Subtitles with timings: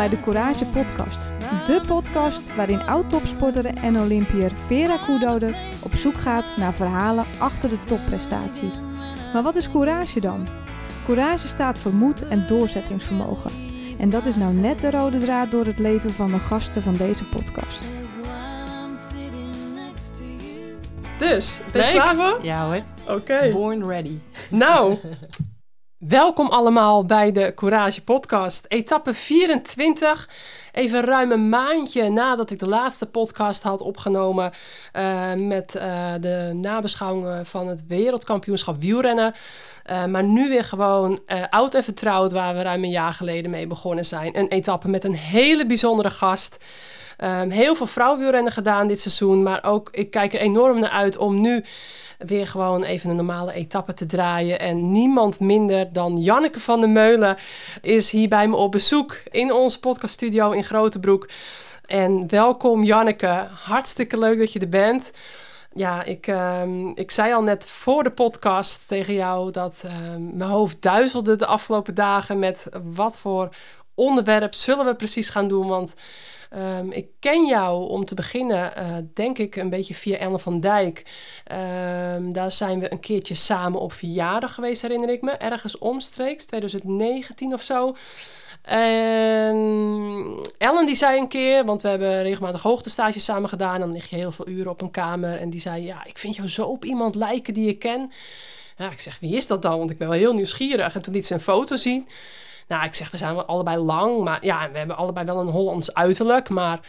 [0.00, 1.22] bij de Courage Podcast.
[1.66, 7.78] De podcast waarin oud-topsporter en Olympiër Vera Koedode op zoek gaat naar verhalen achter de
[7.84, 8.70] topprestatie.
[9.32, 10.46] Maar wat is courage dan?
[11.04, 13.50] Courage staat voor moed en doorzettingsvermogen.
[13.98, 16.94] En dat is nou net de rode draad door het leven van de gasten van
[16.94, 17.90] deze podcast.
[21.18, 22.38] Dus, ben je klaar voor?
[22.42, 22.80] Ja hoor.
[23.16, 23.50] Oké.
[23.52, 24.18] Born ready.
[24.50, 24.98] Nou,
[26.08, 28.64] welkom allemaal bij de Courage Podcast.
[28.68, 30.28] Etappe 24.
[30.72, 34.52] Even ruim een maandje nadat ik de laatste podcast had opgenomen.
[34.92, 39.34] eh, met eh, de nabeschouwingen van het wereldkampioenschap wielrennen.
[39.84, 43.50] Eh, maar nu weer gewoon eh, oud en vertrouwd, waar we ruim een jaar geleden
[43.50, 44.38] mee begonnen zijn.
[44.38, 46.64] Een etappe met een hele bijzondere gast.
[47.16, 49.42] Ehm, heel veel vrouwenwielrennen gedaan dit seizoen.
[49.42, 51.64] Maar ook, ik kijk er enorm naar uit om nu
[52.26, 54.58] weer gewoon even een normale etappe te draaien.
[54.58, 57.36] En niemand minder dan Janneke van der Meulen
[57.82, 61.28] is hier bij me op bezoek in onze podcaststudio in Grotebroek.
[61.84, 65.10] En welkom Janneke, hartstikke leuk dat je er bent.
[65.72, 70.50] Ja, ik, ehm, ik zei al net voor de podcast tegen jou dat ehm, mijn
[70.50, 73.48] hoofd duizelde de afgelopen dagen met wat voor
[73.94, 75.68] onderwerp zullen we precies gaan doen.
[75.68, 75.94] Want
[76.50, 80.60] Ehm, ik ken jou om te beginnen, eh, denk ik, een beetje via Ellen van
[80.60, 81.04] Dijk.
[81.44, 85.30] Ehm, daar zijn we een keertje samen op verjaardag geweest, herinner ik me.
[85.30, 87.96] Ergens omstreeks, 2019 of zo.
[88.62, 89.56] En
[90.58, 93.80] Ellen die zei een keer, want we hebben regelmatig hoogtestages samen gedaan.
[93.80, 95.38] Dan lig je heel veel uren op een kamer.
[95.38, 98.12] En die zei, ja, ik vind jou zo op iemand lijken die ik ken.
[98.76, 99.78] Ja, ik zeg, wie is dat dan?
[99.78, 100.94] Want ik ben wel heel nieuwsgierig.
[100.94, 102.08] En toen liet ze een foto zien.
[102.70, 105.46] Nou, ik zeg, we zijn wel allebei lang, maar ja, we hebben allebei wel een
[105.46, 106.80] Hollands uiterlijk, maar...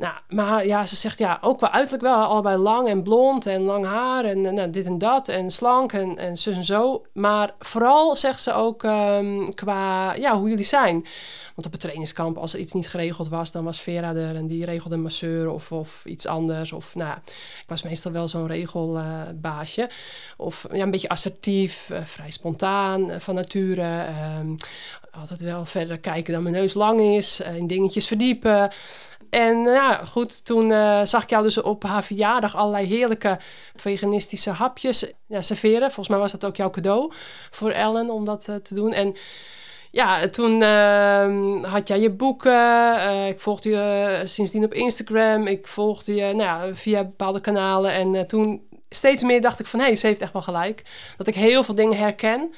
[0.00, 3.60] Nou, maar ja, ze zegt ja, ook wel uiterlijk wel, allebei lang en blond en
[3.60, 7.04] lang haar en eh, nou, dit en dat en slank en, en en zo.
[7.12, 11.06] Maar vooral zegt ze ook ehm, qua ja, hoe jullie zijn.
[11.54, 14.46] Want op het trainingskamp, als er iets niet geregeld was, dan was Vera er en
[14.46, 16.72] die regelde masseur of, of iets anders.
[16.72, 17.16] Of nou,
[17.62, 19.90] ik was meestal wel zo'n regelbaasje.
[20.36, 23.82] of ja, een beetje assertief, eh, vrij spontaan eh, van nature.
[23.82, 24.54] ehm,
[25.10, 28.70] altijd wel verder kijken dan mijn neus lang is, in dingetjes verdiepen.
[29.30, 33.38] En nou ja, goed, toen eh, zag ik jou dus op haar verjaardag allerlei heerlijke
[33.74, 35.86] veganistische hapjes ja, serveren.
[35.90, 37.12] Volgens mij was dat ook jouw cadeau
[37.50, 38.92] voor Ellen om dat eh, te doen.
[38.92, 39.16] En
[39.90, 42.98] ja, toen ehm, had jij je boeken.
[42.98, 45.46] eh, ik volgde je eh, sindsdien op Instagram.
[45.46, 47.92] Ik volgde je nou ja, via bepaalde kanalen.
[47.92, 49.80] En eh, toen steeds meer dacht ik van...
[49.80, 50.82] hé, hey, ze heeft echt wel gelijk.
[51.16, 52.54] Dat ik heel veel dingen herken.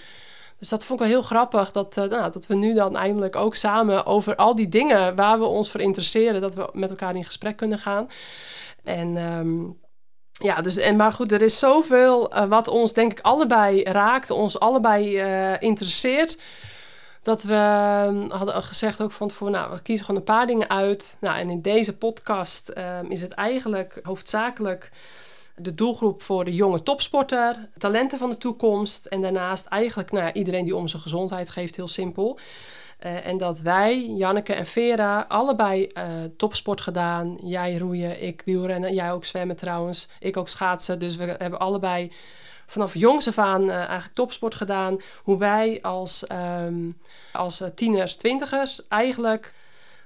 [0.63, 1.73] Dus dat vond ik wel heel grappig.
[1.73, 5.17] Dat, eh, nou, dat we nu dan eindelijk ook samen over al die dingen...
[5.17, 6.41] waar we ons voor interesseren...
[6.41, 8.09] dat we met elkaar in gesprek kunnen gaan.
[8.85, 9.17] En...
[9.17, 9.61] ehm,
[10.33, 14.31] ja, dus, en, maar goed, er is zoveel eh, wat ons denk ik allebei raakt,
[14.31, 16.41] ons allebei eh, interesseert.
[17.23, 20.71] Dat we ehm, hadden gezegd ook van tevoren, nou, we kiezen gewoon een paar dingen
[20.71, 21.17] uit.
[21.21, 24.91] Nou, en in deze podcast ehm, is het eigenlijk hoofdzakelijk
[25.57, 29.07] de doelgroep voor de jonge topsporter, talenten van de toekomst.
[29.07, 32.39] En daarnaast eigenlijk nou, iedereen die om zijn gezondheid geeft, heel simpel.
[32.99, 36.05] Eh, en dat wij, Janneke en Vera, allebei eh,
[36.37, 37.39] topsport gedaan.
[37.43, 40.09] Jij roeien, ik wielrennen, jij ook zwemmen trouwens.
[40.21, 40.99] Ik ook schaatsen.
[40.99, 42.13] Dus we hebben allebei
[42.67, 45.01] vanaf jongs af aan eh, eigenlijk topsport gedaan.
[45.23, 46.91] Hoe wij als, ehm,
[47.33, 49.55] als tieners, twintigers eigenlijk...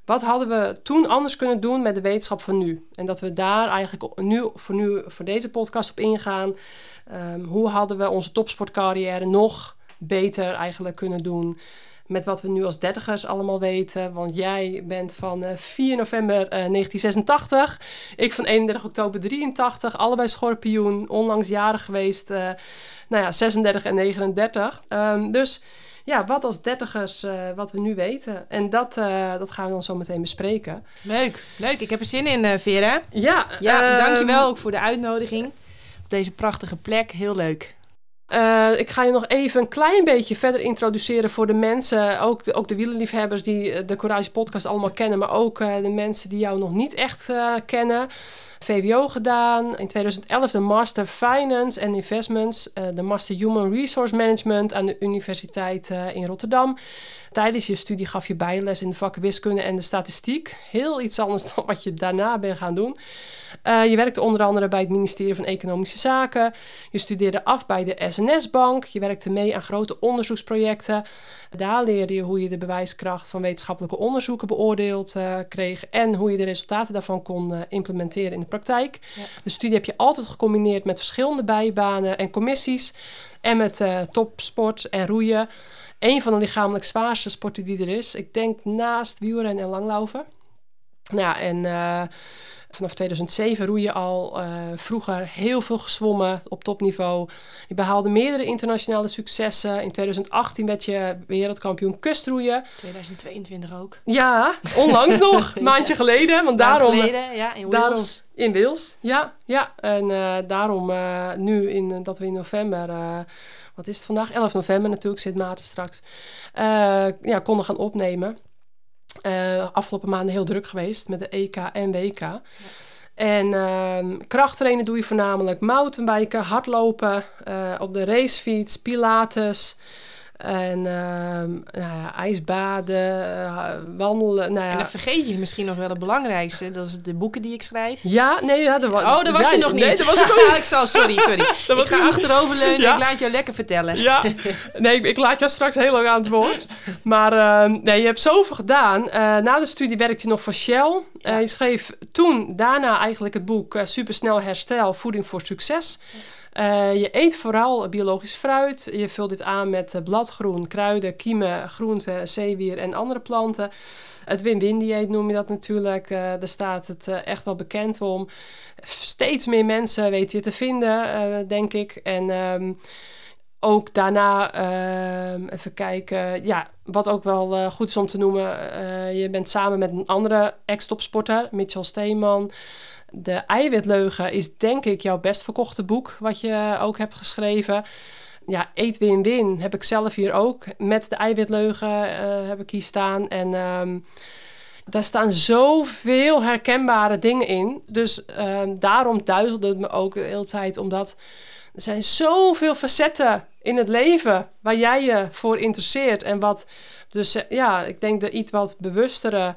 [0.06, 2.87] Wat hadden we toen anders kunnen doen met de wetenschap van nu?
[2.94, 6.55] En dat we daar eigenlijk nu voor, nu, voor deze podcast op ingaan.
[7.06, 11.59] Ehm, hoe hadden we onze topsportcarrière nog beter eigenlijk kunnen doen?
[12.06, 14.12] Met wat we nu als dertigers allemaal weten.
[14.12, 17.81] Want jij bent van eh, 4 november eh, 1986.
[18.17, 19.99] Ik van 31 oktober 83.
[19.99, 21.09] Allebei schorpioen.
[21.09, 22.31] Onlangs jarig geweest.
[22.31, 22.50] eh,
[23.09, 24.83] nou ja, 36 en 39.
[24.88, 25.62] Ehm, dus
[26.06, 28.50] ja, wat als dertigers, eh, wat we nu weten.
[28.50, 30.87] En dat, eh, dat gaan we dan zo meteen bespreken.
[31.03, 31.81] Leuk, leuk.
[31.81, 33.00] Ik heb er zin in, eh, Vera.
[33.11, 35.47] Ja, Ja, ehm, dankjewel ook voor de uitnodiging.
[36.05, 37.11] Op deze prachtige plek.
[37.11, 37.75] Heel leuk.
[38.76, 42.55] Ik ga je nog even een klein beetje verder introduceren voor de mensen, ook de,
[42.55, 46.59] ook de wielerliefhebbers die de Courage podcast allemaal kennen, maar ook de mensen die jou
[46.59, 47.32] nog niet echt
[47.67, 48.09] kennen.
[48.66, 54.74] VWO gedaan, in 2011 de Master Finance and Investments, eh, de Master Human Resource Management
[54.74, 56.78] aan de Universiteit eh, in Rotterdam.
[57.32, 60.56] Tijdens je studie gaf je bijles in de vakken wiskunde en de statistiek.
[60.70, 62.96] Heel iets anders dan wat je daarna bent gaan doen.
[63.62, 66.52] Eh, je werkte onder andere bij het ministerie van Economische Zaken.
[66.90, 68.84] Je studeerde af bij de SNS-bank.
[68.84, 71.04] Je werkte mee aan grote onderzoeksprojecten.
[71.56, 75.14] Daar leerde je hoe je de bewijskracht van wetenschappelijke onderzoeken beoordeeld
[75.48, 75.86] kreeg.
[75.86, 78.56] En hoe je de resultaten daarvan kon implementeren in de praktijk.
[78.64, 79.23] Ja.
[79.43, 82.94] De studie heb je altijd gecombineerd met verschillende bijbanen en commissies.
[83.41, 85.49] En met eh, topsport en roeien.
[85.99, 88.14] een van de lichamelijk zwaarste sporten die er is.
[88.14, 90.25] Ik denk naast wielrennen en langlopen.
[91.11, 92.03] Nou ja, en uh,
[92.76, 94.40] vanaf 2007 roeien al.
[94.40, 97.28] Uh, vroeger heel veel gezwommen op topniveau.
[97.69, 99.82] Je behaalde meerdere internationale successen.
[99.82, 102.64] In 2018 werd je wereldkampioen kustroeien.
[102.76, 103.99] 2022 ook.
[104.05, 105.52] Ja, onlangs nog.
[105.56, 106.44] Een maandje geleden.
[106.44, 107.81] Want daarom, geleden, ja, in Wales.
[107.81, 109.34] Daarom, in Wales, ja.
[109.46, 109.73] ja.
[109.76, 112.87] En uh, daarom uh, nu in, dat we in november...
[113.75, 114.31] wat is het vandaag?
[114.31, 116.02] 11 november natuurlijk, zit Maarten straks.
[117.23, 118.38] ja, konden gaan opnemen.
[119.22, 122.40] Uh, afgelopen maanden heel druk geweest met de EK en WK.
[123.14, 129.76] En uh, krachttrainen doe je voornamelijk mountainbiken, hardlopen, uh, op de racefiets, pilates,
[130.37, 134.53] en uh, nou ja, ijsbaden, uh, wandelen.
[134.53, 134.73] Nou ja.
[134.73, 136.71] En dan vergeet je misschien nog wel het belangrijkste.
[136.71, 138.00] Dat is de boeken die ik schrijf.
[138.03, 139.85] Ja, nee, ja, dat was, oh, dat was je nog niet.
[139.85, 141.41] Nee, dat was ik ook ik zal, sorry, sorry.
[141.83, 142.93] ik ga achteroverleunen ja.
[142.93, 144.00] ik laat jou lekker vertellen.
[144.00, 144.23] Ja,
[144.79, 146.67] nee, ik laat jou straks heel lang aan het woord.
[147.03, 149.11] Maar uh, nee, je hebt zoveel gedaan.
[149.11, 151.03] Eh, na de studie werkte je nog voor Shell.
[151.19, 151.38] Ja.
[151.38, 155.99] je schreef toen, daarna eigenlijk het boek Supersnel Herstel, Voeding voor Succes.
[156.58, 158.88] Uh, je eet vooral biologisch fruit.
[158.93, 163.70] Je vult dit aan met uh, bladgroen, kruiden, kiemen, groenten, zeewier en andere planten.
[164.25, 166.11] Het win-win dieet noem je dat natuurlijk.
[166.11, 168.29] Uh, daar staat het echt wel bekend om.
[168.82, 171.91] Steeds meer mensen weten je te vinden, denk ik.
[172.03, 172.79] En um,
[173.61, 178.49] ook daarna, ehm, even kijken, ja, wat ook wel goed is om te noemen.
[179.17, 182.50] je bent samen met een andere ex-topsporter, Mitchell Steeman.
[183.18, 187.84] De eiwitleugen is denk ik jouw best verkochte boek, wat je ook hebt geschreven.
[188.46, 190.64] Ja, Eet Win-Win heb ik zelf hier ook.
[190.78, 193.28] Met de eiwitleugen uh, heb ik hier staan.
[193.28, 194.04] En um,
[194.84, 197.82] daar staan zoveel herkenbare dingen in.
[197.90, 201.16] Dus uh, daarom duizelde het me ook de hele tijd, omdat
[201.74, 206.22] er zijn zoveel facetten in het leven waar jij je voor interesseert.
[206.22, 206.66] En wat
[207.08, 209.54] dus, ja, ik denk de iets wat bewustere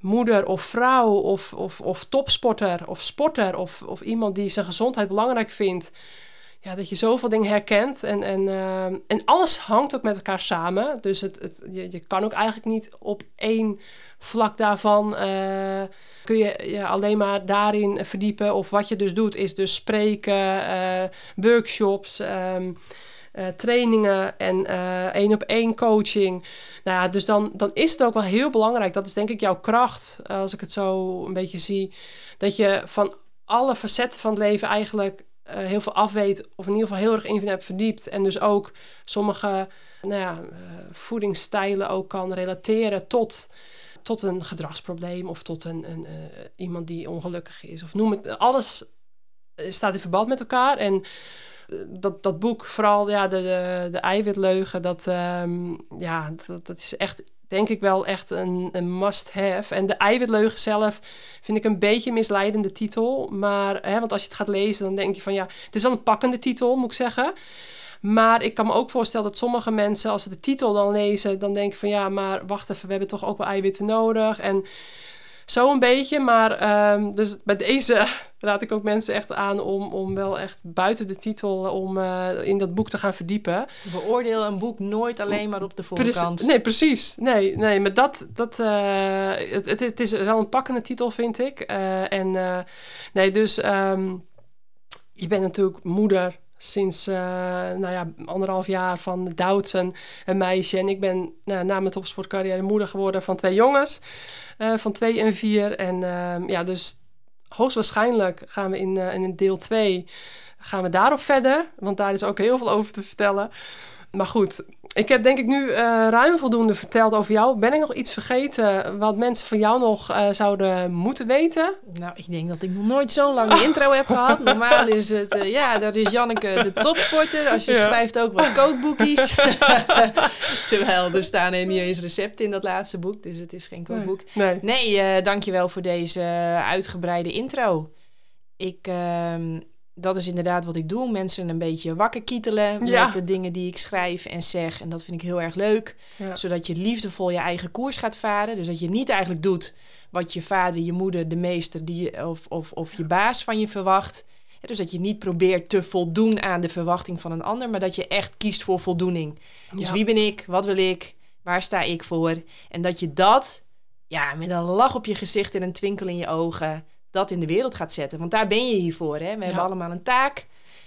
[0.00, 5.08] moeder of vrouw of, of, of topsporter of sporter of, of iemand die zijn gezondheid
[5.08, 5.92] belangrijk vindt.
[6.62, 10.40] Ja, dat je zoveel dingen herkent en, en, uh, en alles hangt ook met elkaar
[10.40, 10.98] samen.
[11.00, 13.80] Dus het, het, je, je kan ook eigenlijk niet op één
[14.18, 15.82] vlak daarvan uh,
[16.24, 18.54] kun je je alleen maar daarin verdiepen.
[18.54, 21.02] Of wat je dus doet is dus spreken, uh,
[21.34, 22.78] workshops, um,
[23.40, 24.66] uh, trainingen en
[25.12, 26.46] één op één coaching.
[26.84, 28.92] Nou ja, dus dan, dan is het ook wel heel belangrijk.
[28.92, 31.94] Dat is denk ik jouw kracht, als ik het zo een beetje zie.
[32.38, 33.14] Dat je van
[33.44, 36.48] alle facetten van het leven eigenlijk heel veel afweet.
[36.54, 38.08] Of in ieder geval heel erg in hebt verdiept.
[38.08, 38.72] En dus ook
[39.04, 39.68] sommige
[40.02, 40.40] nou ja,
[40.90, 43.50] voedingsstijlen ook kan relateren tot,
[44.02, 45.28] tot een gedragsprobleem.
[45.28, 46.06] Of tot een, een
[46.56, 47.82] iemand die ongelukkig is.
[47.82, 48.38] Of noem het.
[48.38, 48.84] Alles
[49.68, 50.76] staat in verband met elkaar.
[50.76, 51.04] En
[51.88, 56.96] dat, dat boek, vooral ja, de, de, de eiwitleugen, dat, um, ja, dat, dat, is
[56.96, 59.74] echt, denk ik wel echt een, een must-have.
[59.74, 61.00] En de eiwitleugen zelf
[61.40, 63.28] vind ik een beetje een misleidende titel.
[63.28, 65.82] Maar, hè, want als je het gaat lezen, dan denk je van ja, het is
[65.82, 67.32] wel een pakkende titel, moet ik zeggen.
[68.00, 71.38] Maar ik kan me ook voorstellen dat sommige mensen, als ze de titel dan lezen,
[71.38, 74.38] dan denken van ja, maar wacht even, we hebben toch ook wel eiwitten nodig.
[74.38, 74.64] En
[75.50, 78.06] zo een beetje, maar um, dus bij deze
[78.38, 82.28] raad ik ook mensen echt aan om, om wel echt buiten de titel om uh,
[82.42, 83.66] in dat boek te gaan verdiepen.
[83.92, 86.34] Beoordeel een boek nooit alleen maar op de voorkant.
[86.34, 87.16] Prec nee, precies.
[87.16, 89.32] Nee, nee maar dat, dat uh,
[89.64, 91.70] het, het, is wel een pakkende titel, vind ik.
[91.70, 92.64] Uh, en
[93.12, 94.26] nee, dus um,
[95.12, 97.14] je bent natuurlijk moeder sinds uh,
[97.76, 99.92] nou ja, anderhalf jaar van Doutzen,
[100.26, 100.78] een meisje.
[100.78, 104.00] En ik ben nou, na mijn topsportcarrière moeder geworden van twee jongens,
[104.58, 105.76] uh, van twee en vier.
[105.76, 107.02] En uh, ja, dus
[107.48, 110.06] hoogstwaarschijnlijk gaan we in, uh, in deel 2
[110.58, 111.66] gaan we daarop verder.
[111.78, 113.50] Want daar is ook heel veel over te vertellen.
[114.10, 114.64] Maar goed,
[114.94, 115.74] ik heb denk ik nu uh,
[116.10, 117.58] ruim voldoende verteld over jou.
[117.58, 121.74] Ben ik nog iets vergeten wat mensen van jou nog uh, zouden moeten weten?
[121.92, 124.38] Nou, ik denk dat ik nog nooit zo'n lange intro heb gehad.
[124.38, 127.48] Normaal is het, uh, ja, dat is Janneke de topsporter.
[127.48, 127.84] Als je ja.
[127.84, 129.34] schrijft ook wat kookboekjes.
[130.70, 133.22] Terwijl er staan er niet eens recepten in dat laatste boek.
[133.22, 134.20] Dus het is geen kookboek.
[134.34, 134.96] Nee, nee.
[134.96, 136.20] nee dankjewel voor deze
[136.64, 137.90] uitgebreide intro.
[138.56, 139.58] Ik ehm,
[140.00, 141.10] dat is inderdaad wat ik doe.
[141.10, 143.04] Mensen een beetje wakker kietelen ja.
[143.04, 144.80] met de dingen die ik schrijf en zeg.
[144.80, 145.96] En dat vind ik heel erg leuk.
[146.16, 146.36] Ja.
[146.36, 148.56] Zodat je liefdevol je eigen koers gaat varen.
[148.56, 149.74] Dus dat je niet eigenlijk doet
[150.10, 153.68] wat je vader, je moeder, de meester die, of, of, of je baas van je
[153.68, 154.26] verwacht.
[154.60, 157.94] Dus dat je niet probeert te voldoen aan de verwachting van een ander, maar dat
[157.94, 159.38] je echt kiest voor voldoening.
[159.70, 159.92] Dus ja.
[159.92, 160.44] wie ben ik?
[160.46, 161.14] Wat wil ik?
[161.42, 162.42] Waar sta ik voor?
[162.70, 163.62] En dat je dat
[164.06, 167.40] ja, met een lach op je gezicht en een twinkel in je ogen dat in
[167.40, 168.18] de wereld gaat zetten.
[168.18, 169.16] Want daar ben je hiervoor.
[169.16, 169.34] Hè?
[169.34, 169.44] We ja.
[169.44, 170.46] hebben allemaal een taak.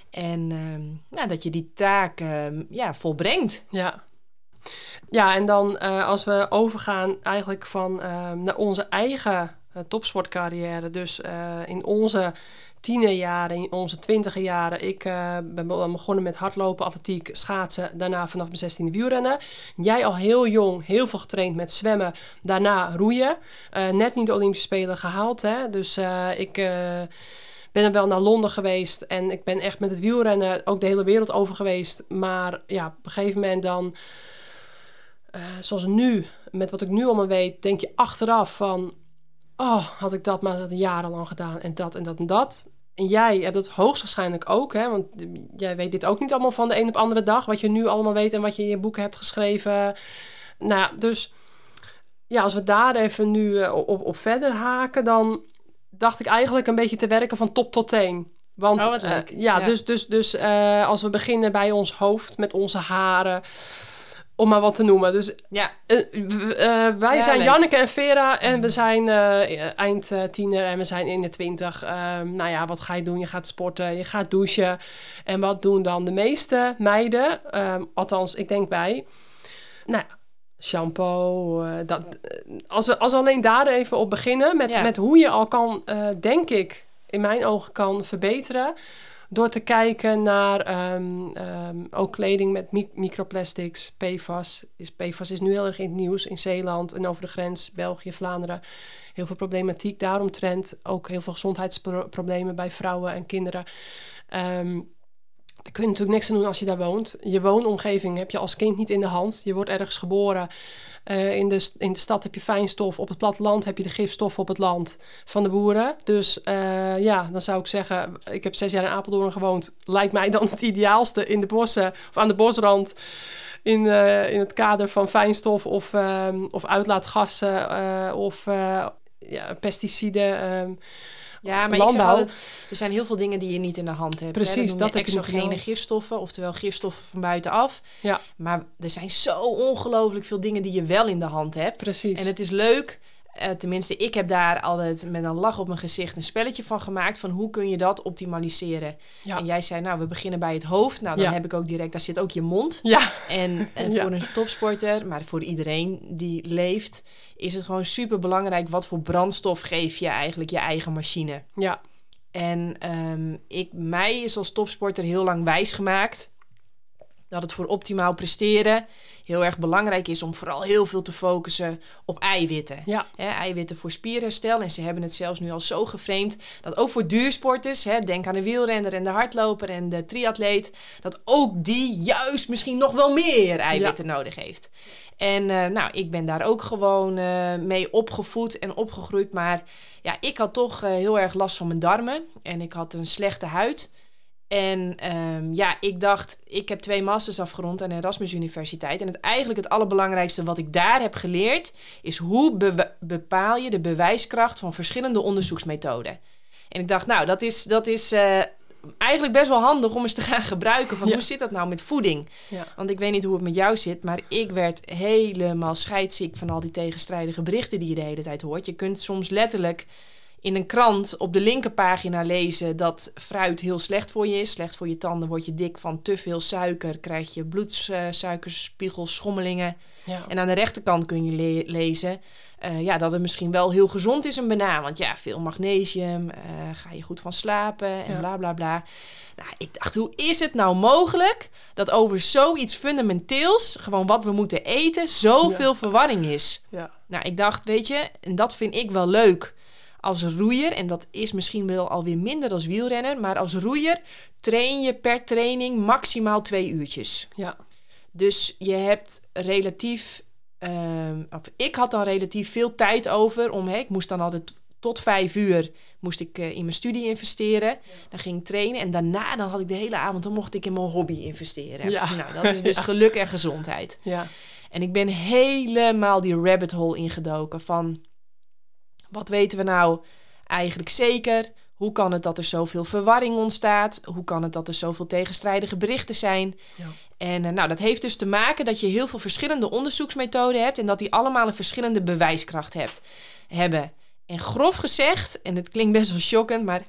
[0.10, 3.66] En uh, nou, dat je die taak uh, ja, volbrengt.
[3.70, 4.04] Ja.
[5.10, 10.90] Ja, en dan uh, als we overgaan eigenlijk van uh, naar onze eigen uh, topsportcarrière.
[10.90, 11.22] Dus
[11.66, 12.34] in onze
[12.84, 14.88] tienerjaren, in onze twintiger jaren.
[14.88, 15.04] Ik
[15.44, 17.98] ben begonnen met hardlopen, atletiek, schaatsen.
[17.98, 19.38] Daarna vanaf mijn zestiende wielrennen.
[19.76, 22.14] Jij al heel jong, heel veel getraind met zwemmen.
[22.42, 23.38] Daarna roeien.
[23.92, 25.42] net niet de Olympische Spelen gehaald.
[25.42, 25.70] Hè?
[25.70, 25.98] Dus
[26.38, 26.54] ik
[27.72, 30.88] ben er wel naar Londen geweest en ik ben echt met het wielrennen ook de
[30.88, 32.04] hele wereld over geweest.
[32.10, 33.96] Maar ja, op een gegeven moment dan,
[35.60, 38.94] zoals nu, met wat ik nu allemaal weet, denk je achteraf van,
[39.58, 42.72] oh, had ik dat maar jarenlang gedaan en dat en dat en dat.
[42.96, 44.90] En jij hebt het hoogstwaarschijnlijk ook, hè?
[44.90, 45.06] want
[45.56, 47.88] jij weet dit ook niet allemaal van de een op andere dag, wat je nu
[47.88, 49.96] allemaal weet en wat je in je boeken hebt geschreven.
[50.60, 51.34] Nou ja, dus
[52.28, 55.42] ja, als we daar even nu eh, op, op verder haken, dan
[55.90, 58.32] dacht ik eigenlijk een beetje te werken van top tot teen.
[58.54, 62.38] Want oh, uh, ja, ja, dus, dus, dus uh, als we beginnen bij ons hoofd
[62.38, 63.42] met onze haren,
[64.44, 65.12] om maar wat te noemen.
[65.12, 65.72] Dus ja.
[65.88, 66.00] Uh,
[66.98, 67.46] wij ja, zijn leuk.
[67.46, 69.10] Janneke en Vera en we zijn
[69.76, 71.84] eind tiener en we zijn in de twintig.
[71.84, 73.20] Ehm, nou ja, wat ga je doen?
[73.20, 74.80] Je gaat sporten, je gaat douchen.
[75.24, 77.52] En wat doen dan de meeste meiden?
[77.52, 79.06] Ehm, althans, ik denk bij.
[79.86, 80.18] Nou ja,
[80.60, 81.64] shampoo.
[81.66, 82.06] Uh, dat,
[82.68, 85.82] als, we, als we alleen daar even op beginnen, met, met hoe je al kan,
[85.86, 88.74] uh, denk ik, in mijn ogen kan verbeteren.
[89.30, 94.66] Door te kijken naar um, um, ook kleding met mi microplastics, PFAS.
[94.76, 97.72] Is, PFAS is nu heel erg in het nieuws in Zeeland en over de grens,
[97.72, 98.62] België, Vlaanderen.
[99.14, 100.78] Heel veel problematiek daaromtrent.
[100.84, 103.66] Ook heel veel gezondheidsproblemen bij vrouwen en kinderen.
[104.60, 104.92] Um,
[105.64, 107.18] daar kun je natuurlijk niks aan doen als je daar woont.
[107.22, 109.42] Je woonomgeving heb je als kind niet in de hand.
[109.44, 110.48] Je wordt ergens geboren.
[111.06, 113.00] Uh, in, de, in de stad heb je fijnstof.
[113.00, 115.96] Op het platteland heb je de gifstof op het land van de boeren.
[116.04, 118.14] Dus uh, ja, dan zou ik zeggen...
[118.32, 119.76] Ik heb zes jaar in Apeldoorn gewoond.
[119.86, 121.92] Lijkt mij dan het ideaalste in de bossen...
[121.92, 122.96] of aan de bosrand...
[123.64, 125.94] In, uh, in het kader van fijnstof of,
[126.50, 128.16] of uitlaatgassen...
[128.16, 128.44] of
[129.20, 130.80] ja, pesticiden...
[131.44, 131.88] Ja, maar landbouw.
[131.88, 132.36] ik zeg altijd,
[132.70, 134.32] er zijn heel veel dingen die je niet in de hand hebt.
[134.32, 134.78] Precies, hè?
[134.78, 137.82] dat exogene gifstoffen, oftewel gifstoffen van buitenaf.
[138.00, 138.22] Ja.
[138.36, 141.78] Maar er zijn zo ongelooflijk veel dingen die je wel in de hand hebt.
[141.78, 142.20] Precies.
[142.20, 143.00] En het is leuk
[143.42, 146.82] uh, tenminste, ik heb daar altijd met een lach op mijn gezicht een spelletje van
[146.82, 147.20] gemaakt.
[147.20, 148.98] Van hoe kun je dat optimaliseren?
[149.24, 149.38] Ja.
[149.38, 151.02] En jij zei, nou, we beginnen bij het hoofd.
[151.02, 151.34] Nou, dan Ja.
[151.34, 152.80] heb ik ook direct, daar zit ook je mond.
[152.84, 154.02] Ja, En, Ja.
[154.02, 157.04] voor een topsporter, maar voor iedereen die leeft,
[157.36, 161.44] is het gewoon super belangrijk wat voor brandstof geef je eigenlijk je eigen machine.
[161.56, 161.82] ja,
[162.32, 166.32] En ehm, ik, mij is als topsporter heel lang wijsgemaakt
[167.30, 168.86] dat het voor optimaal presteren
[169.24, 172.82] heel erg belangrijk is om vooral heel veel te focussen op eiwitten.
[172.86, 174.62] ja, Hè, eiwitten voor spierherstel.
[174.62, 178.28] En ze hebben het zelfs nu al zo geframed dat ook voor duursporters, hè, denk
[178.28, 182.92] aan de wielrenner en de hardloper en de triatleet, dat ook die juist misschien nog
[182.92, 184.70] wel meer eiwitten nodig heeft.
[185.18, 189.34] En eh, nou, ik ben daar ook gewoon eh, mee opgevoed en opgegroeid.
[189.34, 189.64] Maar
[190.02, 192.24] ja, ik had toch eh, heel erg last van mijn darmen.
[192.42, 193.92] En ik had een slechte huid.
[194.54, 199.02] En ehm, ja, ik dacht, ik heb twee masters afgerond aan de Erasmus Universiteit.
[199.02, 201.74] En het, eigenlijk het allerbelangrijkste wat ik daar heb geleerd...
[202.02, 206.20] is hoe be- bepaal je de bewijskracht van verschillende onderzoeksmethoden.
[206.70, 208.40] En ik dacht, nou, dat is, dat is eh,
[208.98, 210.98] eigenlijk best wel handig om eens te gaan gebruiken.
[210.98, 211.14] Van Ja.
[211.14, 212.30] hoe zit dat nou met voeding?
[212.50, 216.36] ja, Want ik weet niet hoe het met jou zit, maar ik werd helemaal scheidsziek
[216.38, 218.66] van al die tegenstrijdige berichten die je de hele tijd hoort.
[218.66, 219.86] Je kunt soms letterlijk
[220.44, 224.52] in een krant op de linkerpagina lezen dat fruit heel slecht voor je is.
[224.52, 229.76] Slecht voor je tanden, word je dik van te veel suiker, krijg je bloedsuikerspiegels, schommelingen.
[230.04, 230.26] ja.
[230.28, 232.22] En aan de rechterkant kun je le- lezen
[232.60, 234.82] eh, ja, dat het misschien wel heel gezond is, een banaan.
[234.82, 236.40] Want ja, veel magnesium, eh,
[236.74, 238.20] ga je goed van slapen en Ja.
[238.20, 238.84] bla bla bla.
[239.36, 244.32] Nou, ik dacht, hoe is het nou mogelijk dat over zoiets fundamenteels, gewoon wat we
[244.32, 246.62] moeten eten, zoveel verwarring is?
[246.70, 246.92] ja.
[247.06, 249.54] Nou, ik dacht, weet je, en dat vind ik wel leuk
[250.04, 250.72] als roeier.
[250.74, 253.20] En dat is misschien wel alweer minder als wielrenner.
[253.20, 254.00] Maar als roeier
[254.40, 257.28] train je per training maximaal twee uurtjes.
[257.36, 257.58] ja.
[258.16, 260.22] Dus je hebt relatief.
[260.58, 263.68] ehm, of ik had dan relatief veel tijd over om.
[263.68, 267.78] Hè, ik moest dan altijd tot vijf uur moest ik eh, in mijn studie investeren.
[268.10, 268.82] Dan ging ik trainen.
[268.82, 270.24] En daarna dan had ik de hele avond.
[270.24, 271.90] Dan mocht ik in mijn hobby investeren.
[271.90, 272.16] Ja.
[272.16, 272.84] Nou, dat is dus Ja.
[272.84, 273.98] geluk en gezondheid.
[274.02, 274.28] ja.
[274.70, 278.02] En ik ben helemaal die rabbit hole ingedoken van
[279.14, 280.00] wat weten we nou
[280.48, 281.52] eigenlijk zeker?
[281.74, 284.02] Hoe kan het dat er zoveel verwarring ontstaat?
[284.04, 286.60] Hoe kan het dat er zoveel tegenstrijdige berichten zijn?
[286.76, 286.86] Ja.
[287.18, 290.78] En eh, nou, dat heeft dus te maken dat je heel veel verschillende onderzoeksmethoden hebt
[290.78, 293.02] en dat die allemaal een verschillende bewijskracht hebt,
[293.48, 293.92] hebben.
[294.26, 296.86] En grof gezegd, en het klinkt best wel shockend, maar 98%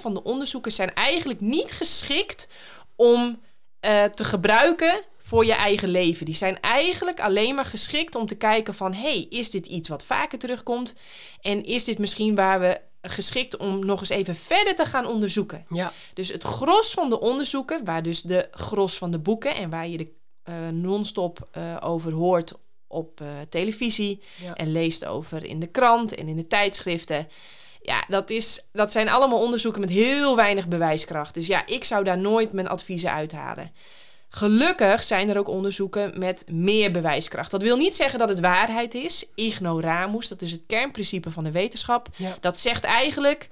[0.00, 2.48] van de onderzoeken zijn eigenlijk niet geschikt
[2.96, 3.40] om
[3.80, 6.26] eh, te gebruiken voor je eigen leven.
[6.26, 8.94] Die zijn eigenlijk alleen maar geschikt om te kijken van...
[8.94, 10.94] hey, is dit iets wat vaker terugkomt?
[11.40, 15.66] En is dit misschien waar we geschikt om nog eens even verder te gaan onderzoeken?
[15.68, 15.92] Ja.
[16.14, 19.54] Dus het gros van de onderzoeken, waar dus de gros van de boeken...
[19.54, 20.12] en waar je de
[20.48, 22.52] uh, non-stop uh, over hoort
[22.86, 24.22] op uh, televisie...
[24.42, 24.54] Ja.
[24.54, 27.28] en leest over in de krant en in de tijdschriften...
[27.82, 31.34] Ja, dat, is, dat zijn allemaal onderzoeken met heel weinig bewijskracht.
[31.34, 33.72] Dus ja, ik zou daar nooit mijn adviezen uithalen.
[34.38, 37.50] Gelukkig zijn er ook onderzoeken met meer bewijskracht.
[37.50, 39.24] Dat wil niet zeggen dat het waarheid is.
[39.34, 42.08] Ignoramus, dat is het kernprincipe van de wetenschap.
[42.16, 42.36] Ja.
[42.40, 43.48] Dat zegt eigenlijk,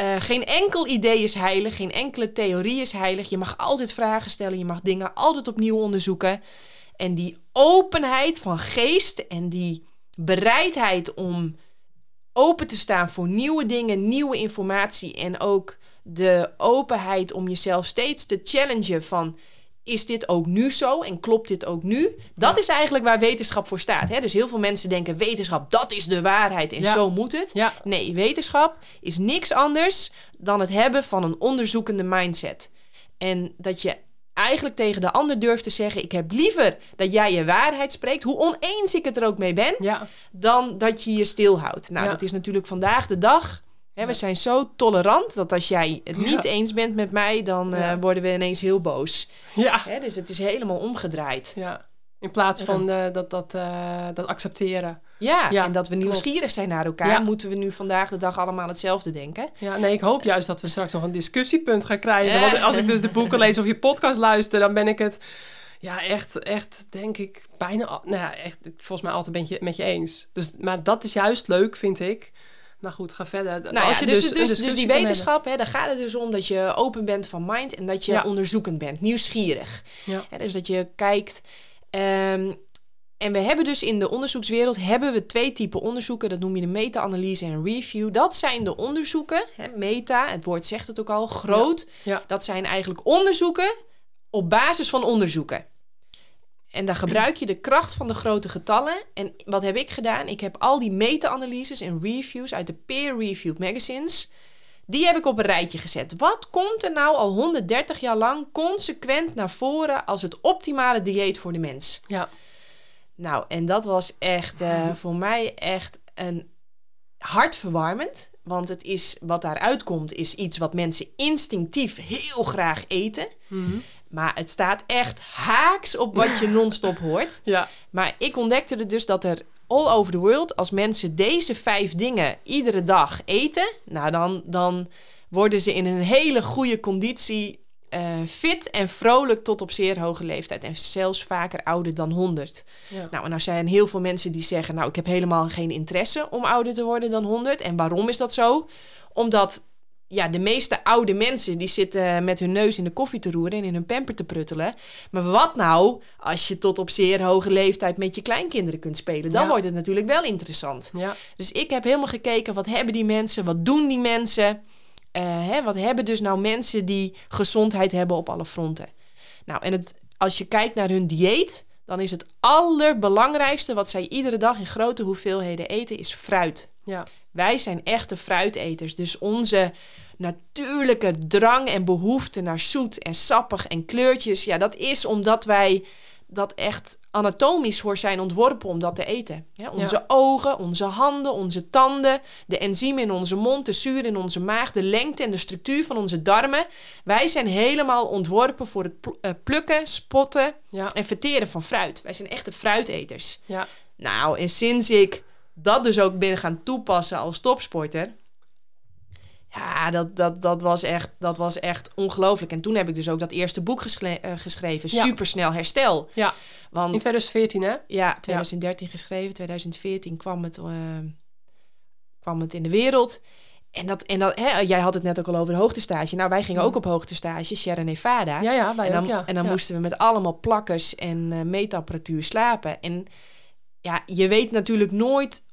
[0.00, 3.28] uh, geen enkel idee is heilig, geen enkele theorie is heilig.
[3.28, 6.42] Je mag altijd vragen stellen, je mag dingen altijd opnieuw onderzoeken.
[6.96, 9.84] En die openheid van geest en die
[10.18, 11.56] bereidheid om
[12.32, 18.26] open te staan voor nieuwe dingen, nieuwe informatie en ook de openheid om jezelf steeds
[18.26, 19.36] te challengen van
[19.86, 22.16] is dit ook nu zo en klopt dit ook nu?
[22.34, 22.60] Dat Ja.
[22.60, 24.08] is eigenlijk waar wetenschap voor staat.
[24.08, 24.20] Hè?
[24.20, 26.92] Dus heel veel mensen denken wetenschap, dat is de waarheid en Ja.
[26.92, 27.50] zo moet het.
[27.52, 27.72] Ja.
[27.84, 32.70] Nee, wetenschap is niks anders dan het hebben van een onderzoekende mindset.
[33.18, 33.96] En dat je
[34.34, 38.22] eigenlijk tegen de ander durft te zeggen: Ik heb liever dat jij je waarheid spreekt,
[38.22, 39.74] hoe oneens ik het er ook mee ben,
[40.32, 41.90] dan dat je je stilhoudt.
[41.90, 43.62] Nou, dat is natuurlijk vandaag de dag.
[44.04, 46.50] We zijn zo tolerant dat als jij het niet Ja.
[46.50, 49.28] eens bent met mij, dan eh, worden we ineens heel boos.
[49.54, 49.80] Ja.
[49.88, 51.52] Hè, dus het is helemaal omgedraaid.
[51.56, 51.86] ja.
[52.20, 55.00] In plaats van eh, dat, dat, eh, dat accepteren.
[55.18, 56.10] Ja, Ja, en dat we klopt.
[56.10, 57.18] nieuwsgierig zijn naar elkaar, Ja.
[57.18, 59.48] moeten we nu vandaag de dag allemaal hetzelfde denken.
[59.58, 62.40] Ja, nee, ik hoop juist dat we straks nog een discussiepunt gaan krijgen.
[62.40, 65.20] Want als ik dus de boeken lees of je podcast luister, dan ben ik het,
[65.80, 69.76] ja, echt, echt, denk ik, bijna, nou ja, echt, volgens mij altijd ben je met
[69.76, 70.28] je eens.
[70.32, 72.32] Dus, maar dat is juist leuk, vind ik.
[72.80, 73.60] Maar goed, ga verder.
[73.60, 76.14] Nou ja, als je dus, dus, dus, dus, die wetenschap, hè, daar gaat het dus
[76.14, 78.22] om dat je open bent van mind en dat je Ja.
[78.22, 79.82] onderzoekend bent, nieuwsgierig.
[80.04, 80.24] Ja.
[80.38, 81.40] Dus dat je kijkt.
[81.90, 82.52] ehm,
[83.16, 86.28] en we hebben dus in de onderzoekswereld hebben we twee typen onderzoeken.
[86.28, 88.12] Dat noem je de meta-analyse en review.
[88.12, 89.44] Dat zijn de onderzoeken.
[89.56, 91.88] Hè, meta, het woord zegt het ook al, groot.
[92.26, 93.74] Dat zijn eigenlijk onderzoeken
[94.30, 95.66] op basis van onderzoeken.
[96.70, 99.02] En dan gebruik je de kracht van de grote getallen.
[99.14, 100.28] En wat heb ik gedaan?
[100.28, 104.30] Ik heb al die meta-analyses en reviews uit de peer-reviewed magazines.
[104.86, 106.14] Die heb ik op een rijtje gezet.
[106.16, 111.38] Wat komt er nou al 130 jaar lang consequent naar voren als het optimale dieet
[111.38, 112.00] voor de mens?
[112.06, 112.28] Ja,
[113.14, 116.50] Nou, en dat was echt eh, voor mij echt een
[117.18, 118.30] hartverwarmend.
[118.42, 123.28] Want het is, wat daaruit komt, is iets wat mensen instinctief heel graag eten.
[123.46, 123.78] Mhm.
[124.08, 127.40] Maar het staat echt haaks op wat je non-stop hoort.
[127.44, 131.54] ja, Maar ik ontdekte er dus dat er all over the world, als mensen deze
[131.54, 134.88] vijf dingen iedere dag eten, nou dan, dan
[135.28, 140.24] worden ze in een hele goede conditie eh, fit en vrolijk tot op zeer hoge
[140.24, 140.64] leeftijd.
[140.64, 142.64] En zelfs vaker ouder dan 100.
[142.88, 143.08] ja.
[143.10, 146.30] Nou, en er zijn heel veel mensen die zeggen, nou ik heb helemaal geen interesse
[146.30, 147.60] om ouder te worden dan 100.
[147.60, 148.68] En waarom is dat zo?
[149.12, 149.62] Omdat
[150.08, 153.58] ja, de meeste oude mensen die zitten met hun neus in de koffie te roeren
[153.58, 154.74] en in hun pamper te pruttelen.
[155.10, 159.32] Maar wat nou als je tot op zeer hoge leeftijd met je kleinkinderen kunt spelen?
[159.32, 159.48] Dan Ja.
[159.48, 160.90] wordt het natuurlijk wel interessant.
[160.96, 161.16] ja.
[161.36, 163.44] Dus ik heb helemaal gekeken, wat hebben die mensen?
[163.44, 164.62] Wat doen die mensen?
[165.12, 168.88] Eh, hè, wat hebben dus nou mensen die gezondheid hebben op alle fronten?
[169.44, 174.08] Nou, en het, als je kijkt naar hun dieet, dan is het allerbelangrijkste wat zij
[174.08, 176.72] iedere dag in grote hoeveelheden eten, is fruit.
[176.84, 177.06] ja.
[177.36, 178.94] Wij zijn echte fruiteters.
[178.94, 179.72] Dus onze
[180.16, 185.84] natuurlijke drang en behoefte naar zoet en sappig en kleurtjes, ja, dat is omdat wij
[186.28, 189.46] dat echt anatomisch voor zijn ontworpen om dat te eten.
[189.52, 190.04] Ja, onze Ja.
[190.06, 194.72] ogen, onze handen, onze tanden, de enzymen in onze mond, de zuur in onze maag,
[194.72, 196.66] de lengte en de structuur van onze darmen.
[197.04, 202.02] Wij zijn helemaal ontworpen voor het pl- eh, plukken, spotten Ja, en verteren van fruit.
[202.02, 203.38] Wij zijn echte fruiteters.
[203.44, 205.22] ja, Nou, en sinds ik
[205.58, 208.14] dat dus ook ben gaan toepassen als topsporter.
[209.48, 212.52] Ja, dat, dat, dat, was echt, dat was echt ongelooflijk.
[212.52, 214.88] En toen heb ik dus ook dat eerste boek geschre- eh, geschreven.
[214.92, 215.04] Ja.
[215.04, 216.08] Supersnel herstel.
[216.14, 216.28] ja.
[216.30, 217.74] In Want 2014, hè?
[217.86, 220.64] ja, 2013 geschreven, 2014 kwam het, eh,
[222.18, 223.20] kwam het in de wereld.
[223.70, 226.16] En, dat, en dat, hè, jij had het net ook al over de hoogtestage.
[226.16, 228.40] Nou, wij gingen ook op hoogtestage, Sierra Nevada.
[228.40, 229.26] Ja, ja, wij En dan, ook, ja.
[229.26, 229.50] en dan ja.
[229.50, 232.80] moesten we met allemaal plakkers en eh meetapparatuur slapen.
[232.80, 233.06] En
[233.80, 235.44] ja, je weet natuurlijk nooit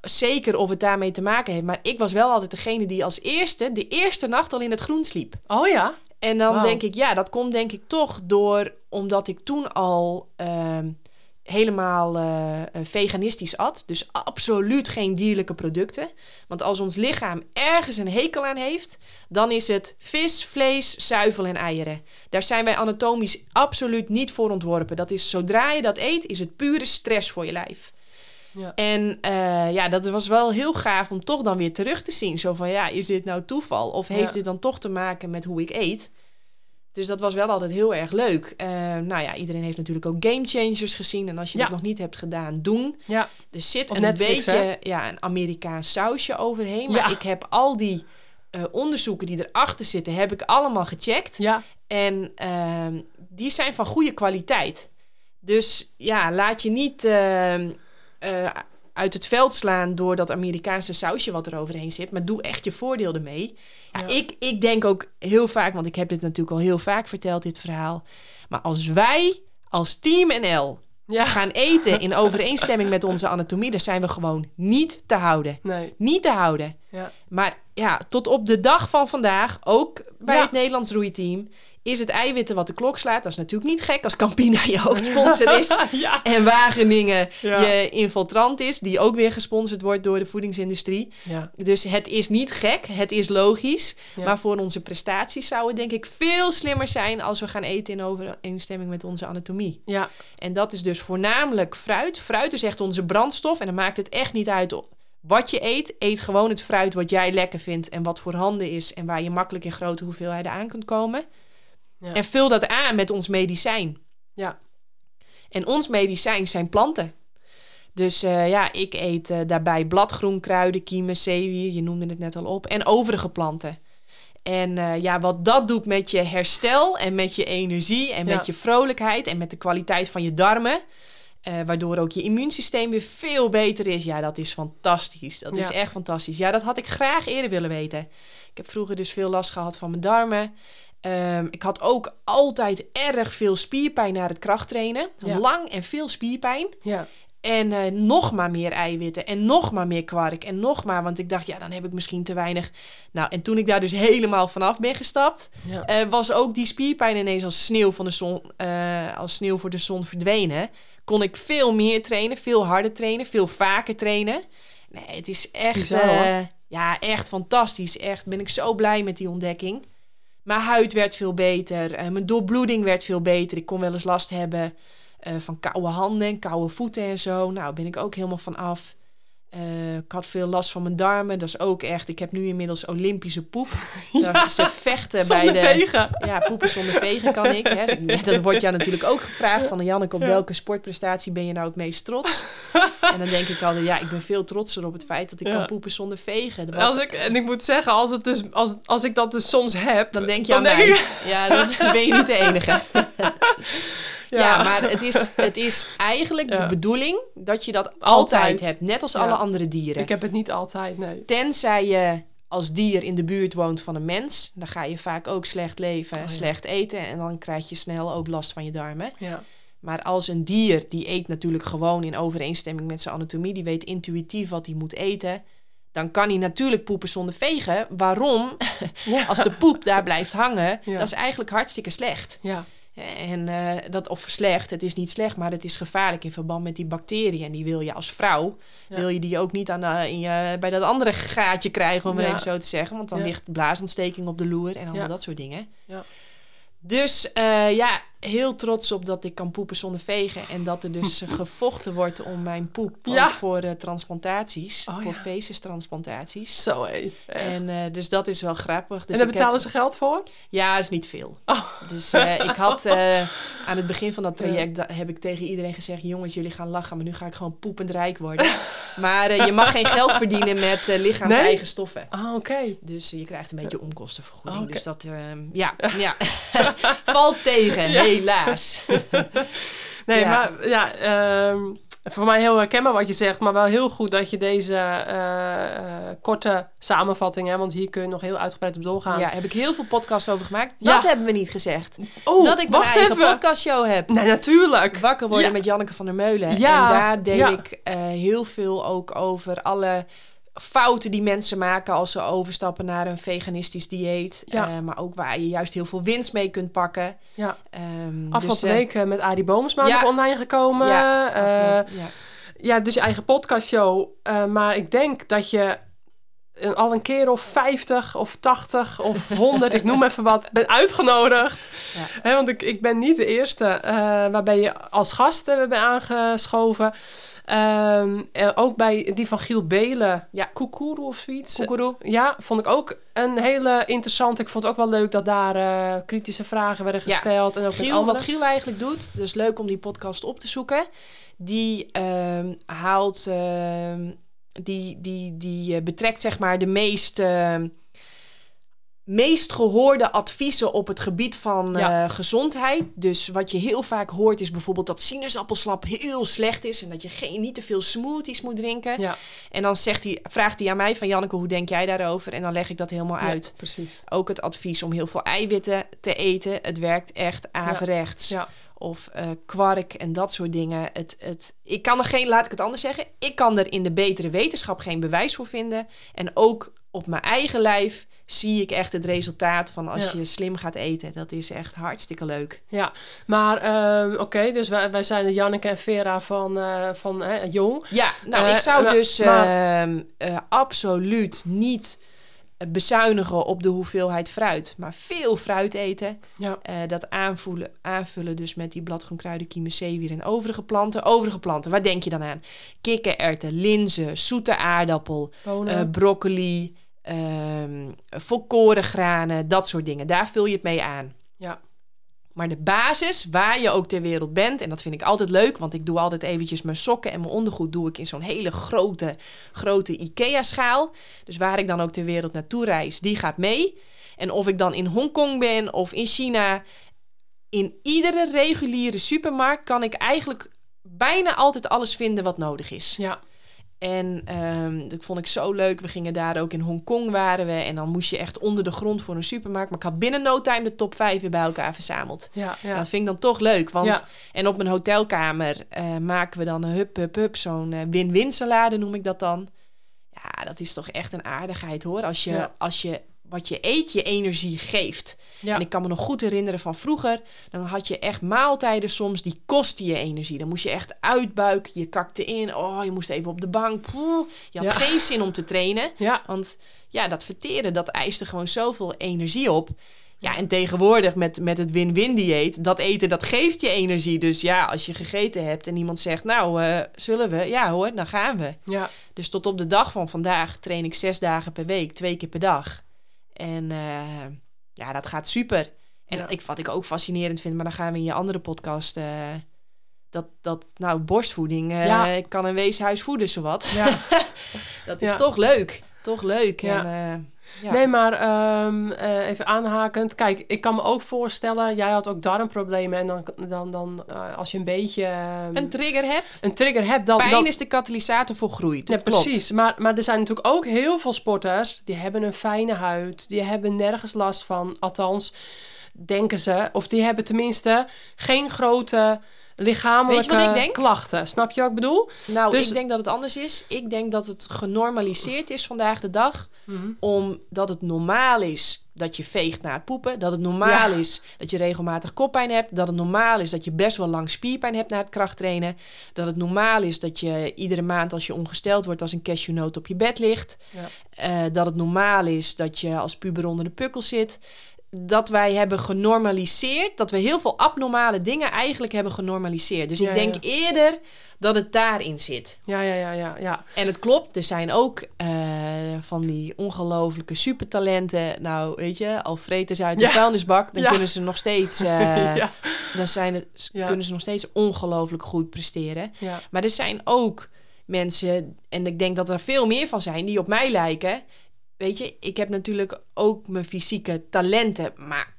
[0.00, 1.64] zeker of het daarmee te maken heeft.
[1.64, 4.80] Maar ik was wel altijd degene die als eerste, de eerste nacht al in het
[4.80, 5.34] groen sliep.
[5.46, 5.94] Oh ja?
[6.18, 10.28] En dan denk ik, ja, dat komt denk ik toch door, omdat ik toen al
[10.36, 10.88] ehm,
[11.42, 13.82] helemaal eh, eh, veganistisch at.
[13.86, 16.10] Dus absoluut geen dierlijke producten.
[16.48, 21.46] Want als ons lichaam ergens een hekel aan heeft, dan is het vis, vlees, zuivel
[21.46, 22.02] en eieren.
[22.28, 24.96] Daar zijn wij anatomisch absoluut niet voor ontworpen.
[24.96, 27.92] Dat is zodra je dat eet, is het pure stress voor je lijf.
[28.52, 28.72] Ja.
[28.74, 32.38] En uh, ja, dat was wel heel gaaf om toch dan weer terug te zien.
[32.38, 33.90] Zo van, ja, is dit nou toeval?
[33.90, 36.10] Of heeft dit dan toch te maken met hoe ik eet?
[36.92, 38.54] Dus dat was wel altijd heel erg leuk.
[38.56, 41.28] Uh, nou ja, iedereen heeft natuurlijk ook Game Changers gezien.
[41.28, 42.96] En als je dat nog niet hebt gedaan, doen.
[43.06, 43.28] Ja.
[43.50, 46.90] Er zit een beetje ja, een Amerikaans sausje overheen.
[46.90, 48.04] Maar ik heb al die
[48.50, 51.36] uh, onderzoeken die erachter zitten, heb ik allemaal gecheckt.
[51.36, 51.62] Ja.
[51.86, 54.88] En uh, die zijn van goede kwaliteit.
[55.40, 57.70] Dus ja, laat je niet ehm,
[58.24, 58.50] uh,
[58.92, 62.10] uit het veld slaan door dat Amerikaanse sausje wat er overheen zit.
[62.10, 63.56] Maar doe echt je voordeel ermee.
[63.92, 67.08] Ja, Ik, ik denk ook heel vaak, want ik heb dit natuurlijk al heel vaak
[67.08, 68.04] verteld, dit verhaal.
[68.48, 71.24] Maar als wij als Team NL ja.
[71.24, 75.58] gaan eten in overeenstemming met onze anatomie, dan zijn we gewoon niet te houden.
[75.62, 75.94] Nee.
[75.96, 76.76] Niet te houden.
[76.88, 77.12] Ja.
[77.28, 81.48] Maar ja, tot op de dag van vandaag, ook bij het Nederlands roeiteam,
[81.82, 83.22] is het eiwitten wat de klok slaat.
[83.22, 85.80] Dat is natuurlijk niet gek als Campina je hoofdsponsor is.
[86.22, 91.08] En Wageningen je infiltrant is, die ook weer gesponsord wordt door de voedingsindustrie.
[91.56, 93.96] Dus het is niet gek, het is logisch.
[94.16, 97.94] Maar voor onze prestaties zou het denk ik veel slimmer zijn als we gaan eten
[97.94, 99.82] in overeenstemming met onze anatomie.
[99.84, 100.10] Ja.
[100.38, 102.18] En dat is dus voornamelijk fruit.
[102.18, 104.82] Fruit is echt onze brandstof en dan maakt het echt niet uit
[105.20, 105.94] wat je eet.
[105.98, 109.30] Eet gewoon het fruit wat jij lekker vindt en wat voorhanden is en waar je
[109.30, 111.24] makkelijk in grote hoeveelheden aan kunt komen.
[112.12, 113.98] En vul dat aan met ons medicijn.
[114.34, 114.58] Ja.
[115.50, 117.14] En ons medicijn zijn planten.
[117.94, 122.36] Dus uh, ja, ik eet uh, daarbij bladgroen, kruiden, kiemen, zeewier, je noemde het net
[122.36, 123.78] al op, en overige planten.
[124.42, 128.34] En uh, ja, wat dat doet met je herstel en met je energie en ja.
[128.34, 130.80] met je vrolijkheid en met de kwaliteit van je darmen,
[131.66, 134.04] waardoor ook je immuunsysteem weer veel beter is.
[134.04, 135.38] Ja, dat is fantastisch.
[135.38, 135.60] Dat ja.
[135.60, 136.38] is echt fantastisch.
[136.38, 137.98] Ja, dat had ik graag eerder willen weten.
[138.50, 140.54] Ik heb vroeger dus veel last gehad van mijn darmen.
[141.06, 145.08] Um, ik had ook altijd erg veel spierpijn na het krachttrainen.
[145.16, 145.38] Ja.
[145.38, 146.66] Lang en veel spierpijn.
[146.82, 147.06] Ja.
[147.40, 151.18] En uh, nog maar meer eiwitten en nog maar meer kwark en nog maar, want
[151.18, 152.70] ik dacht, ja, dan heb ik misschien te weinig.
[153.10, 156.02] Nou, en toen ik daar dus helemaal vanaf ben gestapt, ja.
[156.02, 159.70] uh, was ook die spierpijn ineens als sneeuw, van de zon, uh, als sneeuw voor
[159.70, 160.70] de zon verdwenen.
[161.04, 164.42] Kon ik veel meer trainen, veel harder trainen, veel vaker trainen.
[164.88, 167.98] Nee, het is echt, Bizar, ja, echt fantastisch.
[167.98, 169.86] Echt ben ik zo blij met die ontdekking.
[170.42, 171.92] Mijn huid werd veel beter.
[171.92, 173.58] Uh, mijn doorbloeding werd veel beter.
[173.58, 174.74] Ik kon wel eens last hebben
[175.28, 177.50] uh, van koude handen en koude voeten en zo.
[177.50, 178.94] Nou, ben ik ook helemaal van af.
[179.56, 181.38] Uh, ik had veel last van mijn darmen.
[181.38, 182.08] Dat is ook echt.
[182.08, 183.68] Ik heb nu inmiddels Olympische poep.
[184.12, 185.58] Ja, ze vechten bij de.
[185.58, 186.10] Vegen.
[186.26, 187.66] Ja, poepen zonder vegen kan ik.
[187.66, 187.84] Hè.
[188.32, 191.76] Dat wordt jou natuurlijk ook gevraagd van Janneke, op welke sportprestatie ben je nou het
[191.76, 192.44] meest trots?
[193.12, 195.46] en dan denk ik altijd, ja, ik ben veel trotser op het feit dat ik
[195.46, 195.52] ja.
[195.52, 196.74] kan poepen zonder vegen.
[196.74, 199.74] Als ik, en ik moet zeggen, als, het dus, als, als ik dat dus soms
[199.76, 200.86] heb, dan denk je aan mij.
[200.86, 201.06] Ik...
[201.26, 202.80] Ja, dan ben je niet de enige.
[204.38, 204.62] Ja.
[204.62, 208.80] maar het is, het is eigenlijk de bedoeling dat je dat altijd, altijd hebt.
[208.80, 210.02] Net als alle andere dieren.
[210.02, 211.24] Ik heb het niet altijd, nee.
[211.24, 214.52] Tenzij je als dier in de buurt woont van een mens.
[214.54, 217.06] Dan ga je vaak ook slecht leven, oh, slecht eten.
[217.06, 219.12] En dan krijg je snel ook last van je darmen.
[219.18, 219.42] Ja.
[219.80, 223.52] Maar als een dier, die eet natuurlijk gewoon in overeenstemming met zijn anatomie.
[223.52, 225.42] Die weet intuïtief wat hij moet eten.
[225.92, 227.86] Dan kan hij natuurlijk poepen zonder vegen.
[227.90, 228.56] Waarom?
[229.04, 229.24] Ja.
[229.24, 232.38] als de poep daar blijft hangen, dat is eigenlijk hartstikke slecht.
[232.42, 232.64] Ja.
[232.94, 236.64] En uh, dat, of slecht, het is niet slecht, maar het is gevaarlijk in verband
[236.64, 237.44] met die bacteriën.
[237.44, 238.96] En die wil je als vrouw, ja.
[238.96, 242.16] wil je die ook niet aan de, in je, bij dat andere gaatje krijgen, om
[242.16, 242.96] het even zo te zeggen.
[242.96, 243.24] Want dan ja.
[243.24, 245.68] ligt blaasontsteking op de loer en allemaal dat soort dingen.
[246.78, 250.42] Dus uh, ja, heel trots op dat ik kan poepen zonder vegen.
[250.50, 253.30] En dat er dus gevochten wordt om mijn poep ja.
[253.30, 254.86] voor uh, transplantaties.
[254.88, 255.40] Oh, voor ja.
[255.60, 256.62] transplantaties.
[256.62, 257.12] Zo hé.
[257.26, 259.04] En uh, dus dat is wel grappig.
[259.04, 259.62] Dus en daar betalen heb...
[259.62, 260.22] ze geld voor?
[260.48, 261.38] Ja, dat is niet veel.
[261.44, 261.62] Oh.
[261.88, 262.86] Dus uh, ik had
[263.66, 266.96] aan het begin van dat traject heb ik tegen iedereen gezegd: jongens, jullie gaan lachen,
[266.96, 268.46] maar nu ga ik gewoon poepend rijk worden.
[268.96, 271.44] maar je mag geen geld verdienen met lichaams nee?
[271.44, 272.06] eigen stoffen.
[272.10, 272.34] Ah, oké.
[272.34, 272.78] Okay.
[272.80, 274.56] Dus je krijgt een beetje onkostenvergoeding.
[274.56, 274.74] Oh, okay.
[274.74, 276.16] Dus dat, ehm, ja, ja.
[277.04, 278.08] valt tegen.
[278.14, 278.80] Helaas.
[280.06, 280.28] nee, ja.
[280.28, 284.30] maar ja, um, voor mij heel herkenbaar wat je zegt, maar wel heel goed dat
[284.30, 288.82] je deze uh, uh, korte samenvatting, hè, want hier kun je nog heel uitgebreid op
[288.82, 289.18] doorgaan.
[289.18, 290.74] Ja, heb ik heel veel podcasts over gemaakt.
[290.78, 290.92] Ja.
[290.92, 291.98] Dat hebben we niet gezegd.
[292.24, 293.30] Oh, dat ik mijn eigen even.
[293.30, 294.08] podcastshow heb.
[294.08, 294.96] Nee, natuurlijk.
[294.96, 295.52] Wakker worden ja.
[295.52, 296.58] met Janneke van der Meulen.
[296.58, 296.88] Ja.
[296.88, 300.06] En daar deel ik uh, heel veel ook over alle
[300.60, 304.42] fouten die mensen maken als ze overstappen naar een veganistisch dieet.
[304.46, 304.68] Ja.
[304.68, 307.16] Eh, maar ook waar je juist heel veel winst mee kunt pakken.
[307.34, 307.56] Ja.
[307.70, 310.06] Ehm, Afgelopen dus, week eh, met Arie Boomsma ja.
[310.06, 310.86] online gekomen.
[310.86, 312.06] Ja, afgelopen- ja.
[312.56, 314.08] ja, dus je eigen podcastshow.
[314.48, 315.78] Maar ik denk dat je
[316.74, 321.68] al een keer of 50 of 80 of 100, ik noem even wat, ben uitgenodigd.
[322.22, 322.34] Ja.
[322.34, 323.94] Want ik, ik ben niet de eerste eh,
[324.30, 326.92] waarbij je als gast eh, bent aangeschoven.
[327.44, 330.44] Ehm, eh, ook bij die van Giel Belen, Ja.
[330.52, 331.56] Koekoeroe of zoiets.
[331.56, 331.94] Koekeroe.
[332.00, 334.42] Ja, vond ik ook een hele interessante.
[334.42, 337.12] Ik vond het ook wel leuk dat daar eh, kritische vragen werden Ja.
[337.14, 337.56] gesteld.
[337.56, 340.84] En ook Giel, wat Giel eigenlijk doet, dus leuk om die podcast op te zoeken.
[341.36, 344.10] Die ehm, haalt, ehm,
[344.62, 347.68] die, die, die eh, betrekt zeg maar de meest, ehm,
[349.04, 352.04] meest gehoorde adviezen op het gebied van Ja.
[352.04, 352.82] eh, gezondheid.
[352.94, 357.02] Dus wat je heel vaak hoort is bijvoorbeeld dat sinaasappelsap heel slecht is en dat
[357.02, 359.00] je geen, niet te veel smoothies moet drinken.
[359.00, 359.16] Ja,
[359.50, 362.32] En dan zegt hij, vraagt hij aan mij van Janneke, hoe denk jij daarover?
[362.32, 363.52] En dan leg ik dat helemaal ja, uit.
[363.56, 364.02] precies.
[364.08, 366.58] Ook het advies om heel veel eiwitten te eten.
[366.62, 368.28] Het werkt echt averechts.
[368.28, 368.48] Ja.
[368.82, 370.90] Of eh, kwark en dat soort dingen.
[370.92, 373.04] Het, het, ik kan er geen, laat ik het anders zeggen.
[373.18, 375.86] Ik kan er in de betere wetenschap geen bewijs voor vinden.
[376.14, 380.18] En ook op mijn eigen lijf zie ik echt het resultaat van als Ja.
[380.18, 381.12] je slim gaat eten.
[381.12, 382.62] Dat is echt hartstikke leuk.
[382.68, 382.92] Ja,
[383.26, 387.84] maar ehm, oké, dus wij, wij zijn de Janneke en Vera van, eh, van Jong.
[387.90, 391.98] Ja, nou, Eh, ik zou maar- dus maar- ehm, eh, absoluut niet
[392.68, 394.74] bezuinigen op de hoeveelheid fruit.
[394.78, 396.20] Maar veel fruit eten.
[396.36, 401.02] Ja, Eh, dat aanvoelen, aanvullen dus met die bladgroenkruiden, kiemenceewier en overige planten.
[401.02, 402.42] Overige planten, waar denk je dan aan?
[402.80, 410.06] Kikkererwten, linzen, zoete aardappel, eh, broccoli, ehm volkoren granen, dat soort dingen.
[410.06, 411.12] Daar vul je het mee aan.
[411.36, 411.60] ja,
[412.32, 415.58] Maar de basis, waar je ook ter wereld bent, en dat vind ik altijd leuk,
[415.58, 418.50] want ik doe altijd eventjes mijn sokken en mijn ondergoed doe ik in zo'n hele
[418.50, 419.16] grote,
[419.52, 420.92] grote IKEA-schaal.
[421.24, 423.78] Dus waar ik dan ook ter wereld naartoe reis, die gaat mee.
[424.16, 426.62] En of ik dan in Hongkong ben of in China,
[427.48, 430.50] in iedere reguliere supermarkt kan ik eigenlijk
[430.82, 432.94] bijna altijd alles vinden wat nodig is.
[432.96, 433.20] ja,
[433.80, 435.80] En ehm, dat vond ik zo leuk.
[435.80, 437.52] We gingen daar ook in Hongkong waren we.
[437.52, 439.70] En dan moest je echt onder de grond voor een supermarkt.
[439.70, 442.28] Maar ik had binnen no time de top 5 weer bij elkaar verzameld.
[442.62, 442.76] ja.
[442.76, 443.70] Dat vind ik dan toch leuk.
[443.70, 444.04] Want, Ja.
[444.32, 447.36] En op mijn hotelkamer eh, maken we dan een hup, hup, hup.
[447.36, 449.48] Zo'n eh, win-win salade noem ik dat dan.
[450.12, 452.02] Ja, dat is toch echt een aardigheid hoor.
[452.02, 455.16] Als je, als je wat je eet je energie geeft.
[455.40, 455.54] Ja.
[455.54, 457.20] En ik kan me nog goed herinneren van vroeger.
[457.50, 460.38] Dan had je echt maaltijden soms die kostten je energie.
[460.38, 461.70] Dan moest je echt uitbuiken.
[461.74, 462.54] Je kakte in.
[462.56, 463.90] Oh, je moest even op de bank.
[463.92, 464.26] Poeh.
[464.50, 464.74] Je had Ja.
[464.74, 465.90] geen zin om te trainen.
[465.96, 466.22] ja.
[466.26, 466.56] Want
[466.88, 469.68] ja, dat verteren, dat eiste gewoon zoveel energie op.
[470.18, 474.18] Ja, en tegenwoordig met, met het win-win dieet, dat eten, dat geeft je energie.
[474.18, 477.36] Dus ja, als je gegeten hebt en iemand zegt, nou, eh, zullen we?
[477.44, 478.54] Ja hoor, dan gaan we.
[478.64, 478.90] ja.
[479.12, 482.28] Dus tot op de dag van vandaag train ik zes dagen per week, twee keer
[482.28, 482.82] per dag.
[483.40, 484.26] En eh,
[484.72, 485.70] ja, dat gaat super.
[486.06, 486.28] En Ja.
[486.28, 488.96] ik, wat ik ook fascinerend vind, maar dan gaan we in je andere podcast...
[488.96, 489.34] eh,
[490.10, 492.20] dat, dat, nou, borstvoeding eh, Ja.
[492.28, 493.68] kan een weeshuis voeden, zowat.
[493.74, 493.98] ja.
[494.86, 495.82] Dat is toch leuk.
[496.02, 496.60] Toch leuk.
[496.60, 496.84] Ja.
[496.84, 497.72] En, ja.
[497.72, 500.14] Nee, maar ehm, eh, even aanhakend.
[500.14, 502.98] Kijk, ik kan me ook voorstellen, jij had ook darmproblemen.
[502.98, 506.38] En dan, dan, dan eh, als je een beetje ehm, een trigger hebt.
[506.40, 507.16] een trigger hebt, dan...
[507.16, 508.84] Pijn dan is de katalysator voor groei.
[508.84, 509.22] Dat ja, klopt.
[509.22, 509.50] precies.
[509.50, 513.28] Maar, maar er zijn natuurlijk ook heel veel sporters die hebben een fijne huid.
[513.28, 514.76] Die hebben nergens last van.
[514.78, 515.34] Althans,
[515.92, 516.68] denken ze.
[516.72, 517.86] Of die hebben tenminste
[518.16, 519.20] geen grote
[519.64, 521.26] lichamelijke klachten.
[521.26, 522.08] Snap je wat ik bedoel?
[522.26, 523.64] Nou, Dus- ik denk dat het anders is.
[523.68, 526.48] Ik denk dat het genormaliseerd is vandaag de dag.
[527.00, 530.18] Omdat het normaal is dat je veegt na het poepen.
[530.18, 530.96] Dat het normaal Ja.
[530.96, 532.76] is dat je regelmatig koppijn hebt.
[532.76, 535.76] Dat het normaal is dat je best wel lang spierpijn hebt na het krachttrainen.
[536.12, 539.76] Dat het normaal is dat je iedere maand als je ongesteld wordt als een cashewnoot
[539.76, 540.56] op je bed ligt.
[540.70, 540.88] Ja.
[541.10, 544.38] Eh, dat het normaal is dat je als puber onder de pukkel zit.
[544.90, 549.88] Dat wij hebben genormaliseerd, dat we heel veel abnormale dingen eigenlijk hebben genormaliseerd.
[549.88, 550.40] Dus Ja, ik denk ja.
[550.40, 550.98] eerder
[551.38, 552.58] dat het daarin zit.
[552.64, 553.64] Ja, ja, ja, ja, ja.
[553.74, 555.28] En het klopt, er zijn ook eh,
[556.00, 558.42] van die ongelofelijke supertalenten.
[558.42, 560.10] Nou, weet je, al vreten ze uit de Ja.
[560.10, 560.90] vuilnisbak, dan Ja.
[560.90, 562.50] kunnen ze nog steeds, ja,
[562.94, 566.12] dan zijn het, kunnen ze nog steeds ongelooflijk goed presteren.
[566.18, 566.40] ja.
[566.50, 567.48] Maar er zijn ook
[567.84, 571.22] mensen, en ik denk dat er veel meer van zijn, die op mij lijken.
[571.80, 575.34] Weet je, ik heb natuurlijk ook mijn fysieke talenten, maar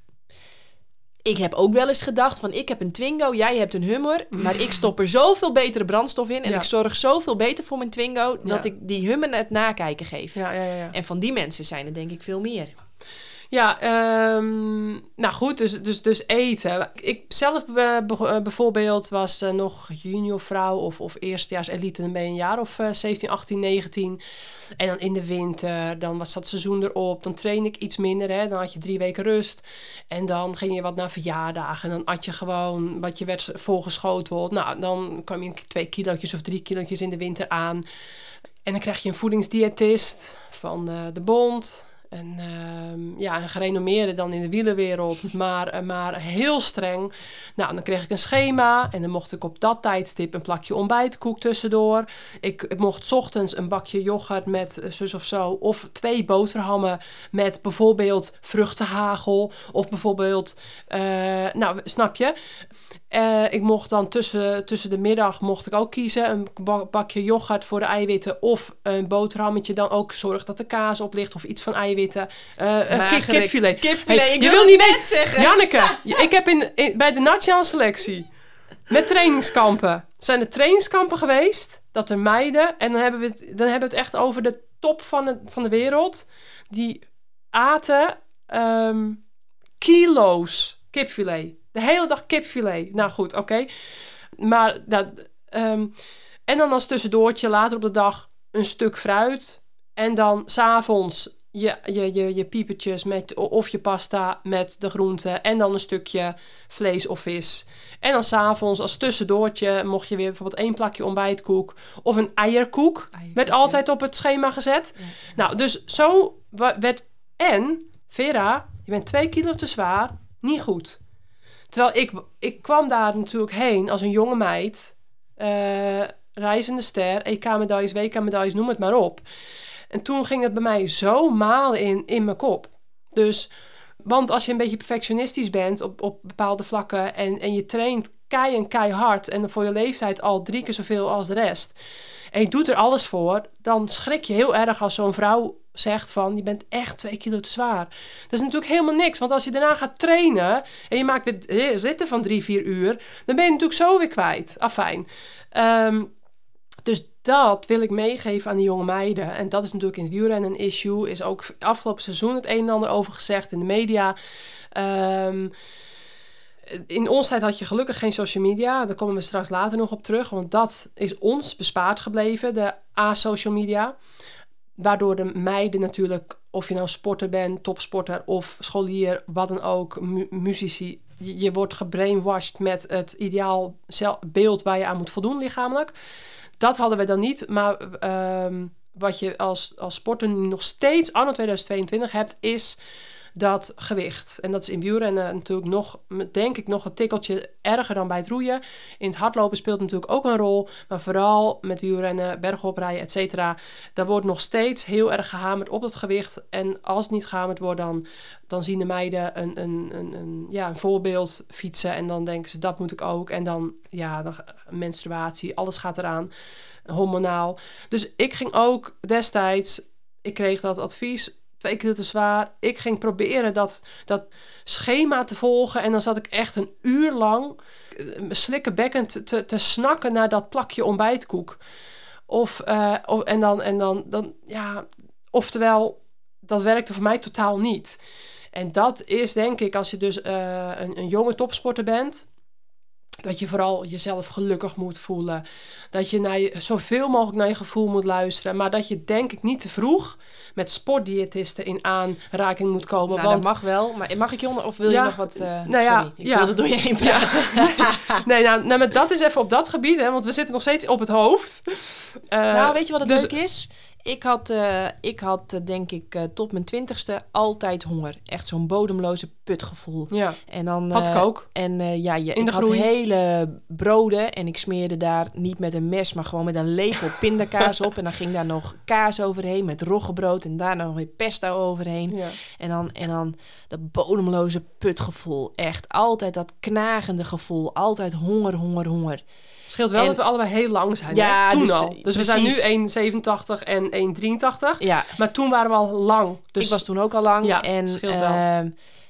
[1.22, 4.26] ik heb ook wel eens gedacht van ik heb een Twingo, jij hebt een Hummer,
[4.30, 6.56] maar ik stop er zoveel betere brandstof in en Ja.
[6.56, 8.72] ik zorg zoveel beter voor mijn Twingo dat Ja.
[8.72, 10.34] ik die Hummer het nakijken geef.
[10.34, 10.92] Ja, ja, ja, ja.
[10.92, 12.74] En van die mensen zijn er denk ik veel meer.
[13.52, 16.92] Ja, ehm, nou goed, dus, dus, dus eten.
[16.96, 22.02] Ik zelf eh, eh, bijvoorbeeld was uh, nog juniorvrouw of, of eerstejaars elite.
[22.02, 24.22] Dan ben je een jaar of 17, 18, 19.
[24.78, 27.24] En dan in de winter, dan was dat seizoen erop.
[27.24, 28.48] Dan train ik iets minder, hè.
[28.48, 29.68] Dan had je drie weken rust.
[30.08, 31.90] En dan ging je wat naar verjaardagen.
[31.90, 34.52] En dan at je gewoon wat je werd volgeschoteld.
[34.52, 37.82] Nou, dan kwam je twee kilootjes of drie kilootjes in de winter aan.
[38.64, 41.90] En dan krijg je een voedingsdiëtist van de bond.
[42.12, 47.14] En uh, ja, een gerenommeerde dan in de wielenwereld, maar, eh, maar heel streng.
[47.56, 50.76] Nou, dan kreeg ik een schema en dan mocht ik op dat tijdstip een plakje
[50.76, 52.06] ontbijtkoek tussendoor.
[52.40, 57.00] Ik, ik mocht ochtends een bakje yoghurt met uh, zus of zo, of twee boterhammen
[57.32, 61.00] met bijvoorbeeld vruchtenhagel, of bijvoorbeeld, uh,
[61.54, 62.34] nou, snap je?
[63.10, 66.30] Uh, ik mocht dan tussen, tussen de middag mocht ik ook kiezen.
[66.30, 66.48] Een
[66.92, 68.42] bakje yoghurt voor de eiwitten.
[68.42, 69.74] Of een boterhammetje.
[69.74, 71.36] Dan ook zorg dat de kaas op ligt.
[71.36, 72.01] Of iets van eiwitten.
[72.02, 73.80] Uh, een kipfilet.
[73.80, 75.42] Kipfilet, ik je wil niet net zeggen.
[75.42, 78.30] Janneke, ik heb in, bij de nationale selectie...
[78.88, 80.06] met trainingskampen...
[80.18, 81.82] zijn er trainingskampen geweest...
[81.92, 82.76] dat er meiden...
[82.78, 85.40] en dan hebben we het, dan hebben we het echt over de top van de,
[85.46, 86.28] van de wereld...
[86.70, 87.04] die
[87.50, 88.18] aten
[88.54, 89.26] um,
[89.78, 91.54] kilo's kipfilet.
[91.72, 92.94] De hele dag kipfilet.
[92.94, 93.66] Nou goed, oké.
[94.38, 95.08] Maar dat.
[95.46, 95.88] Ehm,
[96.46, 99.64] en dan als tussendoortje later op de dag een stuk fruit.
[99.94, 105.44] En dan s'avonds je, je, je, je piepertjes met, of je pasta met de groenten.
[105.44, 106.36] En dan een stukje
[106.68, 107.66] vlees of vis.
[108.00, 111.76] En dan s'avonds als tussendoortje mocht je weer bijvoorbeeld één plakje ontbijtkoek.
[112.04, 113.10] Of een eierkoek.
[113.34, 114.94] werd altijd op het schema gezet.
[115.36, 116.40] Nou, dus zo
[116.80, 117.10] werd...
[117.36, 120.20] En, Vera, je bent twee kilo te zwaar.
[120.40, 121.02] Niet goed.
[121.70, 124.96] Terwijl ik, ik kwam daar natuurlijk heen als een jonge meid.
[125.38, 129.22] Uh, reizende ster, EK-medailles, WK-medailles, noem het maar op.
[129.92, 132.68] En toen ging het bij mij zo malen in, in mijn kop.
[133.10, 133.52] Dus,
[133.98, 138.10] want als je een beetje perfectionistisch bent op, op bepaalde vlakken en, en je traint
[138.28, 141.80] kei en keihard en voor je leeftijd al drie keer zoveel als de rest.
[142.32, 146.12] En je doet er alles voor, dan schrik je heel erg als zo'n vrouw zegt
[146.12, 147.86] van je bent echt twee kilo te zwaar.
[148.22, 149.20] Dat is natuurlijk helemaal niks.
[149.20, 153.04] Want als je daarna gaat trainen en je maakt weer ritten van drie, vier uur,
[153.26, 154.56] dan ben je natuurlijk zo weer kwijt.
[154.60, 155.08] Afijn.
[155.58, 156.20] Um,
[156.84, 159.36] dus dat wil ik meegeven aan die jonge meiden.
[159.36, 161.10] En dat is natuurlijk in het wielrennen een issue.
[161.10, 164.16] Is ook afgelopen seizoen het een en ander over gezegd in de media.
[165.28, 165.52] Um,
[166.88, 168.86] in ons tijd had je gelukkig geen social media.
[168.86, 170.30] Daar komen we straks later nog op terug.
[170.30, 173.96] Want dat is ons bespaard gebleven, de A-social media.
[174.76, 180.02] Waardoor de meiden natuurlijk, of je nou sporter bent, topsporter of scholier, wat dan ook,
[180.02, 183.76] mu muzici, je, wordt gebrainwashed met het ideaal
[184.28, 185.92] beeld waar je aan moet voldoen lichamelijk.
[186.58, 191.14] Dat hadden we dan niet, maar ehm, wat je als, als sporter nu nog steeds
[191.14, 192.78] anno 2022 hebt, is
[193.34, 194.40] dat gewicht.
[194.40, 196.00] En dat is in wielrennen natuurlijk nog,
[196.32, 198.62] denk ik, nog een tikkeltje erger dan bij het roeien.
[198.98, 200.68] In het hardlopen speelt natuurlijk ook een rol.
[200.88, 203.58] Maar vooral met wielrennen, bergoprijden, et cetera.
[203.94, 206.42] Daar wordt nog steeds heel erg gehamerd op het gewicht.
[206.50, 208.06] En als het niet gehamerd wordt, dan,
[208.48, 211.94] dan zien de meiden een, een, een, een, ja, een voorbeeld fietsen.
[211.94, 213.30] En dan denken ze, dat moet ik ook.
[213.30, 214.36] En dan, ja, dan,
[214.70, 216.32] menstruatie, alles gaat eraan.
[216.86, 217.60] Hormonaal.
[217.90, 219.82] Dus ik ging ook destijds,
[220.22, 222.52] ik kreeg dat advies twee keer te zwaar.
[222.60, 224.26] Ik ging proberen dat, dat
[224.64, 225.82] schema te volgen.
[225.82, 227.60] En dan zat ik echt een uur lang
[227.98, 231.58] uh, slikken bekkend te, te snakken naar dat plakje ontbijtkoek.
[232.26, 234.86] Of, uh, of, en dan, en dan, dan, ja,
[235.32, 236.06] oftewel,
[236.40, 238.04] dat werkte voor mij totaal niet.
[238.52, 242.31] En dat is denk ik, als je dus uh, een, een jonge topsporter bent,
[243.22, 245.42] dat je vooral jezelf gelukkig moet voelen.
[245.90, 248.56] Dat je naar je, zoveel mogelijk naar je gevoel moet luisteren.
[248.56, 250.18] Maar dat je denk ik niet te vroeg
[250.56, 253.16] met sportdiëtisten in aanraking moet komen.
[253.16, 253.44] Nou, want...
[253.44, 253.94] dat mag wel.
[253.94, 254.66] Maar mag ik je onder...
[254.66, 255.40] Of wil je nog wat...
[255.42, 256.38] Uh, nou ja, sorry, ik ja.
[256.38, 257.44] wilde door je heen praten.
[258.32, 260.00] nee, nou, nou, maar dat is even op dat gebied.
[260.00, 261.62] Hè, want we zitten nog steeds op het hoofd.
[261.66, 261.74] Uh,
[262.30, 263.70] nou, weet je wat het dus, leuk is?
[264.04, 268.18] Ik had, uh, ik had uh, denk ik uh, tot mijn twintigste altijd honger.
[268.26, 270.08] Echt zo'n bodemloze putgevoel.
[270.10, 271.50] Ja, en dan, had ik ook.
[271.54, 276.14] En ja, je, ik had hele broden en ik smeerde daar niet met een mes,
[276.14, 277.98] maar gewoon met een lepel pindakaas op.
[277.98, 282.16] En dan ging daar nog kaas overheen met roggebrood en daarna nog weer pesto overheen.
[282.16, 282.28] Ja.
[282.58, 283.36] En, dan, en dan
[283.68, 285.52] dat bodemloze putgevoel.
[285.56, 287.76] Echt altijd dat knagende gevoel.
[287.76, 289.24] Altijd honger, honger, honger.
[289.72, 291.16] Scheelt wel dat we allebei heel lang zijn.
[291.16, 291.96] Ja, Toen dus, al.
[292.02, 294.16] Dus we zijn nu 1,87 en
[294.76, 294.80] 1,83.
[294.80, 295.04] Ja.
[295.18, 296.38] Maar toen waren we al lang.
[296.52, 296.64] Dus...
[296.64, 297.46] Ik was toen ook al lang.
[297.46, 298.30] Ja, en, scheelt wel.
[298.30, 298.60] Uh,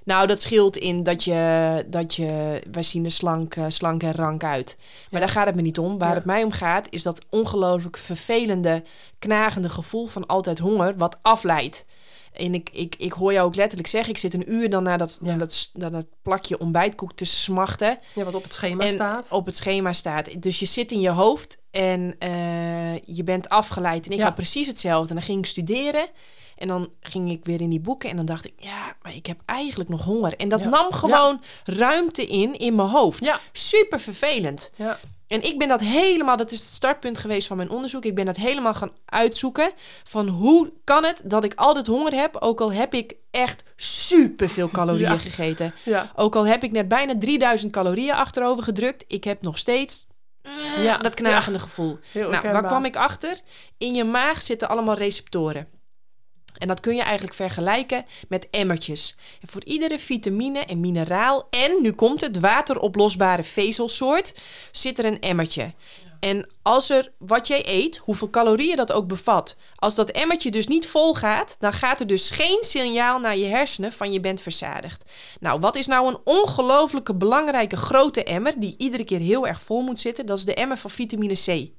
[0.04, 4.12] nou, dat scheelt in dat je, dat je wij zien er slank, uh, slank en
[4.12, 4.76] rank uit.
[4.78, 5.20] Maar ja.
[5.20, 5.98] daar gaat het me niet om.
[5.98, 6.16] Waar ja.
[6.16, 8.84] het mij om gaat, is dat ongelooflijk vervelende,
[9.20, 11.86] knagende gevoel van altijd honger, wat afleidt.
[12.34, 14.98] En ik, ik, ik hoor jou ook letterlijk zeggen, ik zit een uur dan naar
[14.98, 15.28] dat, Ja.
[15.28, 18.00] naar dat, naar dat plakje ontbijtkoek te smachten.
[18.16, 19.32] Ja, wat op het schema En staat.
[19.32, 20.42] Op het schema staat.
[20.42, 24.06] Dus je zit in je hoofd en eh, je bent afgeleid.
[24.06, 24.24] En ik Ja.
[24.24, 25.10] had precies hetzelfde.
[25.10, 26.08] En dan ging ik studeren.
[26.58, 28.10] En dan ging ik weer in die boeken.
[28.10, 30.36] En dan dacht ik, ja, maar ik heb eigenlijk nog honger.
[30.36, 30.70] En dat Ja.
[30.70, 33.26] nam gewoon ruimte in in mijn hoofd.
[33.26, 33.40] Ja.
[33.52, 34.72] Super vervelend.
[34.76, 35.00] Ja.
[35.32, 38.06] En ik ben dat helemaal, dat is het startpunt geweest van mijn onderzoek.
[38.06, 39.72] Ik ben dat helemaal gaan uitzoeken.
[40.04, 44.50] Van hoe kan het dat ik altijd honger heb, ook al heb ik echt super
[44.50, 45.18] veel calorieën Ja.
[45.18, 45.74] gegeten.
[45.84, 46.12] Ja.
[46.16, 50.08] Ook al heb ik net bijna 3000 calorieën achterover gedrukt, ik heb nog steeds
[50.42, 52.00] eh, Ja, dat knagende gevoel.
[52.12, 53.40] Heel Nou, waar kwam ik achter?
[53.78, 55.68] In je maag zitten allemaal receptoren.
[56.62, 59.16] En dat kun je eigenlijk vergelijken met emmertjes.
[59.42, 64.34] En voor iedere vitamine en mineraal en, nu komt het, wateroplosbare vezelsoort,
[64.72, 65.74] zit er een emmertje.
[66.20, 70.68] En als er wat jij eet, hoeveel calorieën dat ook bevat, als dat emmertje dus
[70.68, 74.42] niet vol gaat, dan gaat er dus geen signaal naar je hersenen van je bent
[74.42, 75.04] verzadigd.
[75.40, 79.82] Nou, wat is nou een ongelooflijke belangrijke grote emmer die iedere keer heel erg vol
[79.82, 80.26] moet zitten?
[80.26, 81.70] Dat is de emmer van vitamine C.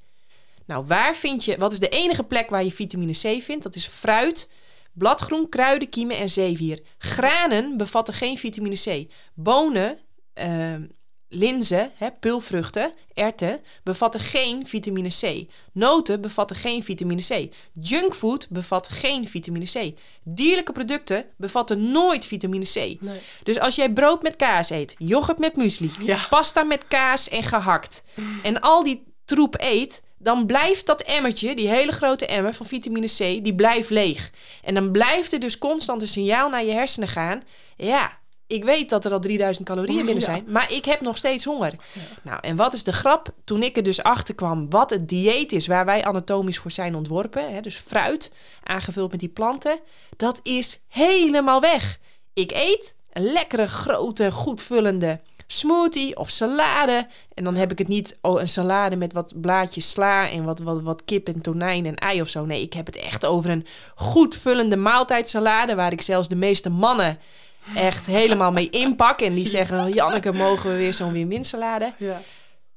[0.66, 3.62] Nou, waar vind je, wat is de enige plek waar je vitamine C vindt?
[3.62, 4.51] Dat is fruit,
[4.93, 6.80] bladgroen, kruiden, kiemen en zeewier.
[6.99, 9.07] Granen bevatten geen vitamine C.
[9.34, 9.99] Bonen,
[10.34, 10.82] ehm,
[11.28, 15.47] linzen, hè, pulvruchten, erwten bevatten geen vitamine C.
[15.72, 17.53] Noten bevatten geen vitamine C.
[17.72, 19.95] Junkfood bevat geen vitamine C.
[20.24, 22.74] Dierlijke producten bevatten nooit vitamine C.
[23.01, 23.20] Nee.
[23.43, 26.18] Dus als jij brood met kaas eet, yoghurt met muesli, Ja.
[26.30, 28.03] pasta met kaas en gehakt
[28.43, 33.07] en al die troep eet, dan blijft dat emmertje, die hele grote emmer van vitamine
[33.07, 34.31] C, die blijft leeg.
[34.62, 37.43] En dan blijft er dus constant een signaal naar je hersenen gaan.
[37.77, 40.20] Ja, ik weet dat er al 3000 calorieën binnen Ja.
[40.20, 41.73] zijn, maar ik heb nog steeds honger.
[42.23, 43.29] Nou, en wat is de grap?
[43.45, 46.95] Toen ik er dus achter kwam wat het dieet is waar wij anatomisch voor zijn
[46.95, 49.79] ontworpen, hè, dus fruit aangevuld met die planten,
[50.16, 51.99] dat is helemaal weg.
[52.35, 55.20] Ik eet een lekkere, grote, goed vullende
[55.53, 57.07] smoothie of salade.
[57.35, 60.61] En dan heb ik het niet oh, een salade met wat blaadjes sla en wat,
[60.61, 62.45] wat, wat kip en tonijn en ei of zo.
[62.45, 66.71] Nee, ik heb het echt over een goed vullende maaltijdsalade waar ik zelfs de meeste
[66.71, 67.19] mannen
[67.75, 69.21] echt helemaal mee inpak.
[69.21, 71.93] En die zeggen, Janneke, mogen we weer zo'n win-win salade?
[71.99, 72.23] Ja.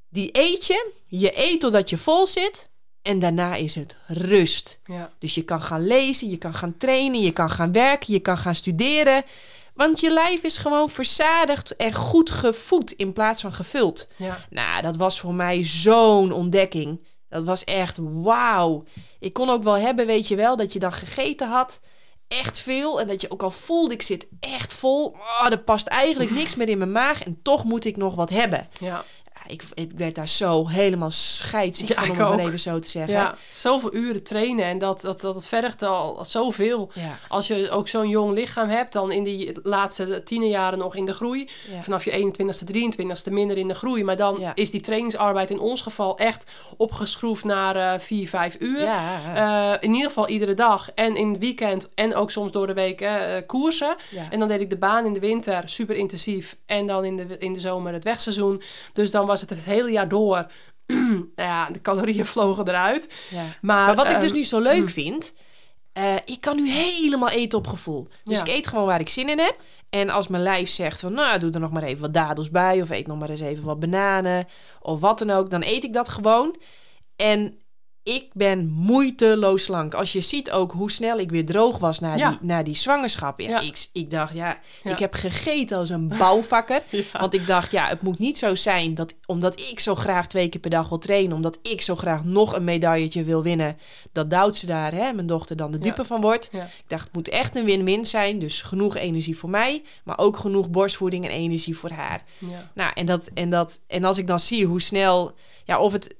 [0.09, 2.69] Die eet je, je eet totdat je vol zit
[3.01, 4.79] en daarna is het rust.
[4.85, 5.11] Ja.
[5.19, 8.37] Dus je kan gaan lezen, je kan gaan trainen, je kan gaan werken, je kan
[8.37, 9.23] gaan studeren.
[9.75, 14.07] Want je lijf is gewoon verzadigd en goed gevoed in plaats van gevuld.
[14.15, 14.37] Ja.
[14.49, 17.07] Nou, dat was voor mij zo'n ontdekking.
[17.29, 18.83] Dat was echt wauw.
[19.19, 21.79] Ik kon ook wel hebben, weet je wel, dat je dan gegeten had.
[22.27, 23.01] Echt veel.
[23.01, 25.05] En dat je ook al voelde, ik zit echt vol.
[25.05, 27.23] Oh, er past eigenlijk niks meer in mijn maag.
[27.23, 28.67] En toch moet ik nog wat hebben.
[28.79, 29.03] Ja.
[29.47, 32.87] Ik, ik werd daar zo helemaal scheidsziek Ja, van, om het maar even zo te
[32.87, 33.13] zeggen.
[33.13, 36.89] ja, zoveel uren trainen en dat, dat, dat vergt al zoveel.
[36.93, 41.05] Ja, Als je ook zo'n jong lichaam hebt, dan in die laatste tienerjaren nog in
[41.05, 41.49] de groei.
[41.71, 41.81] ja.
[41.83, 44.03] Vanaf je 21ste, 23ste minder in de groei.
[44.03, 48.83] Maar dan is die trainingsarbeid in ons geval echt opgeschroefd naar eh 4, 5 uur.
[49.35, 50.91] Eh, in ieder geval iedere dag.
[50.95, 53.95] En in het weekend en ook soms door de week eh, koersen.
[54.29, 56.55] En dan deed ik de baan in de winter super intensief.
[56.65, 58.61] En dan in de, in de zomer het wegseizoen.
[58.93, 60.45] Dus dan was het het hele jaar door.
[60.85, 63.27] nou ja, de calorieën vlogen eruit.
[63.31, 63.43] ja.
[63.61, 65.33] Maar, Maar wat ik dus ehm, nu zo leuk vind,
[65.93, 68.07] eh, ik kan nu helemaal eten op gevoel.
[68.23, 68.43] Dus Ja.
[68.43, 69.55] ik eet gewoon waar ik zin in heb.
[69.89, 72.81] En als mijn lijf zegt van, nou, doe er nog maar even wat dadels bij,
[72.81, 74.47] of eet nog maar eens even wat bananen,
[74.81, 76.55] of wat dan ook, dan eet ik dat gewoon.
[77.15, 77.59] En
[78.05, 79.93] ik ben moeiteloos slank.
[79.93, 82.29] Als je ziet ook hoe snel ik weer droog was na, Ja.
[82.29, 83.39] die, na die zwangerschap.
[83.39, 83.59] Ja, Ja.
[83.59, 86.83] Ik, ik dacht, ja, ik heb gegeten als een bouwvakker.
[87.21, 90.49] Want ik dacht, ja, het moet niet zo zijn dat omdat ik zo graag twee
[90.49, 93.77] keer per dag wil trainen, omdat ik zo graag nog een medailletje wil winnen,
[94.11, 96.49] dat Doutse daar, hè, mijn dochter, dan de dupe van wordt.
[96.53, 98.39] Ik dacht, het moet echt een win-win zijn.
[98.39, 102.23] Dus genoeg energie voor mij, maar ook genoeg borstvoeding en energie voor haar.
[102.37, 102.71] Ja.
[102.73, 105.33] Nou, en, dat, en, dat, en als ik dan zie hoe snel,
[105.63, 106.15] ja, of het,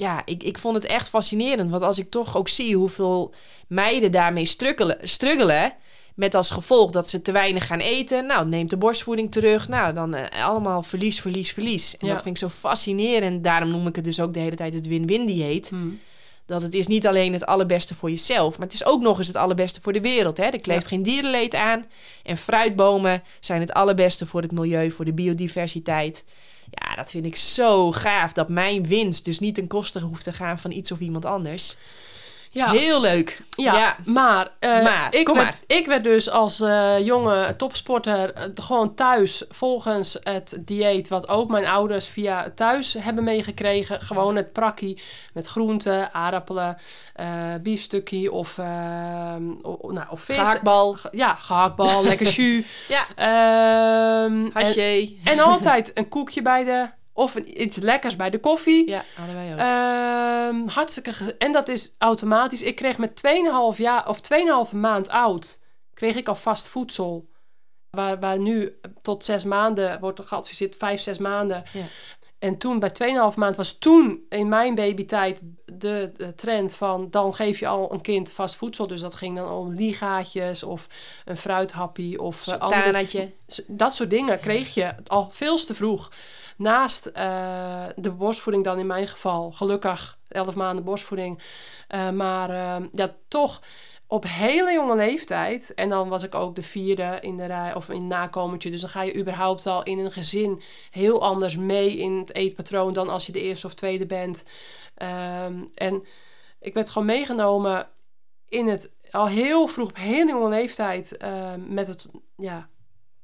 [0.00, 1.70] ja, ik, ik vond het echt fascinerend.
[1.70, 3.34] Want als ik toch ook zie hoeveel
[3.68, 5.72] meiden daarmee struggelen, struggelen
[6.14, 8.26] met als gevolg dat ze te weinig gaan eten.
[8.26, 9.68] Nou, neemt de borstvoeding terug.
[9.68, 11.96] Nou, dan eh, allemaal verlies, verlies, verlies.
[11.96, 12.12] En Ja.
[12.12, 13.44] dat vind ik zo fascinerend.
[13.44, 15.68] Daarom noem ik het dus ook de hele tijd het win-win dieet.
[15.68, 15.76] Hm.
[16.46, 19.26] Dat het is niet alleen het allerbeste voor jezelf, maar het is ook nog eens
[19.26, 20.36] het allerbeste voor de wereld.
[20.36, 20.44] Hè?
[20.44, 20.88] Er kleeft Ja.
[20.88, 21.84] geen dierenleed aan.
[22.22, 26.24] En fruitbomen zijn het allerbeste voor het milieu, voor de biodiversiteit.
[26.70, 28.32] Ja, dat vind ik zo gaaf.
[28.32, 31.76] Dat mijn winst dus niet ten koste hoeft te gaan van iets of iemand anders.
[32.52, 32.70] Ja.
[32.70, 33.40] Heel leuk.
[33.50, 33.96] Ja, Ja.
[34.04, 35.60] maar, eh, Maar, ik, kom werd, maar.
[35.78, 41.50] ik werd dus als eh, jonge topsporter eh, gewoon thuis volgens het dieet wat ook
[41.50, 44.00] mijn ouders via thuis hebben meegekregen.
[44.00, 45.02] Gewoon het prakkie
[45.34, 46.76] met groenten, aardappelen,
[47.62, 50.36] biefstukkie of, eh, o- nou, of vis.
[51.10, 52.64] Ja, gehaktbal, lekker jus.
[52.88, 53.02] Ja.
[53.16, 54.46] Ehm,
[55.24, 58.88] en altijd een koekje bij de, of een- iets lekkers bij de koffie.
[58.88, 59.58] Ja, hadden wij ook.
[59.58, 62.62] Ehm, hartstikke En dat is automatisch.
[62.62, 65.60] Ik kreeg met 2,5 jaar of 2,5 maand oud,
[65.94, 67.28] kreeg ik al vast voedsel.
[67.90, 71.62] Waar, waar nu tot zes maanden wordt er geadviseerd, vijf, zes maanden.
[71.72, 71.82] Ja.
[72.38, 77.34] En toen bij 2,5 maand was toen in mijn babytijd de, de trend van dan
[77.34, 78.86] geef je al een kind vast voedsel.
[78.86, 80.86] Dus dat ging dan om ligaatjes of
[81.24, 83.32] een fruithappie of eh, andere Sultanatje.
[83.46, 86.10] S- dat soort dingen kreeg je al veel te vroeg.
[86.60, 89.50] Naast eh, de borstvoeding dan in mijn geval.
[89.50, 91.42] Gelukkig 11 maanden borstvoeding.
[91.88, 93.62] Eh, maar eh, ja, toch
[94.06, 95.74] op hele jonge leeftijd.
[95.74, 98.70] En dan was ik ook de vierde in de rij of in het nakomertje.
[98.70, 102.92] Dus dan ga je überhaupt al in een gezin heel anders mee in het eetpatroon
[102.92, 104.44] dan als je de eerste of tweede bent.
[104.94, 106.04] Ehm, en
[106.60, 107.88] ik werd gewoon meegenomen
[108.48, 112.06] in het al heel vroeg op hele jonge leeftijd eh, met het
[112.36, 112.68] ja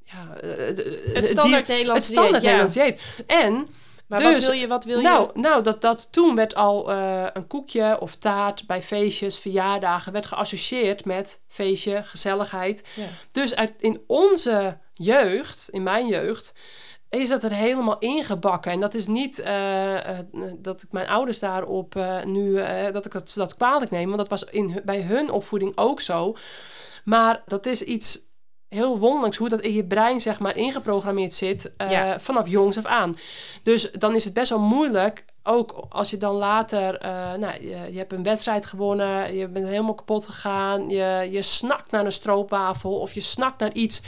[0.07, 2.83] ja eh, de- de- Het standaard het Nederlandse standaard dieet, ja.
[2.83, 3.67] Nederlands dieet en
[4.07, 5.41] Maar Dus- wat wil je, wat wil nou, je?
[5.41, 10.27] nou dat, dat toen werd al eh, een koekje of taart bij feestjes, verjaardagen, werd
[10.27, 12.85] geassocieerd met feestje, gezelligheid.
[12.95, 13.07] Ja.
[13.33, 16.55] Dus uit, in onze jeugd, in mijn jeugd,
[17.11, 18.73] is dat er helemaal ingebakken.
[18.73, 20.27] En dat is niet eh, eh,
[20.59, 24.19] dat ik mijn ouders daarop eh, nu, eh, dat ik dat, dat kwalijk neem, want
[24.19, 26.37] dat was in, bij hun opvoeding ook zo.
[27.05, 28.19] Maar dat is iets
[28.69, 32.21] heel wonderlijks hoe dat in je brein zeg maar ingeprogrammeerd zit eh, Ja.
[32.21, 33.15] vanaf jongs af aan.
[33.63, 37.93] Dus dan is het best wel moeilijk, ook als je dan later, eh, nou, je,
[37.93, 42.13] je hebt een wedstrijd gewonnen, je bent helemaal kapot gegaan, je, je snakt naar een
[42.13, 44.03] stroopwafel of je snakt naar iets.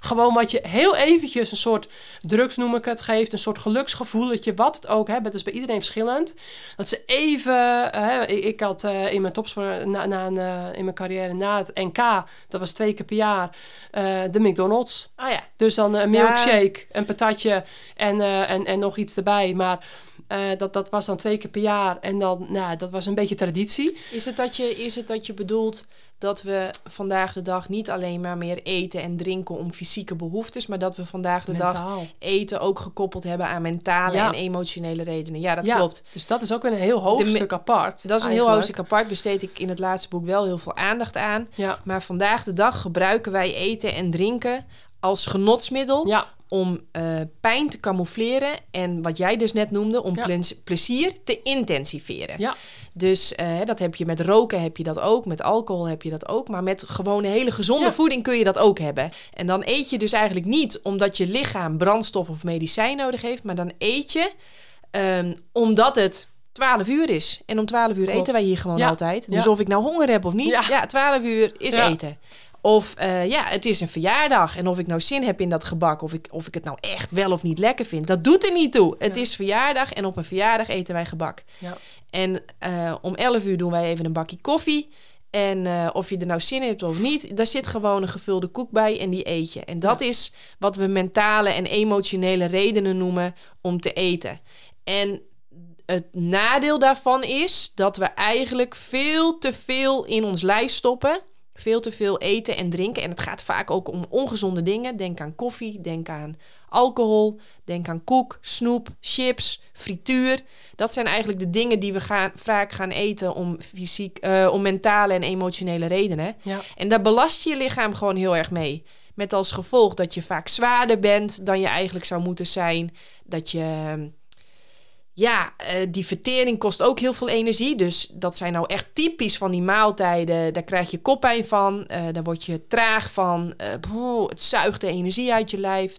[0.00, 1.88] Gewoon wat je heel eventjes een soort
[2.20, 5.24] drugs noem ik het geeft, een soort geluksgevoeletje, wat het ook hebben.
[5.24, 6.34] Dat is bij iedereen verschillend.
[6.76, 10.84] Dat ze even, eh, ik, ik had eh, in mijn topsport, na, na, een, in
[10.84, 11.96] mijn carrière na het NK,
[12.48, 13.56] dat was twee keer per jaar,
[14.30, 15.08] de McDonald's.
[15.16, 15.40] Oh ja.
[15.56, 16.22] Dus dan een Ja.
[16.22, 17.64] milkshake, een patatje
[17.96, 19.54] en, en, en nog iets erbij.
[19.54, 19.78] Maar
[20.28, 21.98] eh, dat, dat was dan twee keer per jaar.
[22.00, 23.96] En dan, nou, dat was een beetje traditie.
[24.10, 25.84] Is het, dat je, is het dat je bedoelt
[26.18, 30.66] dat we vandaag de dag niet alleen maar meer eten en drinken om fysieke behoeftes,
[30.66, 34.26] maar dat we vandaag de dag eten ook gekoppeld hebben aan mentale Ja.
[34.26, 35.40] en emotionele redenen?
[35.40, 36.02] Ja, dat Ja, klopt.
[36.12, 38.08] Dus dat is ook een heel hoofdstuk apart.
[38.08, 39.08] Dat is een heel hoofdstuk apart.
[39.08, 41.48] Besteed ik in het laatste boek wel heel veel aandacht aan.
[41.54, 44.66] Ja, Maar vandaag de dag gebruiken wij eten en drinken
[45.00, 47.02] als genotsmiddel ja, om eh,
[47.40, 50.38] pijn te camoufleren en wat jij dus net noemde, om Ja.
[50.64, 52.34] plezier te intensiveren.
[52.38, 52.56] ja.
[52.92, 56.10] Dus eh, dat heb je met roken heb je dat ook, met alcohol heb je
[56.10, 57.92] dat ook, maar met gewoon een hele gezonde Ja.
[57.92, 59.10] voeding kun je dat ook hebben.
[59.34, 63.42] En dan eet je dus eigenlijk niet omdat je lichaam brandstof of medicijn nodig heeft,
[63.42, 64.30] maar dan eet je
[64.90, 67.40] ehm, omdat het 12 uur is.
[67.46, 68.18] En om 12 uur Klopt.
[68.20, 68.88] eten wij hier gewoon Ja.
[68.88, 69.30] altijd.
[69.30, 69.50] Dus Ja.
[69.50, 70.62] of ik nou honger heb of niet, Ja.
[70.68, 71.88] ja, 12 uur is Ja.
[71.90, 72.18] eten.
[72.68, 74.56] Of eh, ja, het is een verjaardag.
[74.56, 76.76] En of ik nou zin heb in dat gebak, of ik, of ik het nou
[76.80, 78.94] echt wel of niet lekker vind, dat doet er niet toe.
[78.98, 79.20] Het Ja.
[79.22, 81.42] is verjaardag en op een verjaardag eten wij gebak.
[81.58, 81.76] Ja.
[82.10, 84.88] En eh, om 11 uur doen wij even een bakje koffie.
[85.30, 88.08] En eh, of je er nou zin in hebt of niet, daar zit gewoon een
[88.08, 89.64] gevulde koek bij en die eet je.
[89.64, 94.40] En dat is wat we mentale en emotionele redenen noemen om te eten.
[94.84, 95.20] En
[95.86, 101.20] het nadeel daarvan is dat we eigenlijk veel te veel in ons lijf stoppen.
[101.60, 103.02] Veel te veel eten en drinken.
[103.02, 104.96] En het gaat vaak ook om ongezonde dingen.
[104.96, 106.36] Denk aan koffie, denk aan
[106.68, 110.40] alcohol, denk aan koek, snoep, chips, frituur.
[110.74, 114.62] Dat zijn eigenlijk de dingen die we gaan, vaak gaan eten om, fysiek, eh, om
[114.62, 116.36] mentale en emotionele redenen.
[116.42, 116.60] ja.
[116.76, 118.84] En daar belast je je lichaam gewoon heel erg mee.
[119.14, 122.94] Met als gevolg dat je vaak zwaarder bent dan je eigenlijk zou moeten zijn.
[123.24, 124.10] Dat je.
[125.18, 127.76] Ja, eh, die vertering kost ook heel veel energie.
[127.76, 130.52] Dus dat zijn nou echt typisch van die maaltijden.
[130.52, 131.86] Daar krijg je koppijn van.
[131.86, 133.54] eh daar word je traag van.
[133.56, 135.96] eh, boe, het zuigt de energie uit je lijf.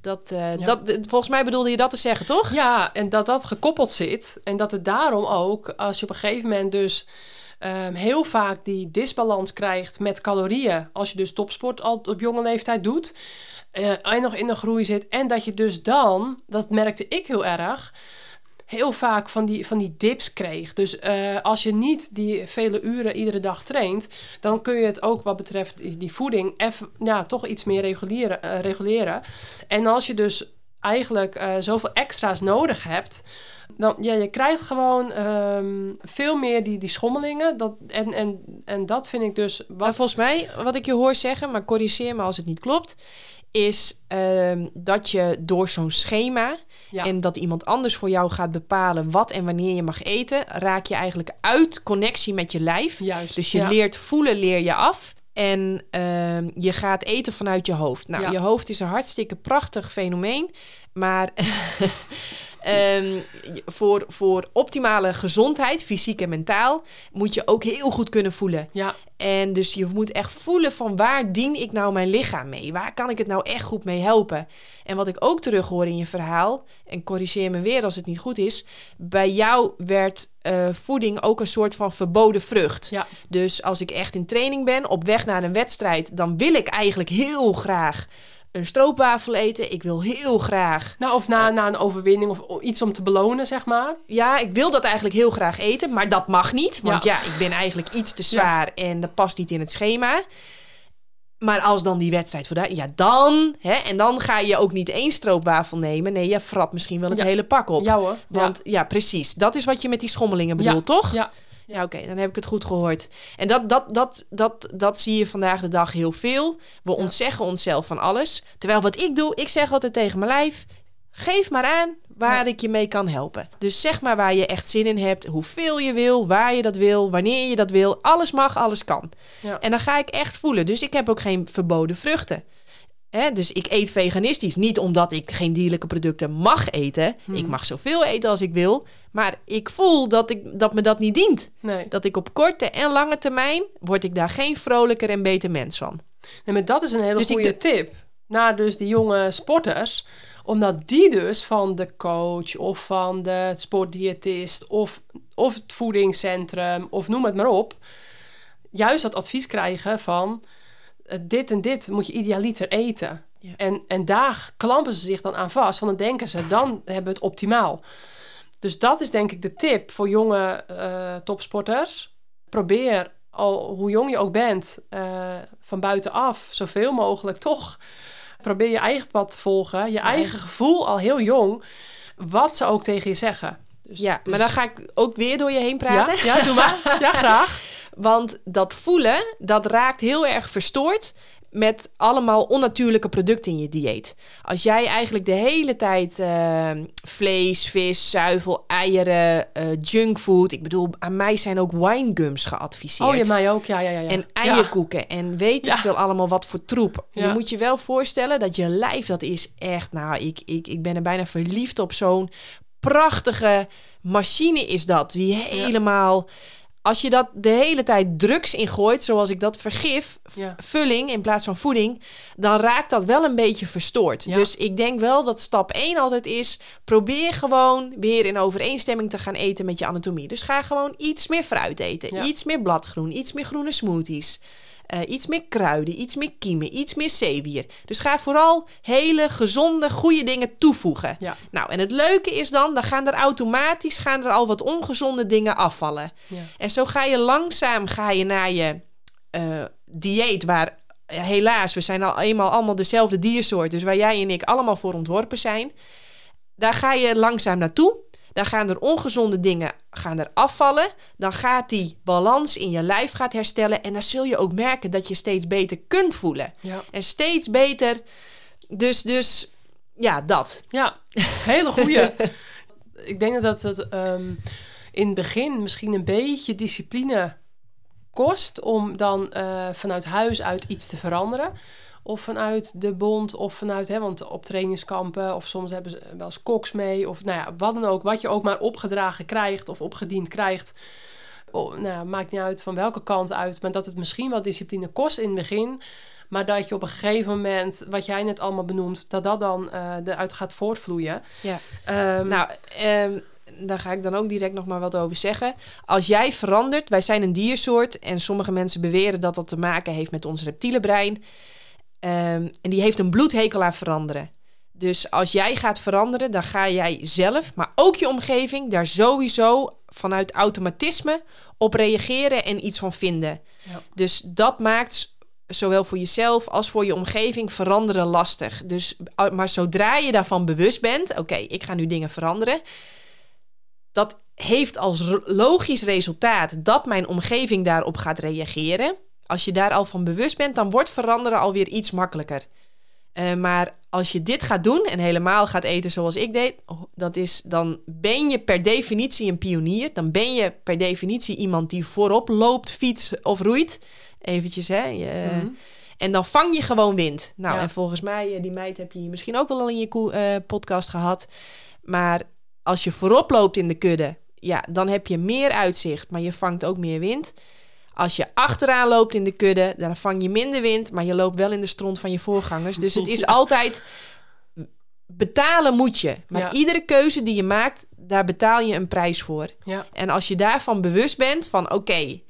[0.00, 0.64] Dat, eh, Ja.
[0.74, 2.54] dat, volgens mij bedoelde je dat te zeggen, toch?
[2.54, 4.40] Ja, en dat dat gekoppeld zit.
[4.44, 7.06] En dat het daarom ook, als je op een gegeven moment dus
[7.58, 10.88] ehm, heel vaak die disbalans krijgt met calorieën.
[10.92, 13.16] Als je dus topsport al op jonge leeftijd doet.
[13.70, 15.08] eh, en nog in de groei zit.
[15.08, 17.92] En dat je dus dan, dat merkte ik heel erg.
[18.68, 20.72] Heel vaak van die, van die dips kreeg.
[20.72, 24.08] Dus eh, als je niet die vele uren iedere dag traint,
[24.40, 27.80] dan kun je het ook wat betreft die, die voeding even, ja, toch iets meer
[27.80, 29.22] reguleren, eh, reguleren.
[29.68, 33.24] En als je dus eigenlijk uh, zoveel extra's nodig hebt.
[33.76, 37.56] Dan, ja, je krijgt gewoon um, veel meer die, die schommelingen.
[37.56, 39.64] Dat, en, en, en dat vind ik dus.
[39.68, 39.78] Wat...
[39.78, 42.96] Nou, volgens mij, wat ik je hoor zeggen, maar corrigeer me als het niet klopt,
[43.50, 46.56] is um, dat je door zo'n schema.
[46.90, 47.04] Ja.
[47.04, 50.86] En dat iemand anders voor jou gaat bepalen wat en wanneer je mag eten, raak
[50.86, 52.98] je eigenlijk uit connectie met je lijf.
[52.98, 53.68] Juist, dus je ja.
[53.68, 55.14] leert voelen, leer je af.
[55.32, 58.08] En uh, je gaat eten vanuit je hoofd.
[58.08, 58.30] Nou, Ja.
[58.30, 60.50] je hoofd is een hartstikke prachtig fenomeen.
[60.92, 61.30] Maar
[62.60, 63.20] ehm,
[63.66, 66.82] voor, voor optimale gezondheid, fysiek en mentaal,
[67.12, 68.68] moet je ook heel goed kunnen voelen.
[68.72, 72.72] Ja, En dus je moet echt voelen van waar dien ik nou mijn lichaam mee?
[72.72, 74.48] Waar kan ik het nou echt goed mee helpen?
[74.84, 78.06] En wat ik ook terug hoor in je verhaal, en corrigeer me weer als het
[78.06, 78.64] niet goed is,
[78.96, 82.88] bij jou werd eh, voeding ook een soort van verboden vrucht.
[82.90, 86.54] ja, Dus als ik echt in training ben, op weg naar een wedstrijd, dan wil
[86.54, 88.06] ik eigenlijk heel graag
[88.58, 89.72] een stroopwafel eten.
[89.72, 93.46] Ik wil heel graag, nou of na, na een overwinning of iets om te belonen,
[93.46, 93.94] zeg maar.
[94.06, 96.80] ja, ik wil dat eigenlijk heel graag eten, maar dat mag niet.
[96.82, 97.12] Want Ja.
[97.22, 100.22] ja, ik ben eigenlijk iets te zwaar en dat past niet in het schema.
[101.38, 104.88] Maar als dan die wedstrijd voorbij, ja dan, hè, en dan ga je ook niet
[104.88, 106.12] één stroopwafel nemen.
[106.12, 107.24] Nee, je frapt misschien wel het Ja.
[107.24, 107.84] hele pak op.
[107.84, 108.16] Ja hoor.
[108.28, 108.84] Want ja.
[108.84, 109.34] precies.
[109.34, 110.64] Dat is wat je met die schommelingen Ja.
[110.64, 111.12] bedoelt, toch?
[111.12, 111.30] Ja.
[111.70, 113.08] Ja, oké, dan heb ik het goed gehoord.
[113.36, 116.56] En dat, dat, dat, dat, dat zie je vandaag de dag heel veel.
[116.82, 118.42] We ontzeggen onszelf van alles.
[118.58, 120.66] Terwijl wat ik doe, ik zeg altijd tegen mijn lijf...
[121.10, 123.48] geef maar aan waar ik je mee kan helpen.
[123.58, 126.76] Dus zeg maar waar je echt zin in hebt, hoeveel je wil, waar je dat
[126.76, 128.02] wil, wanneer je dat wil.
[128.02, 129.10] Alles mag, alles kan.
[129.40, 129.60] Ja.
[129.60, 130.66] En dan ga ik echt voelen.
[130.66, 132.44] Dus ik heb ook geen verboden vruchten.
[133.10, 134.56] Hè, dus ik eet veganistisch.
[134.56, 137.16] Niet omdat ik geen dierlijke producten mag eten.
[137.24, 137.34] Hmm.
[137.34, 138.86] Ik mag zoveel eten als ik wil.
[139.12, 141.50] Maar ik voel dat, ik, dat me dat niet dient.
[141.60, 141.88] Nee.
[141.88, 143.62] Dat ik op korte en lange termijn...
[143.80, 146.00] word ik daar geen vrolijker en beter mens van.
[146.44, 147.92] nee, maar dat is een hele Dus goede tip.
[148.26, 150.06] Naar dus die jonge sporters.
[150.44, 155.02] Omdat die dus van de coach of van de sportdiëtist of,
[155.34, 157.76] of het voedingscentrum of noem het maar op.
[158.70, 160.42] Juist dat advies krijgen van
[161.20, 163.24] dit en dit moet je idealiter eten.
[163.40, 163.52] Ja.
[163.56, 165.80] En, en daar klampen ze zich dan aan vast.
[165.80, 167.80] Want dan denken ze, dan hebben we het optimaal.
[168.58, 172.16] Dus dat is denk ik de tip voor jonge eh, topsporters.
[172.48, 177.78] Probeer al hoe jong je ook bent, eh, van buitenaf zoveel mogelijk toch.
[178.40, 181.62] Probeer je eigen pad te volgen, je eigen gevoel al heel jong,
[182.16, 183.58] wat ze ook tegen je zeggen.
[183.82, 186.24] Dus, Ja, dus- maar dan ga ik ook weer door je heen ja, praten.
[186.26, 186.76] ja, doe maar.
[187.00, 187.62] Ja, graag.
[187.98, 191.12] Want dat voelen, dat raakt heel erg verstoord
[191.50, 194.16] met allemaal onnatuurlijke producten in je dieet.
[194.42, 196.70] Als jij eigenlijk de hele tijd eh,
[197.04, 200.52] vlees, vis, zuivel, eieren, eh, junkfood...
[200.52, 203.10] Ik bedoel, aan mij zijn ook winegums geadviseerd.
[203.10, 203.64] Oh, je mij ook.
[203.64, 204.00] Ja, ja, ja.
[204.00, 204.08] ja.
[204.08, 205.72] En eierkoeken en weet Ja.
[205.74, 207.06] ik veel allemaal wat voor troep.
[207.10, 207.32] Je Ja.
[207.32, 209.92] moet je wel voorstellen dat je lijf, dat is echt...
[209.92, 212.30] Nou, ik, ik, ik ben er bijna verliefd op zo'n
[212.80, 213.66] prachtige
[214.02, 215.12] machine is dat.
[215.12, 216.28] Die helemaal...
[216.88, 220.54] Als je dat de hele tijd drugs ingooit, zoals ik dat vergif, Ja.
[220.62, 222.00] vulling in plaats van voeding,
[222.36, 224.24] dan raakt dat wel een beetje verstoord.
[224.24, 224.34] Ja.
[224.34, 229.18] Dus ik denk wel dat stap 1 altijd is: probeer gewoon weer in overeenstemming te
[229.18, 230.28] gaan eten met je anatomie.
[230.28, 232.24] Dus ga gewoon iets meer fruit eten, Ja.
[232.24, 234.40] iets meer bladgroen, iets meer groene smoothies.
[234.88, 237.66] Eh, iets meer kruiden, iets meer kiemen, iets meer zeewier.
[237.84, 241.16] Dus ga vooral hele gezonde, goede dingen toevoegen.
[241.18, 241.36] Ja.
[241.50, 245.26] Nou, en het leuke is dan, dan gaan er automatisch gaan er al wat ongezonde
[245.26, 246.12] dingen afvallen.
[246.26, 246.42] Ja.
[246.58, 248.80] En zo ga je langzaam ga je naar je
[249.30, 250.76] eh, dieet waar
[251.06, 254.76] eh, helaas, we zijn al eenmaal allemaal dezelfde diersoort, dus waar jij en ik allemaal
[254.76, 255.72] voor ontworpen zijn.
[256.56, 257.96] Daar ga je langzaam naartoe.
[258.38, 260.90] Dan gaan er ongezonde dingen gaan er afvallen.
[261.16, 263.82] Dan gaat die balans in je lijf gaat herstellen.
[263.82, 266.52] En dan zul je ook merken dat je steeds beter kunt voelen.
[266.60, 266.84] Ja.
[266.90, 268.00] En steeds beter.
[268.68, 269.50] Dus, dus
[269.94, 270.62] ja, dat.
[270.68, 270.96] Ja,
[271.44, 272.10] hele goeie.
[273.12, 274.34] ik denk dat het ehm,
[274.92, 277.36] in het begin misschien een beetje discipline
[278.12, 281.52] kost om dan eh, vanuit huis uit iets te veranderen.
[282.08, 286.26] Of vanuit de bond, of vanuit, hè, want op trainingskampen, of soms hebben ze wel
[286.26, 289.68] eens koks mee, of nou ja, wat dan ook, wat je ook maar opgedragen krijgt
[289.68, 290.72] of opgediend krijgt.
[291.50, 294.42] Oh, nou, ja, maakt niet uit van welke kant uit, maar dat het misschien wel
[294.42, 295.82] discipline kost in het begin.
[296.28, 299.70] Maar dat je op een gegeven moment, wat jij net allemaal benoemt, dat dat dan
[299.70, 301.22] eh, eruit gaat voortvloeien.
[301.40, 301.58] Ja.
[301.84, 302.48] Ehm, Nou,
[302.78, 303.18] ehm,
[303.58, 305.54] daar ga ik dan ook direct nog maar wat over zeggen.
[305.84, 309.92] Als jij verandert, wij zijn een diersoort en sommige mensen beweren dat dat te maken
[309.92, 311.22] heeft met ons reptiele brein.
[312.00, 314.30] Ehm, en die heeft een bloedhekel aan veranderen.
[314.72, 319.78] Dus als jij gaat veranderen, dan ga jij zelf, maar ook je omgeving, daar sowieso
[319.86, 321.22] vanuit automatisme
[321.56, 323.40] op reageren en iets van vinden.
[323.64, 323.82] Ja.
[323.94, 328.62] Dus dat maakt zowel voor jezelf als voor je omgeving veranderen lastig.
[328.64, 328.96] Dus,
[329.32, 332.60] maar zodra je daarvan bewust bent, oké, ik ga nu dingen veranderen,
[333.92, 338.96] dat heeft als logisch resultaat dat mijn omgeving daarop gaat reageren.
[339.28, 342.46] Als je daar al van bewust bent, dan wordt veranderen alweer iets makkelijker.
[343.14, 346.82] Uh, maar als je dit gaat doen en helemaal gaat eten zoals ik deed, oh,
[346.94, 349.90] dat is, dan ben je per definitie een pionier.
[349.92, 353.80] Dan ben je per definitie iemand die voorop loopt, fiets of roeit.
[354.20, 354.84] Eventjes, hè.
[354.84, 355.46] Je, mhm.
[355.98, 357.32] En dan vang je gewoon wind.
[357.36, 360.10] Nou, en volgens mij, eh, die meid heb je misschien ook wel al in je
[360.14, 361.26] uh, podcast gehad.
[361.82, 362.22] Maar
[362.62, 366.32] als je voorop loopt in de kudde, ja, dan heb je meer uitzicht, maar je
[366.32, 367.34] vangt ook meer wind.
[367.98, 371.36] Als je achteraan loopt in de kudde, dan vang je minder wind, maar je loopt
[371.36, 372.76] wel in de stront van je voorgangers.
[372.76, 373.82] Dus het is altijd
[375.06, 376.16] betalen moet je.
[376.28, 379.48] Maar iedere keuze die je maakt, daar betaal je een prijs voor.
[379.64, 379.86] Ja.
[379.92, 382.20] En als je daarvan bewust bent van oké,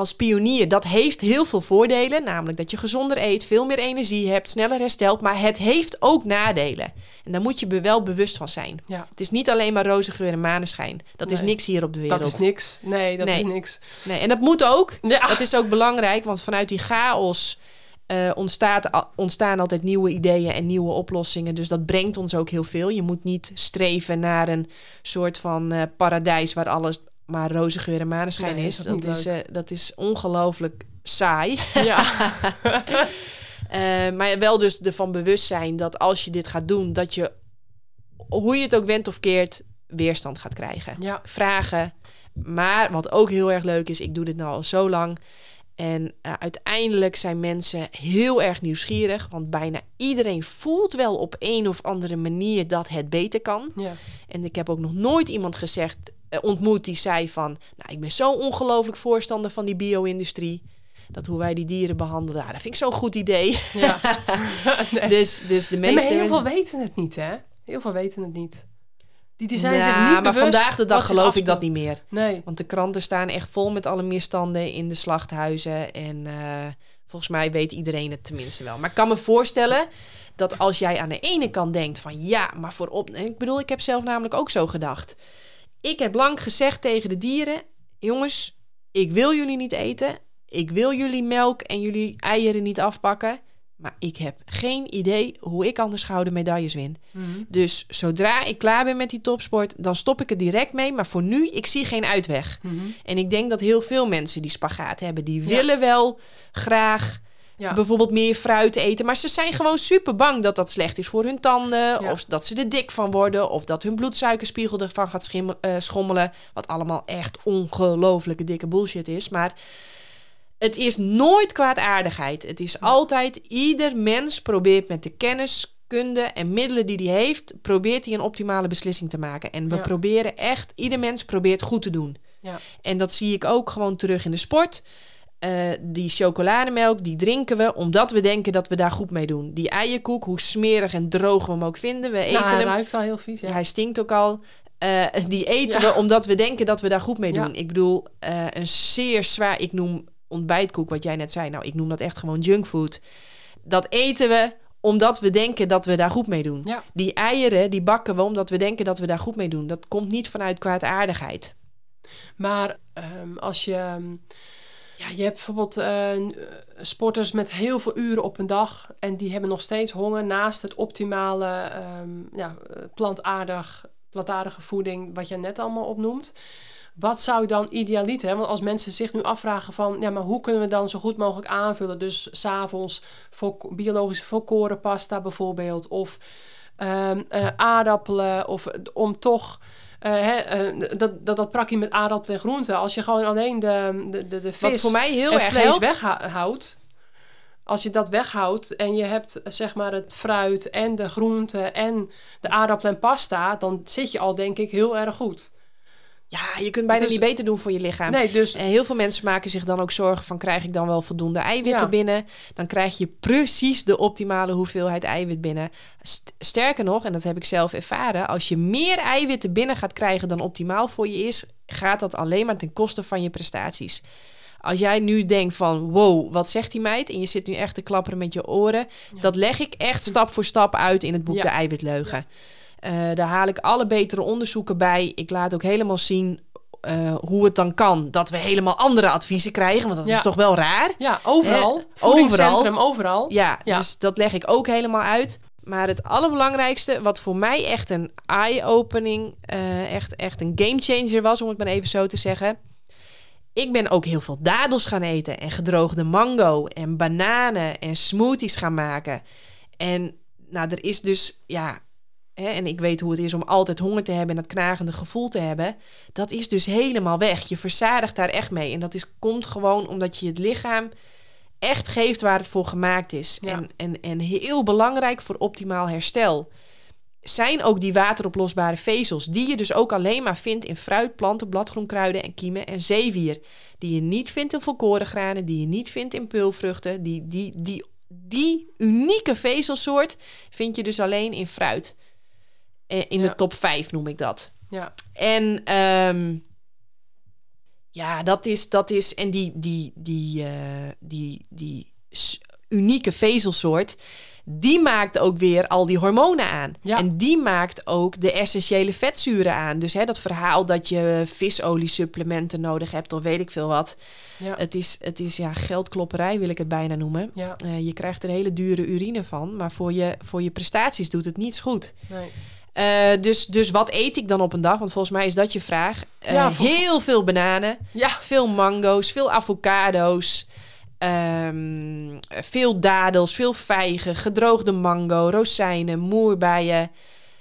[0.00, 2.24] als pionier, dat heeft heel veel voordelen.
[2.24, 5.20] Namelijk dat je gezonder eet, veel meer energie hebt, sneller herstelt.
[5.20, 6.92] Maar het heeft ook nadelen.
[7.24, 8.80] En daar moet je wel bewust van zijn.
[8.86, 9.06] Ja.
[9.10, 11.00] Het is niet alleen maar roze geur en maneschijn.
[11.16, 12.22] Dat is niks hier op de wereld.
[12.22, 12.78] Dat is niks.
[12.82, 13.80] Nee, dat is niks.
[14.04, 14.92] Nee, en dat moet ook.
[15.02, 15.26] Ja.
[15.26, 17.58] Dat is ook belangrijk, want vanuit die chaos...
[18.12, 21.54] Uh, ontstaat, ontstaan altijd nieuwe ideeën en nieuwe oplossingen.
[21.54, 22.88] Dus dat brengt ons ook heel veel.
[22.88, 24.70] Je moet niet streven naar een
[25.02, 28.76] soort van uh, paradijs waar alles maar roze geur en maneschijn is.
[28.76, 31.58] Dat, is, uh, dat is ongelooflijk saai.
[31.74, 32.32] Ja.
[33.72, 37.32] uh, maar wel dus ervan bewust zijn dat als je dit gaat doen, dat je,
[38.28, 40.96] hoe je het ook went of keert, weerstand gaat krijgen.
[40.98, 41.20] Ja.
[41.24, 41.92] Vragen.
[42.32, 45.18] Maar wat ook heel erg leuk is, ik doe dit nou al zo lang.
[45.74, 51.68] En uh, uiteindelijk zijn mensen heel erg nieuwsgierig, want bijna iedereen voelt wel op een
[51.68, 53.72] of andere manier dat het beter kan.
[53.76, 53.92] Ja.
[54.28, 55.98] En ik heb ook nog nooit iemand gezegd,
[56.40, 60.62] ontmoet die zei van, nou ik ben zo ongelooflijk voorstander van die bio-industrie.
[61.08, 63.58] Dat hoe wij die dieren behandelen, nou, dat vind ik zo'n goed idee.
[63.72, 64.00] Ja.
[64.90, 65.08] nee.
[65.08, 65.96] dus, dus de meeste...
[65.96, 67.36] Nee, maar heel veel weten het niet, hè?
[67.64, 68.66] Heel veel weten het niet.
[69.40, 72.02] Die, die zijn ja, zich niet maar vandaag de dag geloof ik dat niet meer.
[72.08, 72.42] Nee.
[72.44, 75.92] Want de kranten staan echt vol met alle misstanden in de slachthuizen.
[75.92, 76.66] En uh,
[77.06, 78.78] volgens mij weet iedereen het tenminste wel.
[78.78, 79.86] Maar ik kan me voorstellen
[80.36, 83.10] dat als jij aan de ene kant denkt van ja, maar voorop.
[83.10, 85.16] Ik bedoel, ik heb zelf namelijk ook zo gedacht.
[85.80, 87.62] Ik heb lang gezegd tegen de dieren:
[87.98, 88.58] jongens,
[88.90, 90.18] ik wil jullie niet eten.
[90.48, 93.40] Ik wil jullie melk en jullie eieren niet afpakken.
[93.80, 96.96] Maar ik heb geen idee hoe ik anders gouden medailles win.
[97.10, 97.42] Mhm.
[97.48, 100.92] Dus zodra ik klaar ben met die topsport, dan stop ik er direct mee.
[100.92, 102.58] Maar voor nu, ik zie geen uitweg.
[102.62, 102.74] Mhm.
[103.04, 106.20] En ik denk dat heel veel mensen die spagaat hebben, die willen wel
[106.52, 107.20] graag
[107.60, 109.06] bijvoorbeeld meer fruit eten.
[109.06, 112.10] Maar ze zijn gewoon super bang dat dat slecht is voor hun tanden.
[112.10, 113.50] Of dat ze er dik van worden.
[113.50, 116.32] Of dat hun bloedsuikerspiegel ervan gaat uh, schommelen.
[116.54, 119.28] Wat allemaal echt ongelooflijke dikke bullshit is.
[119.28, 119.54] Maar
[120.58, 122.42] het is nooit kwaadaardigheid.
[122.42, 127.54] Het is altijd, ieder mens probeert met de kennis, kunde en middelen die hij heeft,
[127.62, 129.52] probeert hij een optimale beslissing te maken.
[129.52, 132.16] En we proberen echt, ieder mens probeert goed te doen.
[132.40, 132.60] Ja.
[132.82, 134.82] En dat zie ik ook gewoon terug in de sport.
[135.44, 139.52] Uh, die chocolademelk, die drinken we omdat we denken dat we daar goed mee doen.
[139.54, 142.66] Die eierkoek, hoe smerig en droog we hem ook vinden, we eten nou, hij hem.
[142.66, 143.52] Hij ruikt al heel vies, ja.
[143.52, 144.40] Hij stinkt ook al.
[144.84, 147.54] Uh, die eten we omdat we denken dat we daar goed mee doen.
[147.54, 151.50] Ik bedoel, uh, een zeer zwaar, ik noem ontbijtkoek, wat jij net zei.
[151.50, 153.00] Nou, ik noem dat echt gewoon junkfood.
[153.62, 156.60] Dat eten we omdat we denken dat we daar goed mee doen.
[156.64, 156.82] Ja.
[156.92, 159.66] Die eieren, die bakken we omdat we denken dat we daar goed mee doen.
[159.66, 161.54] Dat komt niet vanuit kwaadaardigheid.
[162.36, 162.76] Maar
[163.22, 163.96] um, als je...
[165.00, 166.28] Ja, je hebt bijvoorbeeld uh,
[166.80, 168.92] sporters met heel veel uren op een dag...
[168.98, 172.56] en die hebben nog steeds honger naast het optimale um, ja,
[172.94, 175.14] plantaardig, plantaardige voeding...
[175.14, 176.34] wat je net allemaal opnoemt
[176.94, 178.36] wat zou dan idealiter?
[178.36, 181.16] Want als mensen zich nu afvragen van, ja, maar hoe kunnen we dan zo goed
[181.16, 181.98] mogelijk aanvullen?
[181.98, 183.02] Dus s'avonds
[183.70, 186.18] biologische volkoren pasta bijvoorbeeld, of
[186.78, 187.18] uh,
[187.56, 189.60] aardappelen, of om toch...
[190.06, 192.76] Uh, hè, uh, dat, dat, dat prakje met aardappelen en groenten.
[192.76, 195.52] Als je gewoon alleen de, de, de, de vis Wat voor mij heel en erg
[195.52, 196.80] vlees weghoudt.
[197.64, 202.10] Als je dat weghoudt en je hebt zeg maar het fruit en de groenten en
[202.40, 205.52] de aardappelen en pasta, dan zit je al denk ik heel erg goed.
[206.30, 208.10] Ja, je kunt bijna dus, niet beter doen voor je lichaam.
[208.10, 208.54] Nee, dus...
[208.54, 210.38] En heel veel mensen maken zich dan ook zorgen van...
[210.38, 212.26] krijg ik dan wel voldoende eiwitten binnen?
[212.54, 215.70] Dan krijg je precies de optimale hoeveelheid eiwit binnen.
[216.38, 218.28] Sterker nog, en dat heb ik zelf ervaren...
[218.28, 221.44] als je meer eiwitten binnen gaat krijgen dan optimaal voor je is...
[221.66, 224.02] gaat dat alleen maar ten koste van je prestaties.
[224.60, 227.10] Als jij nu denkt van, wow, wat zegt die meid?
[227.10, 228.86] En je zit nu echt te klapperen met je oren.
[229.20, 232.26] Dat leg ik echt stap voor stap uit in het boek De Eiwitleugen.
[232.86, 235.12] Uh, daar haal ik alle betere onderzoeken bij.
[235.14, 236.40] Ik laat ook helemaal zien
[236.80, 239.84] eh, hoe het dan kan dat we helemaal andere adviezen krijgen.
[239.84, 240.16] Want dat Ja.
[240.16, 240.90] is toch wel raar.
[240.98, 241.76] Ja, overal.
[241.76, 241.82] Hè?
[241.94, 243.32] Voedingscentrum, overal.
[243.32, 243.76] Ja, Ja.
[243.76, 245.40] dus dat leg ik ook helemaal uit.
[245.62, 251.42] Maar het allerbelangrijkste, wat voor mij echt een eye-opening, eh, echt, echt een gamechanger was,
[251.42, 252.58] om het maar even zo te zeggen.
[253.52, 258.56] Ik ben ook heel veel dadels gaan eten en gedroogde mango en bananen en smoothies
[258.56, 259.22] gaan maken.
[259.76, 260.16] En
[260.50, 261.78] nou, er is dus, ja,
[262.40, 264.92] hè, en ik weet hoe het is om altijd honger te hebben en dat knagende
[264.92, 265.76] gevoel te hebben.
[266.12, 267.48] Dat is dus helemaal weg.
[267.48, 268.72] Je verzadigt daar echt mee.
[268.72, 270.88] En dat is, komt gewoon omdat je het lichaam
[271.58, 273.38] echt geeft waar het voor gemaakt is.
[273.40, 273.50] Ja.
[273.52, 276.50] En, en, en heel belangrijk voor optimaal herstel
[277.20, 281.48] zijn ook die wateroplosbare vezels, die je dus ook alleen maar vindt in fruit, planten,
[281.48, 283.38] bladgroenkruiden en kiemen en zeewier.
[283.78, 287.02] Die je niet vindt in volkoren granen, die je niet vindt in peulvruchten.
[287.02, 290.16] Die, die, die, die unieke vezelsoort
[290.50, 291.96] vind je dus alleen in fruit.
[292.90, 293.28] Eh, In Ja.
[293.28, 294.50] de top 5 noem ik dat.
[294.68, 294.92] Ja.
[295.12, 296.36] En ehm,
[297.90, 299.14] ja, dat is, dat is.
[299.14, 300.50] En die, die, die, eh,
[300.98, 301.92] die, die
[302.68, 303.96] unieke vezelsoort.
[304.44, 306.72] Die maakt ook weer al die hormonen aan.
[306.82, 306.98] Ja.
[306.98, 309.78] En die maakt ook de essentiële vetzuren aan.
[309.78, 313.96] Dus hè, dat verhaal dat je visoliesupplementen nodig hebt, of weet ik veel wat.
[314.38, 314.54] Ja.
[314.56, 317.30] Het is, het is ja, geldklopperij, wil ik het bijna noemen.
[317.34, 317.56] ja.
[317.56, 321.24] Eh, je krijgt er hele dure urine van, maar voor je, voor je prestaties doet
[321.24, 321.94] het niets goed.
[322.08, 322.30] Nee.
[322.72, 324.78] Eh, dus, dus wat eet ik dan op een dag?
[324.78, 326.02] Want volgens mij is dat je vraag.
[326.18, 328.08] Eh, Ja, voor- heel veel bananen, Ja.
[328.08, 330.46] veel mango's, veel avocado's,
[330.98, 336.90] ehm, veel dadels, veel vijgen, gedroogde mango, rozijnen, moerbeien.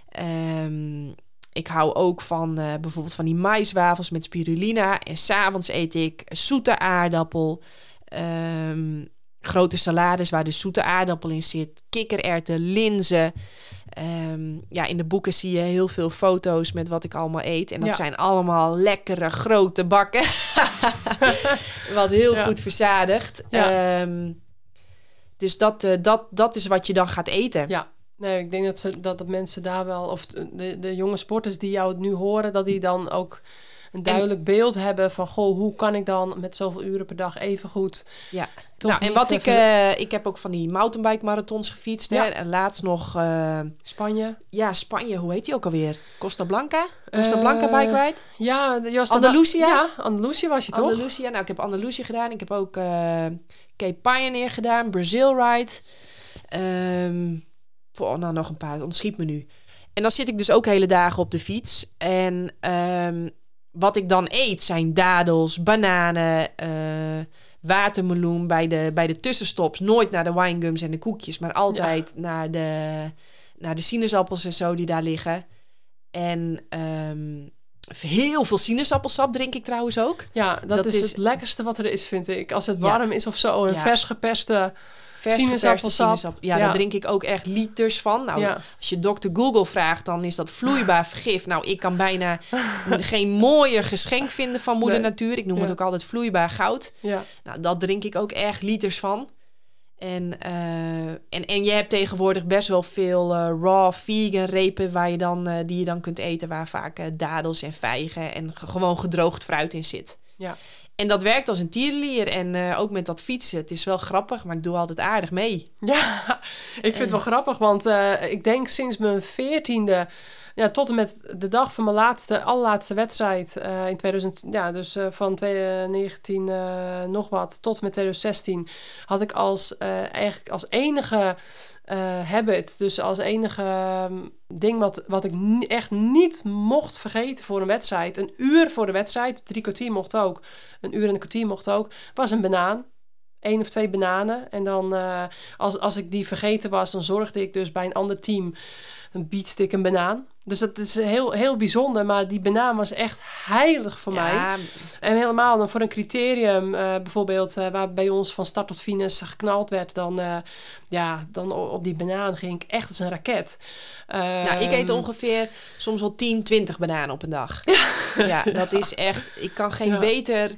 [0.09, 1.07] Ehm,
[1.53, 4.99] ik hou ook van eh, bijvoorbeeld van die maiswafels met spirulina.
[4.99, 7.61] En s'avonds eet ik zoete aardappel.
[8.09, 9.05] ehm,
[9.41, 11.83] grote salades waar dus zoete aardappel in zit.
[11.89, 13.33] Kikkererwten, linzen.
[13.99, 17.71] Ehm, ja, in de boeken zie je heel veel foto's met wat ik allemaal eet.
[17.71, 17.95] En dat Ja.
[17.95, 20.23] zijn allemaal lekkere grote bakken.
[21.93, 22.45] wat heel Ja.
[22.45, 23.43] goed verzadigd.
[23.49, 23.99] Ja.
[24.01, 24.31] Ehm,
[25.37, 27.67] dus dat, eh, dat, dat is wat je dan gaat eten.
[27.67, 27.87] Ja.
[28.17, 31.57] Nee, ik denk dat, ze, dat, dat mensen daar wel, of de, de jonge sporters
[31.57, 33.41] die jou nu horen, dat die dan ook
[33.91, 37.37] een duidelijk beeld hebben van, goh, hoe kan ik dan met zoveel uren per dag
[37.37, 38.49] even goed Ja.
[38.79, 42.11] Toch nou, en wat ik, eh, ik heb ook van die mountainbike marathons gefietst.
[42.11, 42.23] Ja.
[42.23, 42.29] Hè?
[42.29, 44.35] En laatst nog, eh, Spanje.
[44.49, 45.97] ja, Spanje, hoe heet die ook alweer?
[46.19, 46.87] Costa Blanca?
[47.11, 48.15] Costa Eh, Blanca bike ride?
[48.37, 49.67] Ja, was Andalusia?
[49.67, 50.91] Ja, Andalusia was je toch?
[50.91, 51.29] Andalusia.
[51.29, 52.31] Nou, ik heb Andalusia gedaan.
[52.31, 52.71] Ik heb ook
[53.75, 54.89] Cape Pioneer gedaan.
[54.89, 55.71] Brazil Ride.
[57.91, 58.81] Poh, nou, nog een paar.
[58.81, 59.47] Ontschiet me nu.
[59.93, 61.93] En dan zit ik dus ook hele dagen op de fiets.
[61.97, 63.29] En ehm,
[63.71, 66.47] wat ik dan eet zijn dadels, bananen,
[67.61, 69.79] watermeloen bij de, bij de tussenstops.
[69.79, 73.03] Nooit naar de winegums en de koekjes, maar altijd naar, de,
[73.57, 75.45] naar de sinaasappels en zo die daar liggen.
[76.11, 77.47] En ehm,
[77.97, 80.25] heel veel sinaasappelsap drink ik trouwens ook.
[80.31, 82.51] Ja, dat, Dat is, is- het lekkerste wat er is, vind ik.
[82.51, 82.83] Als het Ja.
[82.83, 83.79] warm is of zo, een Ja.
[83.81, 84.73] vers geperste...
[85.19, 85.91] Vers Sinaasappelsap.
[85.91, 86.63] sinaasappel- Ja, Ja.
[86.65, 88.25] daar drink ik ook echt liters van.
[88.25, 88.53] Nou, ja.
[88.77, 91.45] als je dokter Google vraagt, dan is dat vloeibaar vergif.
[91.47, 92.39] Nou, ik kan bijna
[92.99, 95.09] geen mooier geschenk vinden van moeder Nee.
[95.09, 95.37] natuur.
[95.37, 95.61] Ik noem Ja.
[95.61, 96.93] het ook altijd vloeibaar goud.
[96.99, 97.23] Ja.
[97.43, 99.29] Nou, dat drink ik ook echt liters van.
[99.97, 100.51] En, eh,
[101.09, 105.47] en, en je hebt tegenwoordig best wel veel eh, raw vegan repen waar je dan,
[105.47, 109.43] eh, die je dan kunt eten, waar vaak dadels en vijgen en ge- gewoon gedroogd
[109.43, 110.17] fruit in zit.
[110.37, 110.57] Ja.
[110.99, 112.27] En dat werkt als een tierenlier.
[112.27, 113.57] En eh, ook met dat fietsen.
[113.57, 115.71] Het is wel grappig, maar ik doe altijd aardig mee.
[115.79, 116.39] Ja,
[116.81, 120.07] ik vind het wel grappig, want eh, ik denk sinds mijn veertiende,
[120.55, 124.71] ja, tot en met de dag van mijn laatste, allerlaatste wedstrijd eh, in 2000, ja,
[124.71, 128.67] dus eh, van 2019 eh, nog wat tot en met 2016,
[129.05, 131.35] had ik als eh, eigenlijk als enige
[131.89, 135.33] eh, habit, dus als enige ehm, ding wat, wat ik
[135.67, 140.17] echt niet mocht vergeten voor een wedstrijd, een uur voor de wedstrijd, drie kwartier mocht
[140.17, 140.41] ook,
[140.81, 142.85] een uur en een kwartier mocht ook, was een banaan.
[143.39, 144.51] Eén of twee bananen.
[144.51, 145.23] En dan, eh,
[145.57, 148.53] als, als ik die vergeten was, dan zorgde ik dus bij een ander team
[149.11, 150.27] een bietstick een banaan.
[150.49, 152.05] Dus dat is heel, heel bijzonder.
[152.05, 154.57] Maar die banaan was echt heilig voor mij.
[154.99, 158.81] En helemaal dan voor een criterium, eh, bijvoorbeeld eh, waar bij ons van start tot
[158.81, 160.37] finish geknald werd, dan, eh,
[160.87, 163.57] ja, dan op die banaan ging ik echt als een raket.
[164.07, 167.59] Nou, ik eet Ehm, ongeveer soms wel 10, 20 bananen op een dag.
[168.17, 169.31] Ja, dat is echt...
[169.35, 169.99] Ik kan geen Ja.
[169.99, 170.51] beter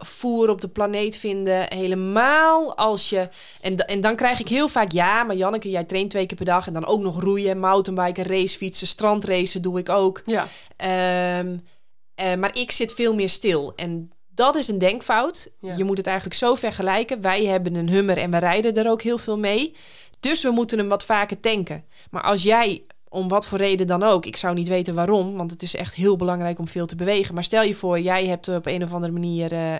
[0.00, 1.66] voer op de planeet vinden.
[1.74, 3.28] Helemaal als je...
[3.64, 4.92] En, en dan krijg ik heel vaak...
[4.92, 6.66] Ja, maar Janneke, jij traint twee keer per dag.
[6.66, 10.22] En dan ook nog roeien, mountainbiken, racefietsen, strandracen doe ik ook.
[10.26, 11.56] Ja, Ehm,
[12.14, 13.72] eh, maar ik zit veel meer stil.
[13.76, 15.50] En dat is een denkfout.
[15.60, 15.74] Ja.
[15.76, 17.20] Je moet het eigenlijk zo vergelijken.
[17.20, 19.74] Wij hebben een hummer en we rijden er ook heel veel mee.
[20.20, 21.84] Dus we moeten hem wat vaker tanken.
[22.10, 24.26] Maar als jij om wat voor reden dan ook.
[24.26, 27.34] Ik zou niet weten waarom, want het is echt heel belangrijk om veel te bewegen.
[27.34, 29.74] Maar stel je voor, jij hebt op een of andere manier, uh,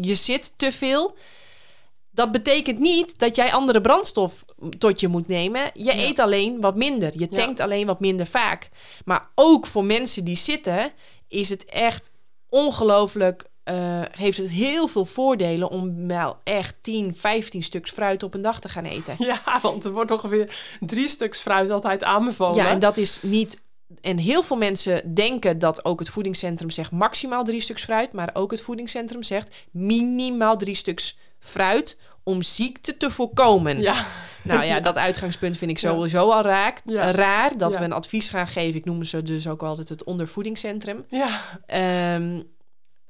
[0.00, 1.16] je zit te veel.
[2.16, 4.44] Dat betekent niet dat jij andere brandstof
[4.78, 5.70] tot je moet nemen.
[5.74, 7.12] Je eet alleen wat minder.
[7.18, 8.68] Je tankt alleen wat minder vaak.
[9.04, 10.92] Maar ook voor mensen die zitten,
[11.28, 12.10] is het echt
[12.48, 13.44] ongelooflijk.
[13.70, 18.42] Uh, heeft het heel veel voordelen om wel echt 10, 15 stuks fruit op een
[18.42, 19.14] dag te gaan eten.
[19.26, 22.56] Ja, want er wordt ongeveer drie stuks fruit altijd aanbevolen.
[22.56, 23.60] Ja, en dat is niet
[24.00, 28.30] en heel veel mensen denken dat ook het voedingscentrum zegt maximaal drie stuks fruit, maar
[28.32, 31.98] ook het voedingscentrum zegt minimaal drie stuks fruit
[32.28, 33.80] om ziekte te voorkomen.
[33.80, 34.06] Ja.
[34.42, 37.58] Nou ja, dat uitgangspunt vind ik sowieso al raak, raar.
[37.58, 38.76] Dat we een advies gaan geven.
[38.76, 41.04] Ik noem ze dus ook altijd het ondervoedingscentrum.
[41.08, 41.40] Ja.
[42.14, 42.42] Um,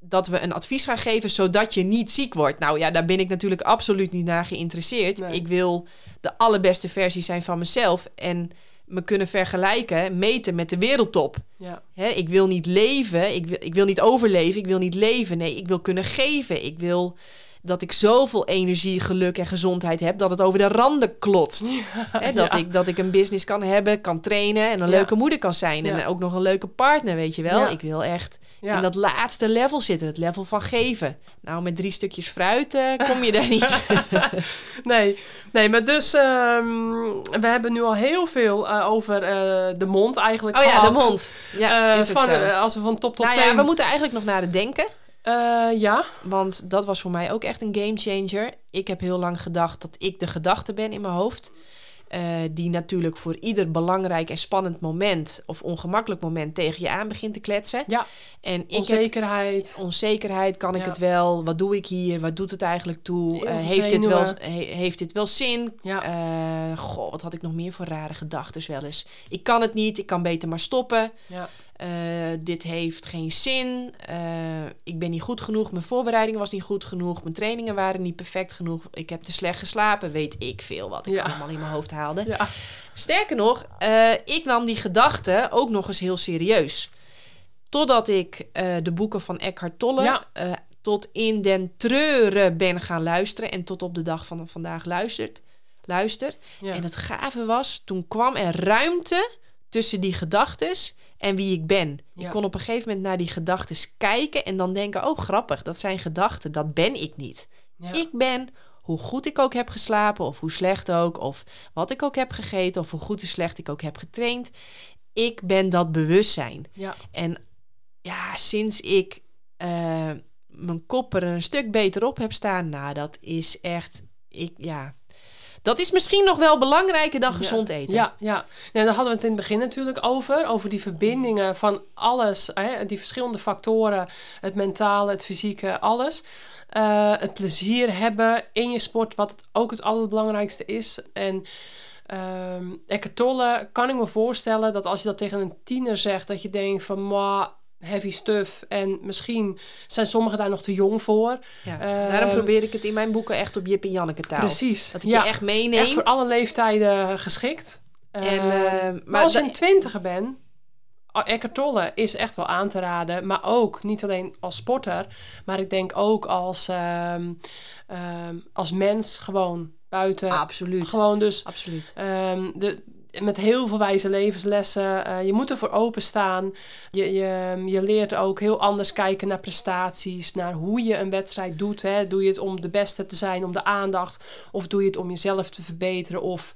[0.00, 2.58] dat we een advies gaan geven zodat je niet ziek wordt.
[2.58, 5.20] Nou ja, daar ben ik natuurlijk absoluut niet naar geïnteresseerd.
[5.30, 5.86] Ik wil
[6.20, 8.08] de allerbeste versie zijn van mezelf.
[8.14, 8.50] En
[8.84, 11.36] me kunnen vergelijken, meten met de wereldtop.
[11.58, 11.82] Ja.
[11.94, 15.38] Hè, ik wil niet leven, ik wil, ik wil niet overleven, ik wil niet leven.
[15.38, 16.64] Nee, ik wil kunnen geven.
[16.64, 17.16] Ik wil
[17.66, 21.64] dat ik zoveel energie, geluk en gezondheid heb dat het over de randen klotst.
[22.34, 25.52] dat, ik, dat ik een business kan hebben, kan trainen en een leuke moeder kan
[25.52, 25.86] zijn.
[25.86, 27.70] En ook nog een leuke partner, weet je wel.
[27.70, 31.18] Ik wil echt in dat laatste level zitten, het level van geven.
[31.40, 33.68] Nou, met drie stukjes fruit uh, kom je daar niet.
[34.84, 35.18] nee,
[35.52, 36.66] nee, maar dus ehm,
[37.40, 40.82] we hebben nu al heel veel uh, over uh, de mond eigenlijk oh, gehad.
[40.82, 41.30] ja, de mond.
[41.58, 43.48] Ja, is van, als we van top tot nou, teen...
[43.48, 44.86] Ja, we moeten eigenlijk nog naar het denken.
[45.28, 46.04] Uh, ja.
[46.22, 48.54] Want dat was voor mij ook echt een game changer.
[48.70, 51.52] Ik heb heel lang gedacht dat ik de gedachte ben in mijn hoofd.
[52.10, 52.20] Uh,
[52.50, 57.34] die natuurlijk voor ieder belangrijk en spannend moment of ongemakkelijk moment tegen je aan begint
[57.34, 57.84] te kletsen.
[57.86, 58.06] Ja.
[58.40, 59.74] En ik onzekerheid.
[59.74, 61.44] Heb, onzekerheid, kan ik het wel?
[61.44, 62.20] Wat doe ik hier?
[62.20, 63.44] Wat doet het eigenlijk toe?
[63.44, 65.78] Uh, heeft, dit wel, heeft dit wel zin?
[65.82, 66.76] Ja.
[66.76, 69.06] goh, wat had ik nog meer voor rare gedachten wel eens?
[69.28, 71.12] Ik kan het niet, ik kan beter maar stoppen.
[71.26, 71.48] Ja.
[71.82, 71.88] Uh,
[72.40, 73.94] dit heeft geen zin.
[74.10, 74.16] Uh,
[74.82, 75.72] ik ben niet goed genoeg.
[75.72, 77.22] Mijn voorbereiding was niet goed genoeg.
[77.22, 78.82] Mijn trainingen waren niet perfect genoeg.
[78.92, 80.12] Ik heb te slecht geslapen.
[80.12, 81.22] Weet ik veel wat ik ja.
[81.22, 82.24] allemaal in mijn hoofd haalde.
[82.26, 82.48] Ja.
[82.94, 86.90] Sterker nog, uh, ik nam die gedachten ook nog eens heel serieus.
[87.68, 88.46] Totdat ik
[88.82, 90.26] de boeken van Eckhart Tolle ja.
[90.80, 93.50] tot in den treuren ben gaan luisteren.
[93.50, 95.42] En tot op de dag van vandaag luistert,
[95.84, 96.34] luister.
[96.62, 99.30] En het gave was, toen kwam er ruimte
[99.68, 101.98] tussen die gedachtes en wie ik ben.
[102.16, 105.62] Ik kon op een gegeven moment naar die gedachten kijken en dan denken: oh grappig,
[105.62, 107.48] dat zijn gedachten, dat ben ik niet.
[107.92, 108.48] Ik ben
[108.82, 112.30] hoe goed ik ook heb geslapen, of hoe slecht ook, of wat ik ook heb
[112.30, 114.50] gegeten, of hoe goed en slecht ik ook heb getraind.
[115.12, 116.64] Ik ben dat bewustzijn.
[116.72, 116.96] Ja.
[117.10, 117.36] En
[118.00, 119.22] ja, sinds ik
[119.62, 120.10] uh,
[120.46, 124.94] mijn kop er een stuk beter op heb staan, nou, dat is echt, ik, ja,
[125.66, 127.94] dat is misschien nog wel belangrijker dan gezond eten.
[127.94, 128.44] Ja, ja.
[128.72, 130.46] Nee, daar hadden we het in het begin natuurlijk over.
[130.46, 132.50] Over die verbindingen van alles.
[132.54, 134.08] Hè, die verschillende factoren.
[134.40, 136.22] Het mentale, het fysieke, alles.
[136.76, 140.98] Uh, het plezier hebben in je sport, wat ook het allerbelangrijkste is.
[141.12, 141.44] En
[142.56, 142.82] um,
[143.14, 146.50] Tolle kan ik me voorstellen dat als je dat tegen een tiener zegt, dat je
[146.50, 147.48] denkt van, maar
[147.86, 148.64] heavy stuff.
[148.68, 151.38] En misschien zijn sommigen daar nog te jong voor.
[151.62, 154.38] Ja, daarom ehm, probeer ik het in mijn boeken echt op Jip en Janneke taal.
[154.38, 154.90] Precies.
[154.90, 155.80] Dat ik je echt meeneem.
[155.80, 157.84] Echt voor alle leeftijden geschikt.
[158.10, 160.36] En, uh, maar als je een twintiger bent,
[161.12, 163.26] Eckhart Tolle is echt wel aan te raden.
[163.26, 165.06] Maar ook niet alleen als sporter,
[165.44, 167.14] maar ik denk ook als, uh,
[168.52, 170.30] als mens gewoon buiten.
[170.30, 170.88] Absoluut.
[170.88, 171.44] Gewoon dus.
[171.44, 171.92] Absoluut.
[172.54, 172.82] de,
[173.22, 175.08] met heel veel wijze levenslessen.
[175.08, 176.54] Uh, je moet ervoor openstaan.
[176.90, 181.58] Je, je, je leert ook heel anders kijken naar prestaties, naar hoe je een wedstrijd
[181.58, 181.82] doet.
[181.82, 182.06] Hè.
[182.06, 184.24] Doe je het om de beste te zijn, om de aandacht?
[184.52, 186.22] Of doe je het om jezelf te verbeteren?
[186.22, 186.54] Of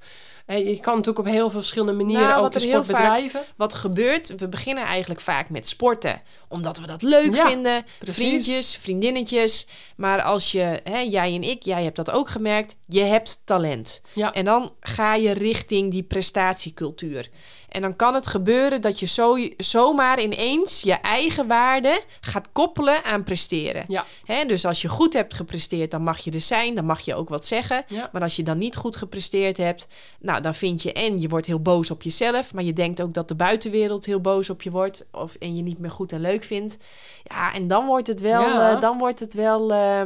[0.57, 3.41] je kan natuurlijk op heel veel verschillende manieren nou, ook de sport bedrijven.
[3.55, 6.21] wat gebeurt, we beginnen eigenlijk vaak met sporten.
[6.47, 7.85] Omdat we dat leuk vinden.
[7.99, 9.67] Vriendjes, vriendinnetjes.
[9.95, 12.75] Maar als je, hè, jij en ik, jij hebt dat ook gemerkt.
[12.85, 14.01] Je hebt talent.
[14.13, 14.33] Ja.
[14.33, 17.29] En dan ga je richting die prestatiecultuur.
[17.71, 23.03] En dan kan het gebeuren dat je zo, zomaar ineens je eigen waarde gaat koppelen
[23.03, 23.83] aan presteren.
[23.87, 24.05] Ja.
[24.25, 27.15] Hè, dus als je goed hebt gepresteerd, dan mag je er zijn, dan mag je
[27.15, 27.83] ook wat zeggen.
[27.87, 28.09] Ja.
[28.11, 29.87] Maar als je dan niet goed gepresteerd hebt,
[30.19, 33.13] nou dan vind je en je wordt heel boos op jezelf, maar je denkt ook
[33.13, 36.21] dat de buitenwereld heel boos op je wordt of en je niet meer goed en
[36.21, 36.77] leuk vindt.
[37.23, 38.75] Ja, en dan wordt het wel, ja.
[38.75, 39.71] uh, dan wordt het wel.
[39.71, 40.01] Uh,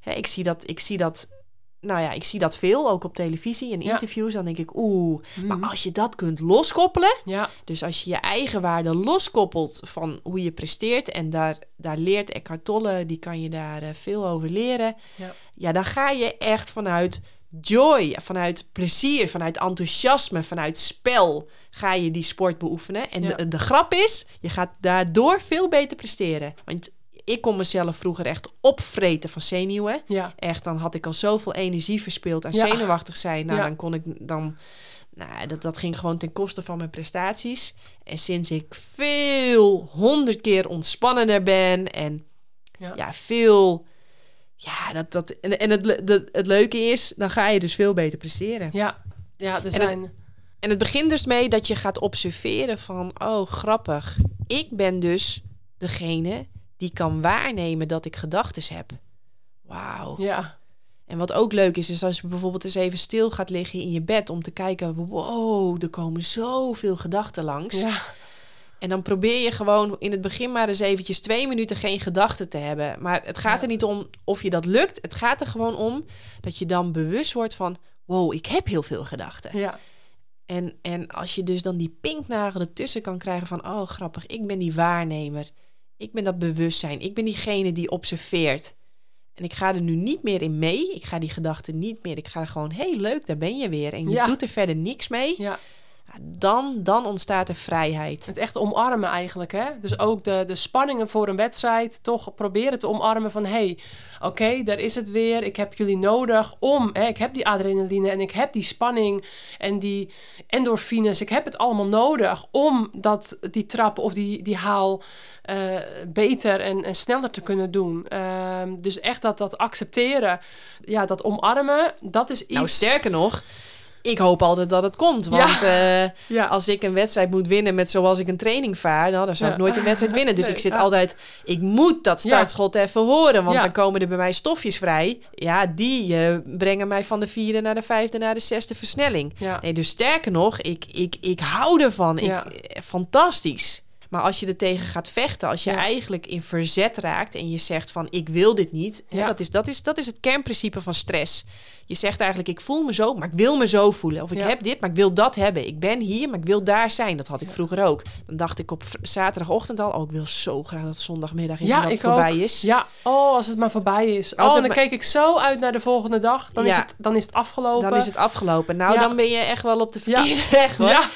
[0.00, 1.28] hè, ik zie dat, ik zie dat
[1.82, 4.32] nou ja, ik zie dat veel, ook op televisie en interviews.
[4.32, 5.68] Dan denk ik, oeh, maar mhm.
[5.68, 7.16] als je dat kunt loskoppelen.
[7.24, 7.50] Ja.
[7.64, 11.08] Dus als je je eigen waarde loskoppelt van hoe je presteert.
[11.08, 14.96] En daar, daar leert Eckhart Tolle, die kan je daar uh, veel over leren.
[15.16, 15.34] Ja.
[15.54, 17.20] ja, dan ga je echt vanuit
[17.60, 23.10] joy, vanuit plezier, vanuit enthousiasme, vanuit spel ga je die sport beoefenen.
[23.10, 23.36] En Ja.
[23.36, 26.54] de, de grap is, je gaat daardoor veel beter presteren.
[26.64, 26.90] Want
[27.32, 30.02] ik kon mezelf vroeger echt opvreten van zenuwen.
[30.06, 30.32] Ja.
[30.38, 32.50] Echt, dan had ik al zoveel energie verspeeld Ja.
[32.68, 33.46] zenuwachtig zijn.
[33.46, 33.64] Nou, Ja.
[33.64, 34.56] dan kon ik dan.
[35.14, 37.74] Nou, dat, dat ging gewoon ten koste van mijn prestaties.
[38.04, 42.24] En sinds ik veel, honderd keer ontspannender ben en
[42.78, 43.12] Ja.
[43.12, 43.86] veel.
[44.56, 48.18] Ja, dat, dat, en, en het, het leuke is, dan ga je dus veel beter
[48.18, 48.70] presteren.
[48.72, 49.02] Ja.
[49.36, 50.12] Ja, er het- zijn...
[50.60, 54.16] En het begint dus mee dat je gaat observeren van, oh grappig,
[54.46, 55.42] ik ben dus
[55.78, 56.46] degene
[56.82, 58.90] die kan waarnemen dat ik gedachten heb.
[59.60, 60.14] Wauw.
[60.18, 60.58] Ja.
[61.06, 63.90] En wat ook leuk is, is als je bijvoorbeeld eens even stil gaat liggen in
[63.90, 67.80] je bed om te kijken, wow, er komen zoveel gedachten langs.
[67.80, 68.02] Ja.
[68.78, 72.48] En dan probeer je gewoon in het begin maar eens eventjes twee minuten geen gedachten
[72.48, 72.96] te hebben.
[73.02, 74.98] Maar het gaat er niet om of je dat lukt.
[75.02, 76.04] Het gaat er gewoon om
[76.40, 79.58] dat je dan bewust wordt van, wow, ik heb heel veel gedachten.
[79.58, 79.78] Ja.
[80.46, 83.66] En, en als je dus dan die pinknagel ertussen kan krijgen van...
[83.66, 85.50] oh, grappig, ik ben die waarnemer.
[86.02, 87.00] Ik ben dat bewustzijn.
[87.00, 88.74] Ik ben diegene die observeert.
[89.34, 90.92] En ik ga er nu niet meer in mee.
[90.94, 92.16] Ik ga die gedachten niet meer...
[92.18, 93.92] Ik ga er gewoon, hé, hey, leuk, daar ben je weer.
[93.92, 94.24] En je Ja.
[94.24, 95.34] doet er verder niks mee.
[95.38, 95.58] Ja.
[96.20, 98.26] Dan, dan ontstaat er vrijheid.
[98.26, 99.64] Het echt omarmen eigenlijk, hè?
[99.80, 103.44] Dus ook de, de spanningen voor een wedstrijd toch proberen te omarmen van...
[103.44, 103.78] hé, hey,
[104.20, 105.42] oké, daar is het weer.
[105.42, 106.90] Ik heb jullie nodig om...
[106.92, 109.24] Hè, ik heb die adrenaline en ik heb die spanning
[109.58, 110.10] en die
[110.46, 111.20] endorfines.
[111.20, 115.02] Ik heb het allemaal nodig om dat, die trap of die, die haal
[115.42, 115.76] eh,
[116.08, 118.06] beter en, en sneller te kunnen doen.
[118.08, 120.40] Ehm, dus echt dat, dat accepteren,
[120.80, 122.52] ja, dat omarmen, dat is iets...
[122.52, 123.42] Nou, sterker nog...
[124.02, 125.26] Ik hoop altijd dat het komt.
[125.26, 126.02] Want eh,
[126.38, 129.36] ja, als ik een wedstrijd moet winnen met zoals ik een training vaar, nou, dan
[129.36, 129.56] zou Ja.
[129.56, 130.34] ik nooit een wedstrijd winnen.
[130.34, 134.08] Dus Nee, ik zit altijd, ik moet dat startschot even horen, want dan komen er
[134.08, 135.20] bij mij stofjes vrij.
[135.34, 139.32] Ja, die eh, brengen mij van de vierde naar de vijfde naar de zesde versnelling.
[139.62, 142.18] Nee, dus sterker nog, ik, ik, ik hou ervan.
[142.18, 143.82] Ik, eh, fantastisch.
[144.12, 145.76] Maar als je er tegen gaat vechten, als je Ja.
[145.76, 149.26] eigenlijk in verzet raakt en je zegt van ik wil dit niet, hè, Ja.
[149.26, 151.44] dat, is, dat, is, dat is het kernprincipe van stress.
[151.86, 154.22] Je zegt eigenlijk ik voel me zo, maar ik wil me zo voelen.
[154.22, 154.46] Of ik Ja.
[154.46, 155.66] heb dit, maar ik wil dat hebben.
[155.66, 157.16] Ik ben hier, maar ik wil daar zijn.
[157.16, 158.02] Dat had ik vroeger ook.
[158.26, 161.80] Dan dacht ik op zaterdagochtend al, oh ik wil zo graag dat zondagmiddag is en
[161.80, 162.38] dat het voorbij ook.
[162.38, 162.60] is.
[162.60, 164.36] Ja, oh, als het maar voorbij is.
[164.36, 166.50] Als oh, het dan maar- keek ik zo uit naar de volgende dag.
[166.52, 167.88] Dan, is, het, dan is het afgelopen.
[167.90, 168.76] Dan is het afgelopen.
[168.76, 170.16] Nou, dan ben je echt wel op de Ja.
[170.22, 171.08] verkeerde weg hoor.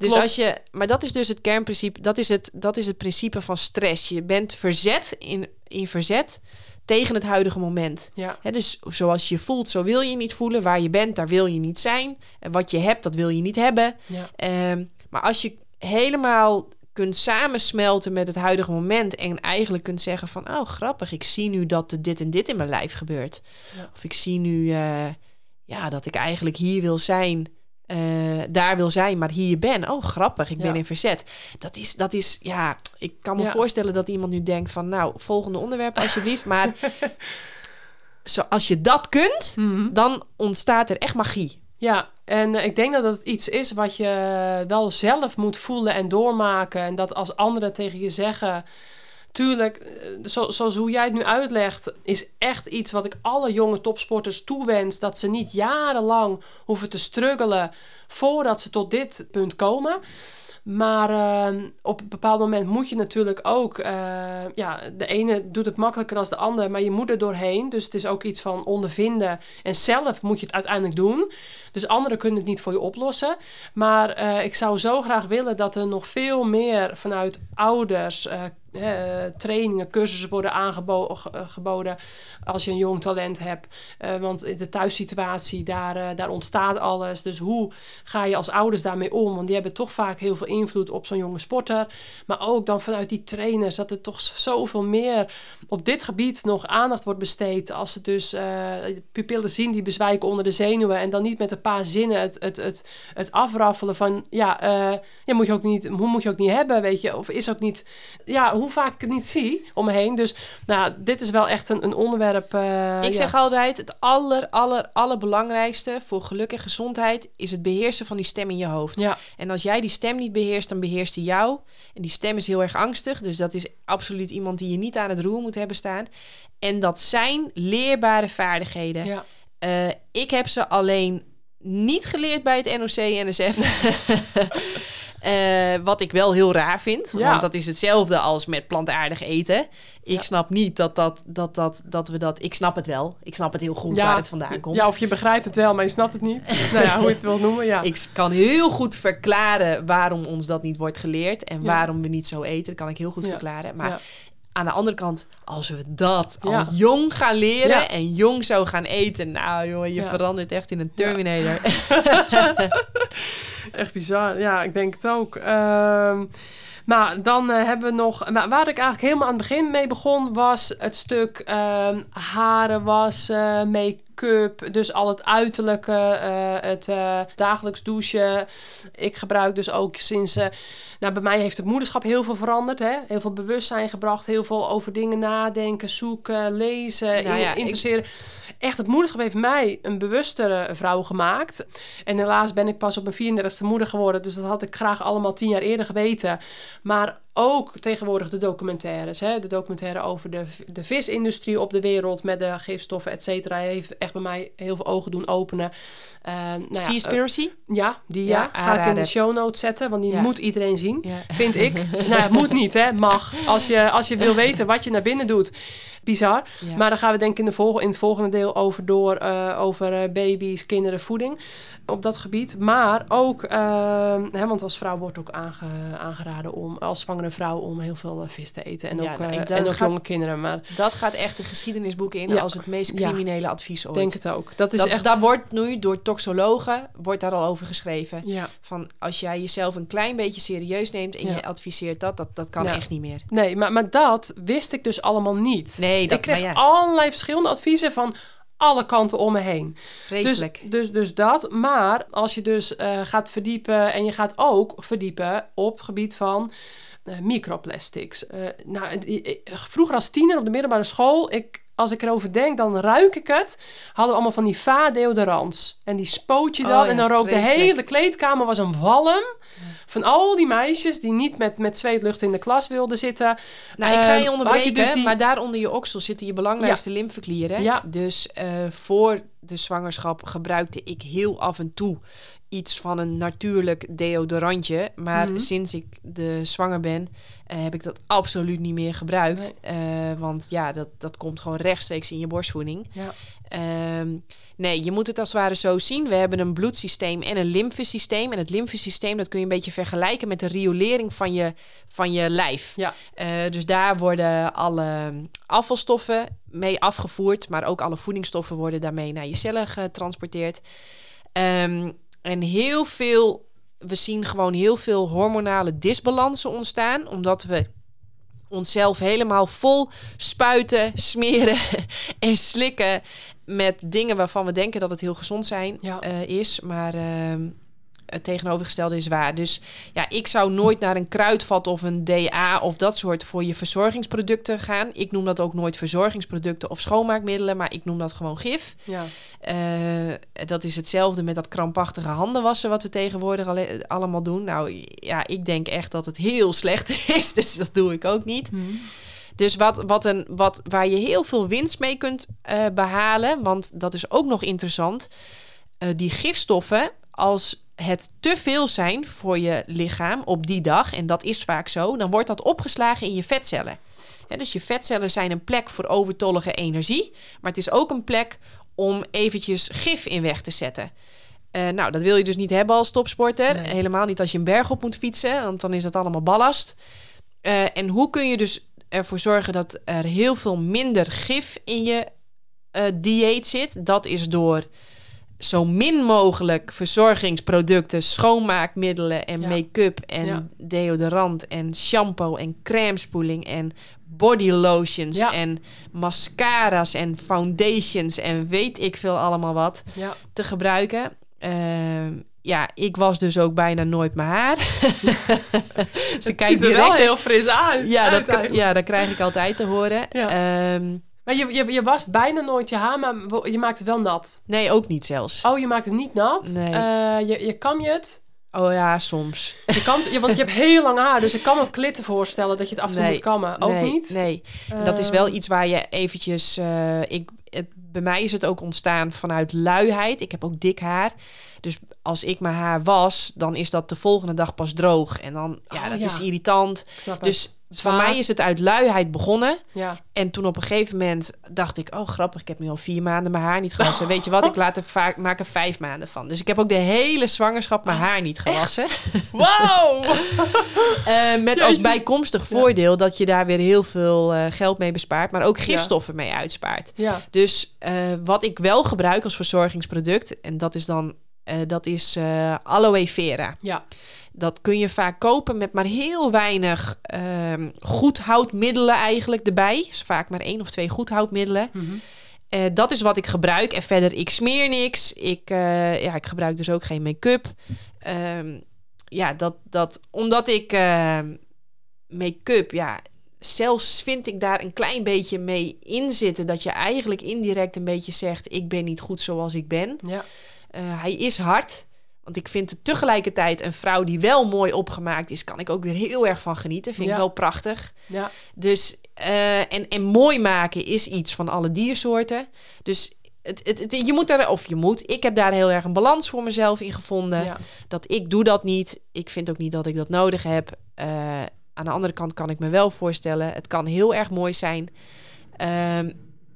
[0.00, 0.22] Dus Klopt.
[0.22, 3.40] als je, maar dat is dus het kernprincipe, dat is het, dat is het principe
[3.40, 4.08] van stress.
[4.08, 6.40] Je bent verzet in, in verzet
[6.84, 8.10] tegen het huidige moment.
[8.14, 10.62] ja, dus zoals je voelt, zo wil je niet voelen.
[10.62, 12.18] Waar je bent, daar wil je niet zijn.
[12.38, 13.96] En wat je hebt, dat wil je niet hebben.
[14.06, 20.00] ja, Ehm, maar als je helemaal kunt samensmelten met het huidige moment en eigenlijk kunt
[20.00, 23.42] zeggen van, oh grappig, ik zie nu dat dit en dit in mijn lijf gebeurt.
[23.76, 23.90] Ja.
[23.94, 25.06] Of ik zie nu eh,
[25.64, 27.46] ja, dat ik eigenlijk hier wil zijn,
[27.90, 27.98] eh,
[28.50, 29.90] daar wil zijn, maar hier ben.
[29.90, 30.74] Oh grappig, ik ben Ja.
[30.74, 31.24] in verzet.
[31.58, 33.50] Dat is, dat is, ja, ik kan me Ja.
[33.52, 36.44] voorstellen dat iemand nu denkt van, nou, volgende onderwerp alsjeblieft.
[36.44, 36.72] maar
[38.24, 39.92] zo, als je dat kunt, Mhm.
[39.92, 41.60] dan ontstaat er echt magie.
[41.76, 42.08] ja.
[42.24, 46.08] En eh, ik denk dat het iets is wat je wel zelf moet voelen en
[46.08, 46.80] doormaken.
[46.80, 48.64] En dat als anderen tegen je zeggen...
[49.32, 53.52] Tuurlijk, eh, zo, zoals hoe jij het nu uitlegt, is echt iets wat ik alle
[53.52, 54.98] jonge topsporters toewens.
[54.98, 57.70] Dat ze niet jarenlang hoeven te struggelen
[58.06, 60.00] voordat ze tot dit punt komen.
[60.62, 63.78] Maar eh, op een bepaald moment moet je natuurlijk ook...
[63.78, 63.92] eh,
[64.54, 67.68] ja, de ene doet het makkelijker dan de ander, maar je moet er doorheen.
[67.68, 69.40] Dus het is ook iets van ondervinden.
[69.62, 71.32] En zelf moet je het uiteindelijk doen.
[71.72, 73.36] Dus anderen kunnen het niet voor je oplossen.
[73.74, 78.28] Maar eh, ik zou zo graag willen dat er nog veel meer vanuit ouders...
[78.72, 81.96] eh, eh, trainingen, cursussen worden aangeboden
[82.44, 83.66] als je een jong talent hebt.
[83.98, 87.22] Eh, want in de thuissituatie, daar, eh, daar ontstaat alles.
[87.22, 87.72] Dus hoe
[88.04, 89.34] ga je als ouders daarmee om?
[89.34, 91.86] Want die hebben toch vaak heel veel invloed op zo'n jonge sporter.
[92.26, 95.34] Maar ook dan vanuit die trainers, dat er toch zoveel meer
[95.68, 97.70] op dit gebied nog aandacht wordt besteed.
[97.70, 100.98] Als ze dus eh, pupillen zien die bezwijken onder de zenuwen.
[100.98, 104.98] En dan niet met een paar zinnen het, het, het, het afraffelen van ja, eh,
[105.24, 107.16] ja, moet je ook niet, hoe moet je ook niet hebben, weet je?
[107.16, 107.86] Of is ook niet,
[108.24, 110.14] ja, hoe vaak ik het niet zie om me heen.
[110.14, 110.34] Dus
[110.66, 112.54] nou, dit is wel echt een, een onderwerp.
[112.54, 113.12] eh, Ik ja.
[113.12, 118.26] zeg altijd, het aller, aller, allerbelangrijkste voor geluk en gezondheid is het beheersen van die
[118.26, 119.00] stem in je hoofd.
[119.00, 121.58] Ja, En als jij die stem niet beheerst, dan beheerst die jou.
[121.94, 124.96] En die stem is heel erg angstig, dus dat is absoluut iemand die je niet
[124.96, 126.06] aan het roer moet hebben staan.
[126.58, 129.04] En dat zijn leerbare vaardigheden.
[129.04, 129.24] ja,
[129.58, 131.22] Eh, ik heb ze alleen
[131.58, 133.56] niet geleerd bij het NOC-NSF.
[135.20, 137.14] Eh, wat ik wel heel raar vind.
[137.18, 137.28] Ja.
[137.28, 139.66] Want dat is hetzelfde als met plantaardig eten.
[140.02, 140.22] Ik Ja.
[140.22, 142.42] snap niet dat, dat, dat, dat, dat we dat...
[142.42, 143.16] Ik snap het wel.
[143.22, 144.04] Ik snap het heel goed Ja.
[144.06, 144.76] waar het vandaan komt.
[144.76, 146.46] Ja, of je begrijpt het wel, maar je snapt het niet.
[146.72, 147.80] nou ja, hoe je het wil noemen, ja.
[147.82, 151.44] Ik kan heel goed verklaren waarom ons dat niet wordt geleerd.
[151.44, 152.64] En waarom we niet zo eten.
[152.66, 153.76] Dat kan ik heel goed verklaren.
[153.76, 154.00] Maar.
[154.52, 156.58] Aan de andere kant, als we dat Ja.
[156.58, 157.88] al jong gaan leren Ja.
[157.88, 160.08] en jong zo gaan eten, nou jongen, je Ja.
[160.08, 161.58] verandert echt in een Terminator.
[163.72, 164.38] Echt bizar.
[164.40, 165.36] Ja, ik denk het ook.
[165.36, 166.24] Ehm
[166.84, 168.30] nou, dan eh, hebben we nog...
[168.30, 170.32] nou, waar ik eigenlijk helemaal aan het begin mee begon...
[170.32, 173.70] was het stuk ehm, haren wassen,
[174.20, 174.72] make-up.
[174.72, 178.46] Dus al het uiterlijke, eh, het eh, dagelijks douchen.
[178.94, 180.36] Ik gebruik dus ook sinds...
[180.36, 180.46] eh,
[181.00, 182.78] nou, bij mij heeft het moederschap heel veel veranderd.
[182.78, 182.98] Hè?
[183.06, 184.26] Heel veel bewustzijn gebracht.
[184.26, 188.04] Heel veel over dingen nadenken, zoeken, lezen, Nou ja, ik- interesseren.
[188.58, 191.66] Echt, het moederschap heeft mij een bewustere vrouw gemaakt.
[192.04, 194.22] En helaas ben ik pas op mijn 34ste moeder geworden.
[194.22, 196.38] Dus dat had ik graag allemaal tien jaar eerder geweten.
[196.82, 199.20] Maar ook tegenwoordig de documentaires.
[199.20, 199.38] Hè?
[199.38, 203.56] De documentaire over de, de visindustrie op de wereld met de gifstoffen, et cetera.
[203.56, 205.70] Heeft echt bij mij heel veel ogen doen openen.
[206.22, 207.48] Eh, nou ja, Seaspiracy?
[207.68, 210.38] eh, ja, die Ja, ja, ga ik in de show notes zetten, want die moet
[210.38, 211.04] iedereen zien.
[211.28, 211.72] Vind ik.
[212.08, 212.92] nou, het moet niet, hè?
[212.92, 213.34] Mag.
[213.46, 215.52] Als je, als je wil weten wat je naar binnen doet.
[216.04, 216.42] Bizar.
[216.76, 219.14] Maar daar gaan we denk ik in, de in het volgende deel over door.
[219.14, 221.38] eh, over baby's, kinderen, voeding.
[221.86, 222.58] Op dat gebied.
[222.58, 227.58] Maar ook, ehm, hè, want als vrouw wordt ook aange, aangeraden om, als zwangere vrouw,
[227.58, 228.90] om heel veel eh, vis te eten.
[228.90, 230.40] En Ja, ook, nou, eh, en ook gaat- jonge kinderen.
[230.40, 232.40] Maar Dat gaat echt de geschiedenisboeken in Ja.
[232.40, 233.94] als het meest criminele advies ooit.
[233.94, 234.56] denk het ook.
[234.56, 235.04] Dat is dat, echt...
[235.04, 238.22] Daar wordt nu door toxologen wordt daar al over geschreven.
[238.24, 238.48] Ja.
[238.60, 242.50] Van als jij jezelf een klein beetje serieus neemt en je adviseert dat, dat, dat
[242.50, 243.20] kan echt niet meer.
[243.28, 245.76] Nee, maar, maar dat wist ik dus allemaal niet.
[245.80, 248.14] Nee, dat ik kreeg allerlei verschillende adviezen van
[248.56, 249.76] alle kanten om me heen.
[250.06, 250.60] vreselijk.
[250.62, 251.50] Dus, dus, dus dat.
[251.50, 256.52] Maar als je dus eh, gaat verdiepen en je gaat ook verdiepen op gebied van
[257.22, 258.26] microplastics.
[258.26, 258.98] Eh, nou,
[259.44, 263.26] vroeger als tiener op de middelbare school, ik, als ik erover denk, dan ruik ik
[263.26, 263.58] het.
[263.86, 265.78] Hadden we allemaal van die va-deodorants.
[265.84, 268.80] En die spoot je Oh dan ja, en dan rook de hele kleedkamer was een
[268.80, 269.24] walm.
[269.86, 273.38] Van al die meisjes die niet met, met zweetlucht in de klas wilden zitten.
[273.76, 276.26] Nou, ik ga Ehm, je je onderbreken, dus die- maar daar onder je oksel zitten
[276.26, 277.62] je belangrijkste lymfeklieren.
[277.62, 277.82] Ja.
[277.86, 281.98] Dus eh, voor de zwangerschap gebruikte ik heel af en toe
[282.50, 284.90] iets van een natuurlijk deodorantje.
[284.94, 285.38] Maar Mhm.
[285.38, 287.08] sinds ik de zwanger ben,
[287.46, 289.54] eh, heb ik dat absoluut niet meer gebruikt.
[289.60, 289.76] Eh,
[290.18, 292.86] want ja, dat, dat komt gewoon rechtstreeks in je borstvoeding.
[292.92, 293.14] Ja.
[293.48, 294.16] Ehm,
[294.56, 296.08] nee, je moet het als het ware zo zien.
[296.08, 298.32] We hebben een bloedsysteem en een lymfesysteem.
[298.32, 301.54] En het lymfesysteem, dat kun je een beetje vergelijken met de riolering van je,
[301.86, 302.72] van je lijf.
[302.76, 302.94] Ja.
[303.14, 305.12] Eh, dus daar worden alle
[305.46, 310.60] afvalstoffen mee afgevoerd, maar ook alle voedingsstoffen worden daarmee naar je cellen getransporteerd.
[311.32, 311.90] Ehm,
[312.22, 313.48] en heel veel,
[313.78, 317.66] we zien gewoon heel veel hormonale disbalansen ontstaan, omdat we
[318.48, 321.58] onszelf helemaal vol spuiten, smeren
[322.18, 323.02] en slikken
[323.44, 326.00] met dingen waarvan we denken dat het heel gezond zijn Ja.
[326.00, 327.48] eh, is, maar ehm,
[328.10, 329.34] het tegenovergestelde is waar.
[329.34, 329.60] Dus
[329.94, 333.54] ja, ik zou nooit naar een kruidvat of een DA of dat soort voor je
[333.54, 334.88] verzorgingsproducten gaan.
[334.92, 338.74] Ik noem dat ook nooit verzorgingsproducten of schoonmaakmiddelen, maar ik noem dat gewoon gif.
[338.84, 339.04] Ja.
[339.40, 344.44] Eh, dat is hetzelfde met dat krampachtige handen wassen wat we tegenwoordig alle- allemaal doen.
[344.44, 348.24] Nou ja, ik denk echt dat het heel slecht is, dus dat doe ik ook
[348.24, 348.48] niet.
[349.36, 353.80] Dus wat, wat een, wat, waar je heel veel winst mee kunt eh, behalen, want
[353.80, 355.08] dat is ook nog interessant.
[355.78, 361.06] eh, die gifstoffen, als het te veel zijn voor je lichaam op die dag, en
[361.06, 363.78] dat is vaak zo, dan wordt dat opgeslagen in je vetcellen.
[364.28, 368.04] Ja, dus je vetcellen zijn een plek voor overtollige energie, maar het is ook een
[368.04, 368.38] plek
[368.74, 370.90] om eventjes gif in weg te zetten.
[371.50, 373.54] Eh, nou, dat wil je dus niet hebben als topsporter.
[373.54, 373.74] Nee.
[373.74, 376.74] Helemaal niet als je een berg op moet fietsen, want dan is dat allemaal ballast.
[377.40, 381.82] Eh, en hoe kun je dus ervoor zorgen dat er heel veel minder gif in
[381.82, 382.06] je
[382.70, 383.86] eh, dieet zit?
[383.86, 384.64] Dat is door
[385.40, 389.48] zo min mogelijk verzorgingsproducten, schoonmaakmiddelen en Ja.
[389.48, 390.46] make-up en Ja.
[390.58, 393.70] deodorant en shampoo en crèmespoeling en
[394.04, 395.32] body lotions Ja.
[395.32, 395.58] en
[395.92, 399.82] mascara's en foundations en weet ik veel allemaal wat
[400.32, 401.12] te gebruiken.
[401.38, 402.12] Ehm,
[402.42, 404.56] ja, ik was dus ook bijna nooit mijn haar.
[406.18, 406.96] Ze kijkt er wel direct.
[406.96, 407.90] heel fris uit.
[407.90, 410.06] Ja, dat, ja, dat krijg ik altijd te horen.
[410.10, 410.28] Ja.
[411.36, 413.14] Maar je, je, je wast bijna nooit je haar, maar
[413.50, 414.42] je maakt het wel nat.
[414.46, 415.44] nee, ook niet zelfs.
[415.44, 416.48] Oh, je maakt het niet nat.
[416.48, 416.72] Nee.
[416.72, 418.22] Eh, je, je kam je het.
[418.52, 419.54] Oh ja, soms.
[419.66, 422.56] Je kan, je, want je hebt heel lang haar, dus ik kan me klitten voorstellen
[422.56, 423.12] dat je het af en toe Nee.
[423.12, 423.60] moet kammen.
[423.60, 424.10] Ook nee, niet?
[424.10, 424.42] Nee,
[424.84, 426.56] dat is wel Eh, iets waar je eventjes...
[426.56, 430.20] eh, ik, het bij mij is het ook ontstaan vanuit luiheid.
[430.20, 431.12] Ik heb ook dik haar.
[431.60, 435.20] Dus als ik mijn haar was, dan is dat de volgende dag pas droog.
[435.20, 436.04] En dan, ja, Oh, dat ja.
[436.04, 436.84] is irritant.
[436.94, 437.58] Ik snap het.
[437.70, 439.58] Dus voor mij is het uit luiheid begonnen.
[439.72, 440.00] Ja.
[440.12, 443.02] En toen op een gegeven moment dacht ik, oh grappig, ik heb nu al vier
[443.02, 444.06] maanden mijn haar niet gewassen.
[444.06, 446.28] Weet je wat, ik laat er vaak, maak er vijf maanden van.
[446.28, 448.88] Dus ik heb ook de hele zwangerschap mijn haar niet gewassen.
[449.32, 450.02] Wauw!
[451.04, 455.30] Eh, met als bijkomstig voordeel dat je daar weer heel veel eh, geld mee bespaart,
[455.30, 456.92] maar ook gifstoffen mee uitspaart.
[457.30, 457.92] Dus eh,
[458.24, 461.14] wat ik wel gebruik als verzorgingsproduct, en dat is dan
[461.66, 462.18] dat is
[462.62, 463.54] aloe vera.
[463.60, 463.84] Ja.
[464.40, 469.84] Dat kun je vaak kopen met maar heel weinig ehm goedhoudmiddelen eigenlijk erbij.
[469.88, 471.70] Dus vaak maar één of twee goedhoudmiddelen.
[472.48, 473.72] Eh, dat is wat ik gebruik.
[473.72, 475.12] En verder, ik smeer niks.
[475.12, 477.46] Ik, eh, ja, ik gebruik dus ook geen make-up.
[477.98, 478.58] Ehm,
[479.04, 481.36] ja, dat, dat, omdat ik ehm,
[482.08, 483.00] make-up, ja,
[483.38, 486.46] zelfs vind ik daar een klein beetje mee in zitten.
[486.46, 489.98] Dat je eigenlijk indirect een beetje zegt: Ik ben niet goed zoals ik ben.
[490.06, 490.24] Ja.
[490.70, 491.86] Eh, hij is hard.
[492.32, 495.82] Want ik vind het tegelijkertijd een vrouw die wel mooi opgemaakt is, kan ik ook
[495.84, 496.94] weer heel erg van genieten.
[496.94, 497.12] Vind Ja.
[497.12, 497.92] ik wel prachtig.
[498.06, 498.30] Ja.
[498.54, 502.46] Dus, eh, en, en mooi maken is iets van alle diersoorten.
[502.82, 503.12] Dus
[503.42, 505.92] het, het, het- je moet daar, of je moet, ik heb daar heel erg een
[505.92, 507.44] balans voor mezelf in gevonden.
[507.44, 507.56] Ja.
[507.88, 509.00] Dat ik doe dat niet.
[509.12, 510.70] Ik vind ook niet dat ik dat nodig heb.
[510.94, 511.42] Eh,
[511.74, 514.88] aan de andere kant kan ik me wel voorstellen, het kan heel erg mooi zijn.
[515.56, 516.10] Ehm,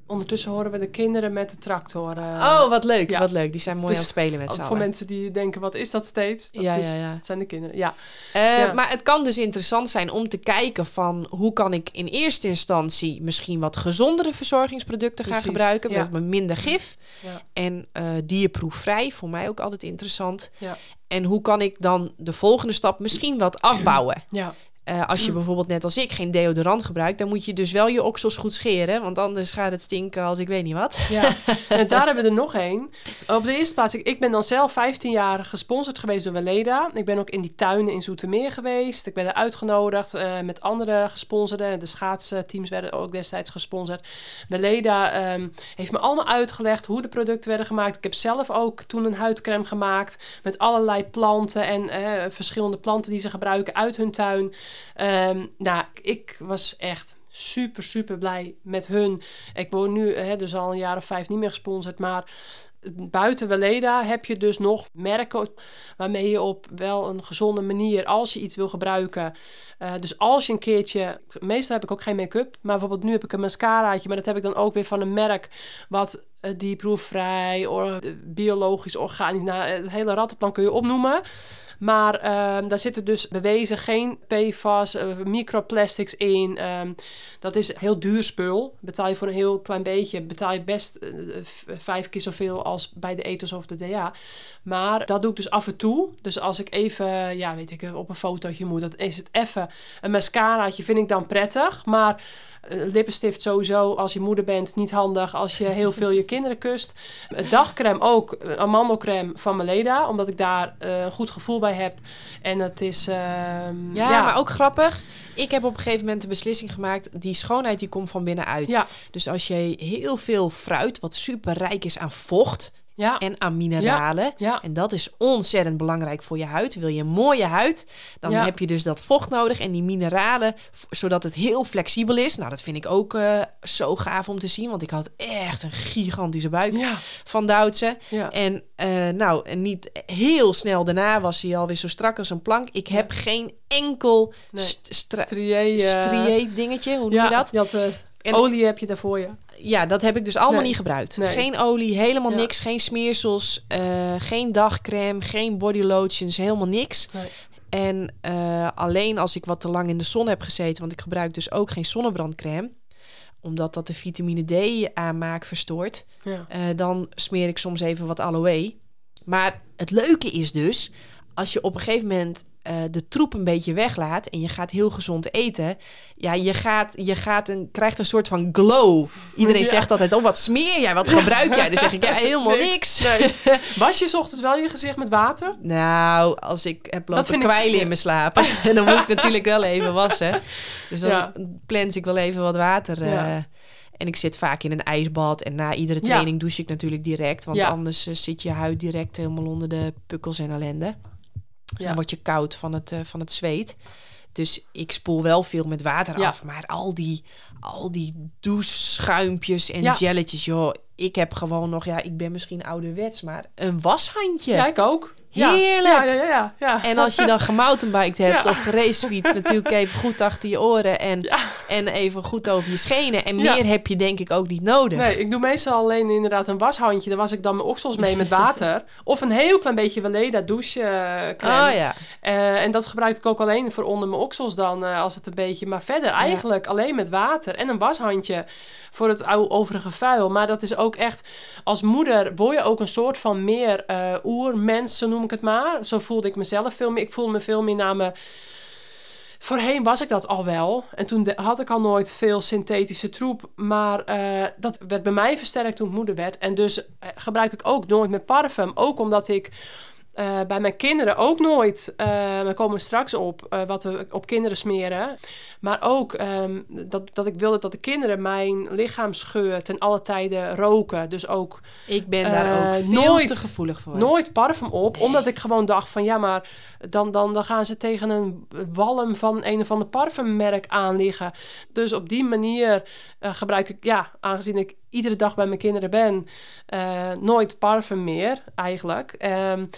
[0.06, 2.16] Ondertussen horen we de kinderen met de tractor.
[2.18, 3.18] eh, oh, wat leuk, ja.
[3.18, 3.52] wat leuk.
[3.52, 5.90] Die zijn mooi Dus aan het spelen met z'n voor mensen die denken, wat is
[5.90, 6.50] dat steeds?
[6.50, 7.12] Dat, Ja, is, ja, ja.
[7.14, 7.76] dat zijn de kinderen.
[7.76, 7.94] Ja.
[8.32, 8.72] Eh, Ja.
[8.72, 12.48] Maar het kan dus interessant zijn om te kijken van hoe kan ik in eerste
[12.48, 16.08] instantie misschien wat gezondere verzorgingsproducten gaan gebruiken ja.
[16.10, 17.42] met minder gif Ja.
[17.52, 19.10] en eh dierproefvrij.
[19.10, 20.50] Voor mij ook altijd interessant.
[20.58, 20.76] Ja.
[21.08, 24.22] En hoe kan ik dan de volgende stap misschien wat afbouwen?
[24.30, 24.54] Ja.
[24.84, 25.34] Eh, als je Mm.
[25.34, 28.52] bijvoorbeeld net als ik geen deodorant gebruikt, dan moet je dus wel je oksels goed
[28.52, 30.98] scheren, want anders gaat het stinken als ik weet niet wat.
[31.10, 31.22] Ja,
[31.68, 32.90] en daar hebben we er nog één.
[33.26, 36.90] Op de eerste plaats, ik, ik ben dan zelf 15 jaar gesponsord geweest door Weleda.
[36.94, 39.06] Ik ben ook in die tuinen in Zoetermeer geweest.
[39.06, 41.78] Ik ben er uitgenodigd eh, met andere gesponsorden.
[41.78, 44.06] De schaatsteams werden ook destijds gesponsord.
[44.48, 47.96] Weleda ehm, heeft me allemaal uitgelegd hoe de producten werden gemaakt.
[47.96, 53.10] Ik heb zelf ook toen een huidcrème gemaakt met allerlei planten en eh, verschillende planten
[53.10, 54.52] die ze gebruiken uit hun tuin.
[54.94, 59.22] Ehm, nou, ik was echt super, super blij met hun.
[59.54, 62.32] Ik word nu hè, dus al een jaar of vijf niet meer gesponsord, maar
[62.92, 65.48] buiten Weleda heb je dus nog merken
[65.96, 69.32] waarmee je op wel een gezonde manier, als je iets wil gebruiken.
[69.78, 73.10] eh, dus als je een keertje, meestal heb ik ook geen make-up, maar bijvoorbeeld nu
[73.12, 75.48] heb ik een mascaraatje, maar dat heb ik dan ook weer van een merk
[75.88, 81.22] wat uh, dierproefvrij, or, biologisch, organisch, nou, het hele rattenplan kun je opnoemen.
[81.78, 86.68] Maar uh, daar zitten dus bewezen geen PFAS, uh, microplastics in.
[86.68, 86.94] Um,
[87.38, 88.76] dat is heel duur spul.
[88.80, 91.36] Betaal je voor een heel klein beetje, betaal je best uh,
[91.76, 94.12] vijf keer zoveel als bij de ethos of de DA.
[94.62, 96.10] Maar dat doe ik dus af en toe.
[96.22, 99.68] Dus als ik even, ja, weet ik, op een fotootje moet, dat is het even
[100.00, 101.84] een mascaraatje, vind ik dan prettig.
[101.84, 102.22] Maar
[102.68, 106.94] lippenstift sowieso, als je moeder bent, niet handig als je heel veel je kinderen kust.
[107.48, 111.98] Dagcreme ook, amandelcreme van Meleda, omdat ik daar uh, een goed gevoel bij heb.
[112.42, 113.08] En het is...
[113.08, 115.02] Uh, ja, ja, maar ook grappig.
[115.34, 118.68] Ik heb op een gegeven moment de beslissing gemaakt, die schoonheid die komt van binnenuit.
[118.68, 118.86] Ja.
[119.10, 123.18] Dus als je heel veel fruit, wat super rijk is aan vocht, ja.
[123.18, 124.24] en aan mineralen.
[124.24, 124.32] Ja.
[124.36, 124.62] Ja.
[124.62, 126.74] En dat is ontzettend belangrijk voor je huid.
[126.74, 127.86] Wil je een mooie huid,
[128.20, 130.54] dan heb je dus dat vocht nodig en die mineralen,
[130.90, 132.36] zodat het heel flexibel is.
[132.36, 135.62] Nou, dat vind ik ook uh, zo gaaf om te zien, want ik had echt
[135.62, 136.74] een gigantische buik
[137.24, 137.98] van Duitse.
[138.30, 142.68] En uh, nou, niet heel snel daarna was hij alweer zo strak als een plank.
[142.72, 144.64] Ik heb geen enkel nee.
[144.82, 145.64] strié
[146.40, 146.54] uh...
[146.54, 147.74] dingetje, hoe noem je dat?
[147.74, 147.82] Uh,
[148.22, 149.36] en, olie heb je daarvoor, ja.
[149.58, 150.66] Ja, dat heb ik dus allemaal nee.
[150.66, 151.16] niet gebruikt.
[151.16, 151.28] Nee.
[151.28, 152.36] Geen olie, helemaal ja.
[152.36, 152.58] niks.
[152.58, 157.08] Geen smeersels, uh, geen dagcreme, geen body lotions, helemaal niks.
[157.12, 157.28] Nee.
[157.68, 161.00] En uh, alleen als ik wat te lang in de zon heb gezeten, want ik
[161.00, 162.70] gebruik dus ook geen zonnebrandcreme,
[163.40, 166.46] omdat dat de vitamine D aanmaak verstoort, ja.
[166.54, 168.74] uh, dan smeer ik soms even wat aloe.
[169.24, 170.90] Maar het leuke is dus,
[171.34, 174.70] als je op een gegeven moment uh, de troep een beetje weglaat en je gaat
[174.70, 175.76] heel gezond eten,
[176.14, 179.06] ja, je, gaat, je gaat een, krijgt een soort van glow.
[179.36, 179.68] Iedereen ja.
[179.68, 180.94] zegt altijd, oh, wat smeer jij?
[180.94, 181.68] Wat gebruik jij?
[181.68, 183.00] Dan zeg ik, ja, helemaal niks.
[183.00, 183.30] Nee.
[183.76, 185.56] Was je ochtends wel je gezicht met water?
[185.62, 187.80] Nou, als ik heb lopen kwijlen ik...
[187.80, 190.42] in mijn slaap, en dan moet ik natuurlijk wel even wassen.
[190.90, 191.32] Dus dan ja.
[191.66, 193.02] plens ik wel even wat water...
[193.02, 193.36] Uh,
[193.96, 195.42] en ik zit vaak in een ijsbad.
[195.42, 197.44] En na iedere training douche ik natuurlijk direct.
[197.44, 200.94] Want anders uh, zit je huid direct helemaal onder de pukkels en ellende.
[201.64, 201.86] Ja.
[201.86, 203.76] Dan word je koud van het, uh, van het zweet.
[204.32, 206.44] Dus ik spoel wel veel met water af.
[206.44, 207.22] Maar al die,
[207.60, 209.92] al die doucheschuimpjes en ja.
[209.92, 210.74] gelletjes, joh.
[210.94, 214.52] Ik heb gewoon nog, ja, ik ben misschien ouderwets, maar een washandje.
[214.52, 215.14] Ja, ik ook.
[215.34, 216.04] Heerlijk.
[216.04, 220.20] Ja, ja, ja, ja, En als je dan gemountainbiked hebt of racefiets, natuurlijk even goed
[220.20, 221.28] achter je oren en,
[221.68, 223.24] en even goed over je schenen.
[223.24, 224.98] En meer heb je denk ik ook niet nodig.
[224.98, 227.10] Nee, ik doe meestal alleen inderdaad een washandje.
[227.10, 228.84] Daar was ik dan mijn oksels mee met water.
[229.04, 231.70] of een heel klein beetje Weleda douche crème.
[231.70, 231.94] Oh, ja.
[232.22, 235.26] Uh, en dat gebruik ik ook alleen voor onder mijn oksels dan, uh, als het
[235.26, 235.66] een beetje...
[235.66, 238.44] Maar verder eigenlijk alleen met water en een washandje
[238.94, 240.30] voor het overige vuil.
[240.30, 241.28] Maar dat is ook echt,
[241.64, 245.40] als moeder word je ook een soort van meer uh, oermens, zo noem ik het
[245.40, 245.84] maar.
[245.84, 247.02] Zo voelde ik mezelf veel meer.
[247.02, 248.12] Ik voelde me veel meer naar me...
[249.38, 250.84] Voorheen was ik dat al wel.
[250.94, 253.50] En toen had ik al nooit veel synthetische troep.
[253.54, 256.38] Maar uh, dat werd bij mij versterkt toen ik moeder werd.
[256.38, 256.84] En dus uh,
[257.14, 258.72] gebruik ik ook nooit meer parfum.
[258.74, 259.50] Ook omdat ik
[260.14, 262.06] uh, bij mijn kinderen ook nooit, uh,
[262.42, 265.16] we komen straks op, uh, wat we op kinderen smeren.
[265.60, 270.56] Maar ook um, dat, dat ik wilde dat de kinderen mijn lichaamsgeur ten alle tijden
[270.56, 271.10] roken.
[271.10, 271.60] Dus ook...
[271.86, 273.96] Ik ben daar ook veel nooit, te gevoelig voor.
[273.96, 275.04] Nooit parfum op, nee.
[275.04, 276.48] omdat ik gewoon dacht van ja, maar
[276.88, 281.32] dan, dan, dan gaan ze tegen een walm van een of ander parfummerk aan liggen.
[281.72, 282.82] Dus op die manier
[283.20, 286.26] gebruik ik, ja, aangezien ik iedere dag bij mijn kinderen ben,
[287.20, 289.26] nooit parfum meer eigenlijk.
[289.52, 289.70] Um,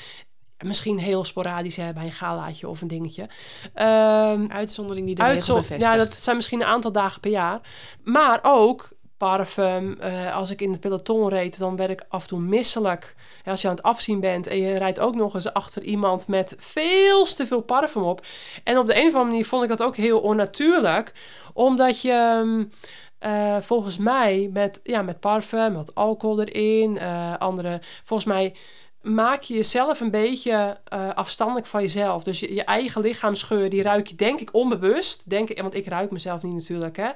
[0.65, 3.23] Misschien heel sporadisch hè, bij een galaatje of een dingetje.
[3.23, 7.61] Um, Uitzondering die de uitzon Ja, dat zijn misschien een aantal dagen per jaar.
[8.03, 9.99] Maar ook parfum.
[10.01, 13.15] Uh, als ik in het peloton reed, dan werd ik af en toe misselijk.
[13.45, 16.29] Ja, als je aan het afzien bent en je rijdt ook nog eens achter iemand
[16.29, 18.27] met veel te veel parfum op.
[18.65, 21.13] En op de een of andere manier vond ik dat ook heel onnatuurlijk.
[21.53, 22.67] Omdat je...
[23.21, 27.81] Uh, volgens mij met, ja, met parfum, wat alcohol erin, uh, andere...
[28.05, 28.55] Volgens mij
[29.07, 32.23] maak je jezelf een beetje uh, afstandelijk van jezelf.
[32.25, 35.31] Dus je, eigen lichaamsgeur, die ruik je denk ik onbewust.
[35.31, 36.97] Denk ik, want ik ruik mezelf niet natuurlijk.
[36.97, 37.11] Hè.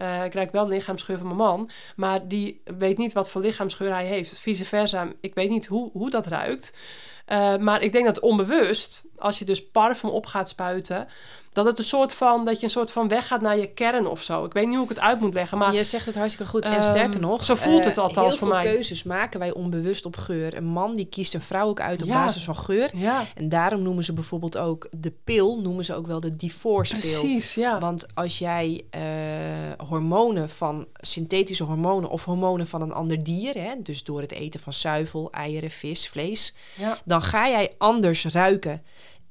[0.00, 1.70] Uh, ik ruik wel de lichaamsgeur van mijn man.
[1.96, 4.38] Maar die weet niet wat voor lichaamsgeur hij heeft.
[4.38, 6.74] Vice versa, ik weet niet hoe, hoe dat ruikt.
[7.28, 11.08] Uh, maar ik denk dat onbewust, als je dus parfum op gaat spuiten
[11.54, 14.22] dat het een soort van, dat je een soort van weggaat naar je kern of
[14.22, 14.44] zo.
[14.44, 15.74] Ik weet niet hoe ik het uit moet leggen, maar...
[15.74, 16.64] Je zegt het hartstikke goed.
[16.64, 17.44] En sterker um, nog...
[17.44, 18.56] Zo voelt het uh, althans voor mij.
[18.56, 20.56] Heel veel keuzes maken wij onbewust op geur.
[20.56, 22.24] Een man die kiest een vrouw ook uit op ja.
[22.24, 22.90] basis van geur.
[22.96, 23.24] Ja.
[23.34, 27.20] En daarom noemen ze bijvoorbeeld ook de pil, noemen ze ook wel de divorce pil.
[27.20, 27.78] Precies, ja.
[27.78, 29.00] Want als jij uh,
[29.88, 34.60] hormonen van, synthetische hormonen of hormonen van een ander dier, hè, dus door het eten
[34.60, 36.98] van zuivel, eieren, vis, vlees, ja.
[37.04, 38.82] dan ga jij anders ruiken.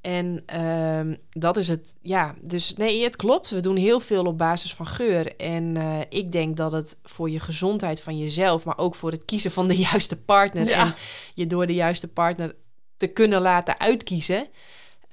[0.04, 2.36] En uh, dat is het, ja.
[2.42, 3.50] Dus nee, het klopt.
[3.50, 5.36] We doen heel veel op basis van geur.
[5.36, 9.26] En uh, ik denk dat het voor je gezondheid van jezelf, maar ook voor het
[9.26, 10.86] kiezen van de juiste partner ja.
[10.86, 10.96] en
[11.34, 12.56] je door de juiste partner
[12.98, 14.48] te kunnen laten uitkiezen,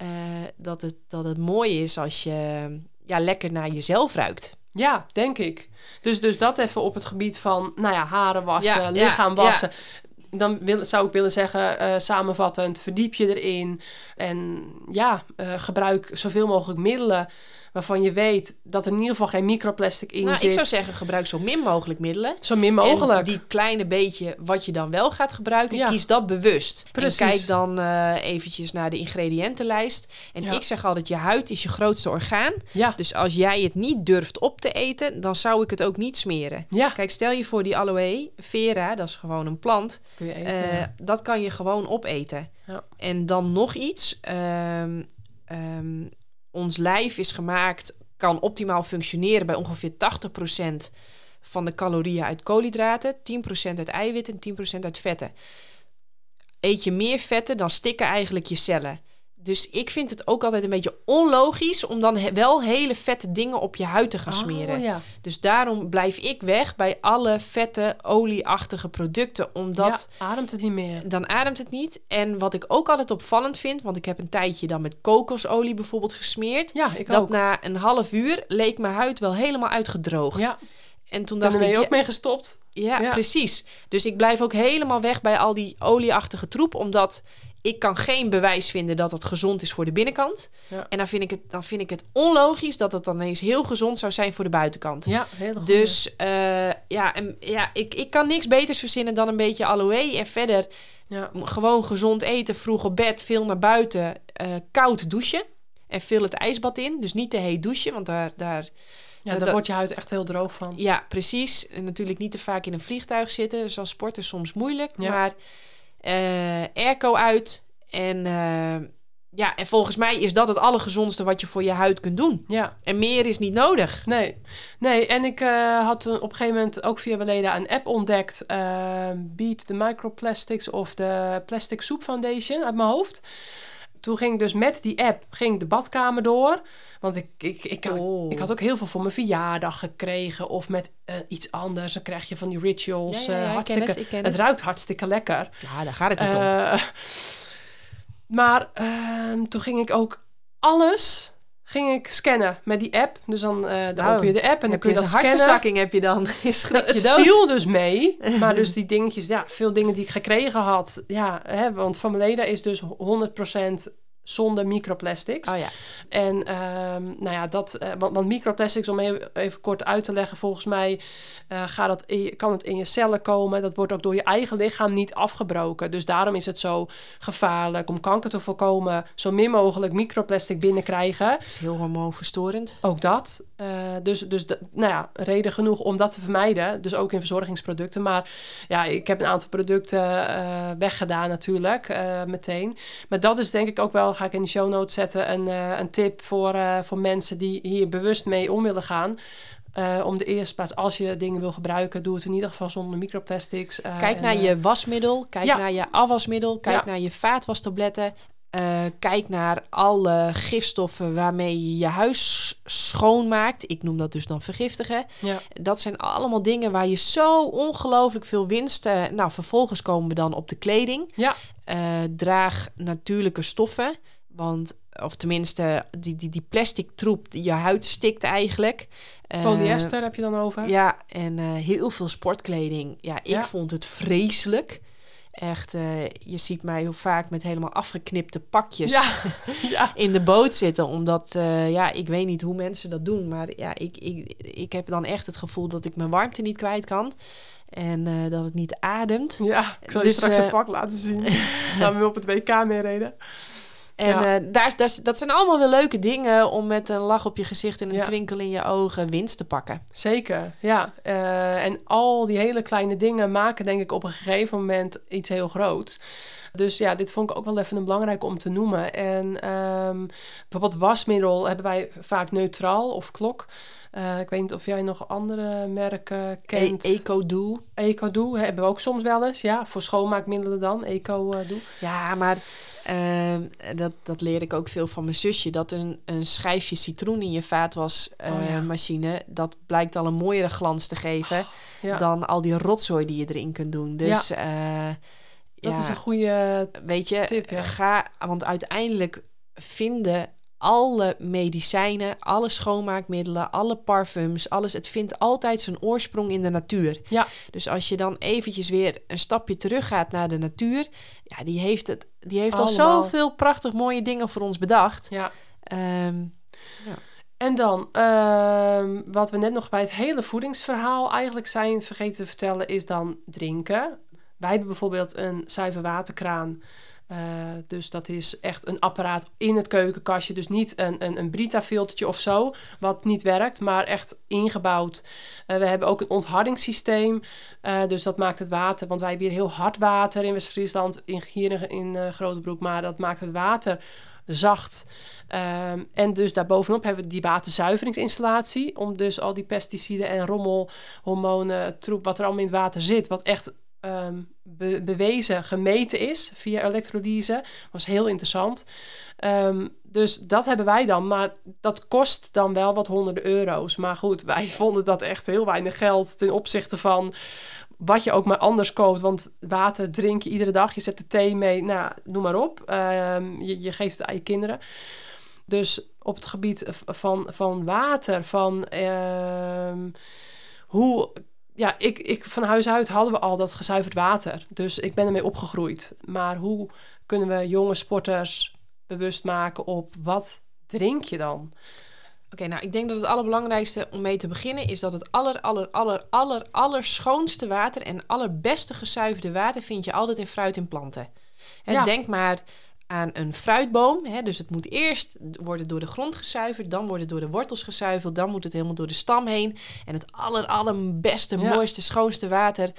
[0.03, 0.09] uh,
[0.57, 4.57] dat, het, dat het mooi is als je ja, lekker naar jezelf ruikt.
[4.71, 5.69] Ja, denk ik.
[6.01, 9.71] Dus, dus dat even op het gebied van, nou ja, haren wassen, ja, lichaam wassen.
[9.71, 13.81] Ja dan wil, zou ik willen zeggen, uh, samenvattend, verdiep je erin.
[14.17, 17.29] En ja, uh, gebruik zoveel mogelijk middelen
[17.73, 20.47] waarvan je weet dat er in ieder geval geen microplastic in nou, zit.
[20.47, 22.37] Ik zou zeggen, gebruik zo min mogelijk middelen.
[22.41, 23.19] Zo min mogelijk.
[23.19, 25.87] En die kleine beetje wat je dan wel gaat gebruiken, ja.
[25.87, 26.85] kies dat bewust.
[26.93, 27.19] Precies.
[27.21, 30.13] En kijk dan uh, eventjes naar de ingrediëntenlijst.
[30.33, 30.53] En ja.
[30.53, 32.53] ik zeg altijd, je huid is je grootste orgaan.
[32.73, 32.93] Ja.
[32.97, 36.17] Dus als jij het niet durft op te eten, dan zou ik het ook niet
[36.17, 36.67] smeren.
[36.69, 36.89] Ja.
[36.89, 40.01] Kijk, stel je voor die aloe vera, dat is gewoon een plant.
[40.17, 42.49] Kun je eten, uh, dat kan je gewoon opeten.
[42.67, 42.85] Ja.
[42.97, 44.21] En dan nog iets.
[44.83, 45.09] Um,
[45.53, 46.11] um,
[46.51, 50.93] ons lijf is gemaakt, kan optimaal functioneren bij ongeveer 80%
[51.41, 53.19] van de calorieën uit koolhydraten, 10%
[53.63, 55.33] uit eiwitten en 10% uit vetten.
[56.61, 59.01] Eet je meer vetten, dan stikken eigenlijk je cellen.
[59.43, 63.33] Dus ik vind het ook altijd een beetje onlogisch om dan he wel hele vette
[63.33, 64.77] dingen op je huid te gaan smeren.
[64.77, 65.01] Oh, ja.
[65.21, 69.49] Dus daarom blijf ik weg bij alle vette, olieachtige producten.
[69.55, 71.09] Omdat ja, ademt het niet meer.
[71.09, 72.01] Dan ademt het niet.
[72.09, 75.75] En wat ik ook altijd opvallend vind, want ik heb een tijdje dan met kokosolie
[75.75, 76.71] bijvoorbeeld gesmeerd.
[76.75, 77.29] Ja, ik dat ook.
[77.29, 80.39] na een half uur leek mijn huid wel helemaal uitgedroogd.
[80.39, 80.59] Ja.
[81.09, 82.59] En toen dacht ben ik, je ook mee gestopt.
[82.73, 83.65] Ja, ja, precies.
[83.89, 87.23] Dus ik blijf ook helemaal weg bij al die olieachtige troep, omdat
[87.63, 90.51] ik kan geen bewijs vinden dat het gezond is voor de binnenkant.
[90.69, 90.87] Ja.
[90.89, 93.63] En dan vind, ik het, dan vind ik het onlogisch dat het dan eens heel
[93.63, 95.05] gezond zou zijn voor de buitenkant.
[95.05, 95.67] Ja, heel goed.
[95.67, 96.27] Dus uh,
[96.89, 100.17] ja, en, ja ik, ik kan niks beters verzinnen dan een beetje aloe.
[100.17, 100.67] En verder
[101.07, 101.31] ja.
[101.35, 105.43] gewoon gezond eten, vroeg op bed, veel naar buiten, uh, koud douchen.
[105.87, 107.01] En veel het ijsbad in.
[107.01, 108.33] Dus niet te heet douchen, want daar...
[108.37, 108.69] daar
[109.23, 110.73] ja, daar wordt je huid echt heel droog van.
[110.77, 111.69] Ja, precies.
[111.69, 113.63] En natuurlijk niet te vaak in een vliegtuig zitten.
[113.63, 114.93] Dus als sporter soms moeilijk.
[114.97, 115.11] Ja.
[115.11, 115.33] Maar
[116.75, 118.89] airco uit en uh,
[119.33, 122.45] ja, en volgens mij is dat het allergezondste wat je voor je huid kunt doen.
[122.49, 122.77] Ja.
[122.85, 124.07] En meer is niet nodig.
[124.07, 124.37] Nee,
[124.79, 125.07] nee.
[125.07, 128.45] en ik uh, had op een gegeven moment ook via Weleda een app ontdekt.
[128.47, 133.21] Uh, Beat the Microplastics of de Plastic Soup Foundation uit mijn hoofd.
[134.01, 136.61] Toen ging ik dus met die app ging de badkamer door.
[137.01, 138.31] Want ik, ik, ik, ik, Oh.
[138.31, 140.49] ik had ook heel veel voor mijn verjaardag gekregen.
[140.49, 141.93] Of met uh, iets anders.
[141.93, 143.27] Dan krijg je van die rituals.
[143.27, 144.37] Ja, ja, ja, ik hartstikke, ken het, ik ken het het.
[144.37, 145.49] ruikt hartstikke lekker.
[145.59, 146.41] Ja, daar gaat het niet om.
[146.41, 146.83] Eh,
[148.41, 150.25] maar ehm, toen ging ik ook
[150.59, 151.33] alles
[151.71, 153.19] ging ik scannen met die app.
[153.27, 155.11] Dus dan, eh, dan Nou, open je de app en dan kun je dat een
[155.11, 155.31] scannen.
[155.31, 156.27] hartverzakking heb je dan.
[156.45, 157.21] Schrik je Het dood.
[157.21, 161.41] viel dus mee, maar dus die dingetjes, ja, veel dingen die ik gekregen had, ja,
[161.43, 163.89] hè, want van Meleda is dus 100%
[164.31, 165.51] zonder microplastics.
[165.51, 165.69] Oh ja.
[166.09, 170.13] En ehm, nou ja, dat, eh, want, want microplastics, om even, even kort uit te
[170.13, 171.01] leggen, volgens mij
[171.49, 173.63] eh, gaat dat in kan het in je cellen komen.
[173.63, 175.91] Dat wordt ook door je eigen lichaam niet afgebroken.
[175.91, 176.87] Dus daarom is het zo
[177.19, 179.05] gevaarlijk om kanker te voorkomen.
[179.15, 181.31] Zo min mogelijk microplastic binnenkrijgen.
[181.31, 182.79] Het is heel hormoonverstorend.
[182.81, 183.43] Ook dat.
[183.61, 183.67] Eh,
[184.03, 186.83] dus dus de, nou ja, reden genoeg om dat te vermijden.
[186.83, 188.03] Dus ook in verzorgingsproducten.
[188.03, 188.31] Maar
[188.69, 192.77] ja, ik heb een aantal producten eh, weggedaan natuurlijk, eh, meteen.
[193.09, 195.47] Maar dat is denk ik ook wel, ga ik in de show notes zetten, een,
[195.81, 199.19] een tip voor, voor mensen die hier bewust mee om willen gaan.
[200.05, 202.99] Om de eerste plaats, als je dingen wil gebruiken, doe het in ieder geval zonder
[202.99, 203.81] microplastics.
[203.81, 205.57] Kijk en, naar je wasmiddel, kijk ja.
[205.57, 206.85] naar je afwasmiddel, kijk Ja.
[206.85, 208.15] naar je vaatwastabletten.
[208.51, 213.71] Eh, kijk naar alle gifstoffen waarmee je je huis schoonmaakt.
[213.71, 215.05] Ik noem dat dus dan vergiftigen.
[215.21, 215.41] Ja.
[215.53, 218.87] Dat zijn allemaal dingen waar je zo ongelooflijk veel winst...
[218.87, 221.13] eh, nou, vervolgens komen we dan op de kleding.
[221.15, 221.37] Ja.
[221.65, 221.79] Eh,
[222.17, 223.99] draag natuurlijke stoffen.
[224.29, 224.73] Want,
[225.03, 228.89] of tenminste, die, die, die plastic troep, die je huid stikt eigenlijk.
[229.43, 230.69] Polyester heb je dan over?
[230.69, 232.99] ja, en heel veel sportkleding.
[233.01, 233.43] Ja, ik Ja.
[233.43, 234.81] vond het vreselijk.
[235.31, 239.13] Echt, eh, je ziet mij heel vaak met helemaal afgeknipte pakjes Ja.
[239.71, 239.95] ja.
[239.95, 240.87] in de boot zitten.
[240.87, 243.29] Omdat, eh, ja, ik weet niet hoe mensen dat doen.
[243.29, 246.57] Maar ja, ik, ik, ik heb dan echt het gevoel dat ik mijn warmte niet
[246.57, 247.13] kwijt kan.
[247.71, 249.39] En eh, dat het niet ademt.
[249.43, 251.27] Ja, ik zal je Dus, straks eh, een pak laten zien.
[251.79, 253.15] Gaan we op het WK meereden.
[254.01, 254.37] En Ja.
[254.39, 257.81] eh, daar, dat zijn allemaal weer leuke dingen om met een lach op je gezicht
[257.81, 258.03] en een Ja.
[258.03, 259.83] twinkel in je ogen winst te pakken.
[259.91, 260.93] Zeker, ja.
[261.03, 265.29] Eh, en al die hele kleine dingen maken denk ik op een gegeven moment iets
[265.29, 266.01] heel groots.
[266.53, 268.93] Dus ja, dit vond ik ook wel even een belangrijk om te noemen.
[268.95, 270.07] En ehm,
[270.49, 273.47] bijvoorbeeld wasmiddel hebben wij vaak neutraal of klok.
[273.91, 276.85] Eh, ik weet niet of jij nog andere merken E kent.
[276.85, 277.59] Eco-doe.
[277.75, 279.41] Eco-Doe hebben we ook soms wel eens.
[279.41, 280.85] Ja, voor schoonmaakmiddelen dan.
[280.85, 281.59] Eco-Doe.
[281.81, 282.37] Ja, maar
[282.85, 283.43] ehm,
[283.77, 285.51] dat, dat leer ik ook veel van mijn zusje.
[285.51, 288.43] Dat een, een schijfje citroen in je vaatwasmachine...
[288.43, 288.61] Oh, ja.
[288.61, 291.47] machine, dat blijkt al een mooiere glans te geven...
[291.83, 293.97] Ja, dan al die rotzooi die je erin kunt doen.
[293.97, 294.89] Dus eh,
[295.55, 296.69] dat ja, is een goede...
[296.85, 297.63] weet je, tip, ja.
[297.63, 298.07] ga...
[298.19, 299.23] Want uiteindelijk
[299.55, 300.29] vinden
[300.59, 304.73] alle medicijnen, alle schoonmaakmiddelen, alle parfums, alles...
[304.73, 307.01] het vindt altijd zijn oorsprong in de natuur.
[307.09, 307.27] Ja.
[307.51, 310.87] Dus als je dan eventjes weer een stapje terug gaat naar de natuur...
[311.25, 315.07] ja, die heeft, het, die heeft al zoveel prachtig mooie dingen voor ons bedacht.
[315.11, 315.31] Ja.
[315.63, 316.25] Ehm,
[317.37, 322.27] En dan, ehm, wat we net nog bij het hele voedingsverhaal eigenlijk zijn vergeten te
[322.27, 323.99] vertellen, is dan drinken.
[324.37, 326.63] Wij hebben bijvoorbeeld een zuiver waterkraan.
[327.11, 327.17] Eh,
[327.67, 330.35] dus dat is echt een apparaat in het keukenkastje.
[330.35, 335.05] Dus niet een, een, een Brita-filtertje of zo, wat niet werkt, maar echt ingebouwd.
[335.47, 337.21] Eh, we hebben ook een onthardingssysteem.
[337.61, 341.03] Eh, dus dat maakt het water, want wij hebben hier heel hard water in West-Friesland,
[341.05, 343.79] in, hier in, in Grotebroek, maar dat maakt het water
[344.27, 344.87] zacht.
[345.29, 348.77] Ehm, en dus daarbovenop hebben we die waterzuiveringsinstallatie.
[348.77, 350.71] Om dus al die pesticiden en rommel,
[351.03, 353.09] hormonen, troep, wat er allemaal in het water zit.
[353.09, 357.45] Wat echt ehm, be- bewezen, gemeten is via elektrolyse.
[357.71, 358.67] Was heel interessant.
[359.17, 361.07] Ehm, dus dat hebben wij dan.
[361.07, 363.77] Maar dat kost dan wel wat honderden euro's.
[363.77, 367.15] Maar goed, wij vonden dat echt heel weinig geld ten opzichte van
[367.77, 369.01] wat je ook maar anders koopt.
[369.01, 370.75] Want water drink je iedere dag.
[370.75, 371.63] Je zet de thee mee.
[371.63, 372.63] Nou, noem maar op.
[372.67, 374.59] Ehm, je, geeft het aan je kinderen.
[375.45, 378.67] Dus op het gebied van, van water, van
[380.67, 381.11] hoe.
[381.61, 384.43] Ja, ik, ik, van huis uit hadden we al dat gezuiverd water.
[384.51, 385.95] Dus ik ben ermee opgegroeid.
[386.05, 386.69] Maar hoe
[387.07, 388.57] kunnen we jonge sporters
[388.87, 391.53] bewust maken op wat drink je dan?
[392.31, 395.41] Oké, nou, ik denk dat het allerbelangrijkste om mee te beginnen is dat het aller,
[395.41, 400.57] aller, aller, aller, aller schoonste water en allerbeste gezuiverde water vind je altijd in fruit
[400.57, 401.09] en planten.
[401.65, 401.85] Ja.
[401.85, 402.39] Denk maar
[402.91, 404.05] aan een fruitboom.
[404.07, 407.29] Hè, dus het moet eerst worden door de grond gezuiverd, dan wordt het door de
[407.29, 409.57] wortels gezuiverd, dan moet het helemaal door de stam heen.
[409.87, 411.55] En het aller, allerbeste, Ja.
[411.55, 412.71] mooiste, schoonste water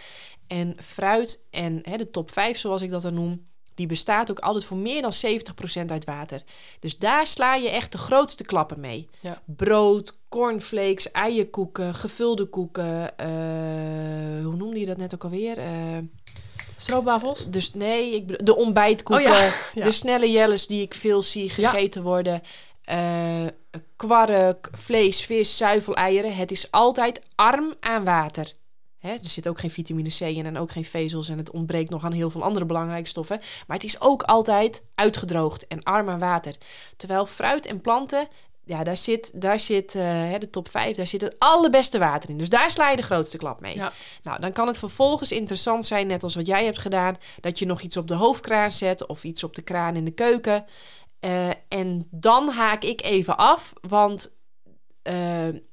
[0.47, 3.49] en fruit en hè, de top 5 zoals ik dat dan noem.
[3.75, 6.41] die bestaat ook altijd voor meer dan 70% uit water.
[6.79, 9.09] Dus daar sla je echt de grootste klappen mee.
[9.21, 9.41] Ja.
[9.45, 13.17] Brood, cornflakes, eierkoeken, gevulde koeken.
[13.17, 13.27] eh,
[14.45, 15.57] hoe noemde je dat net ook alweer?
[15.57, 15.97] Eh,
[16.81, 17.45] Stroopwafels?
[17.49, 19.43] dus nee, ik, de ontbijtkoeken, Oh ja,
[19.73, 19.81] ja.
[19.81, 22.41] de snelle jelles die ik veel zie gegeten worden.
[22.83, 23.45] eh
[23.95, 26.35] kwark, vlees, vis, zuiveleieren.
[26.35, 28.53] Het is altijd arm aan water.
[28.99, 31.29] Hè, er zit ook geen vitamine C in en ook geen vezels.
[31.29, 33.39] En het ontbreekt nog aan heel veel andere belangrijke stoffen.
[33.67, 36.55] Maar het is ook altijd uitgedroogd en arm aan water.
[36.97, 38.27] Terwijl fruit en planten,
[38.71, 42.29] ja, daar zit, daar zit eh, hè, de top 5, daar zit het allerbeste water
[42.29, 42.37] in.
[42.37, 43.75] Dus daar sla je de grootste klap mee.
[43.75, 43.91] Ja.
[44.23, 47.65] Nou, dan kan het vervolgens interessant zijn, net als wat jij hebt gedaan, dat je
[47.65, 50.65] nog iets op de hoofdkraan zet of iets op de kraan in de keuken.
[51.19, 54.31] Eh, en dan haak ik even af, want
[55.01, 55.13] eh,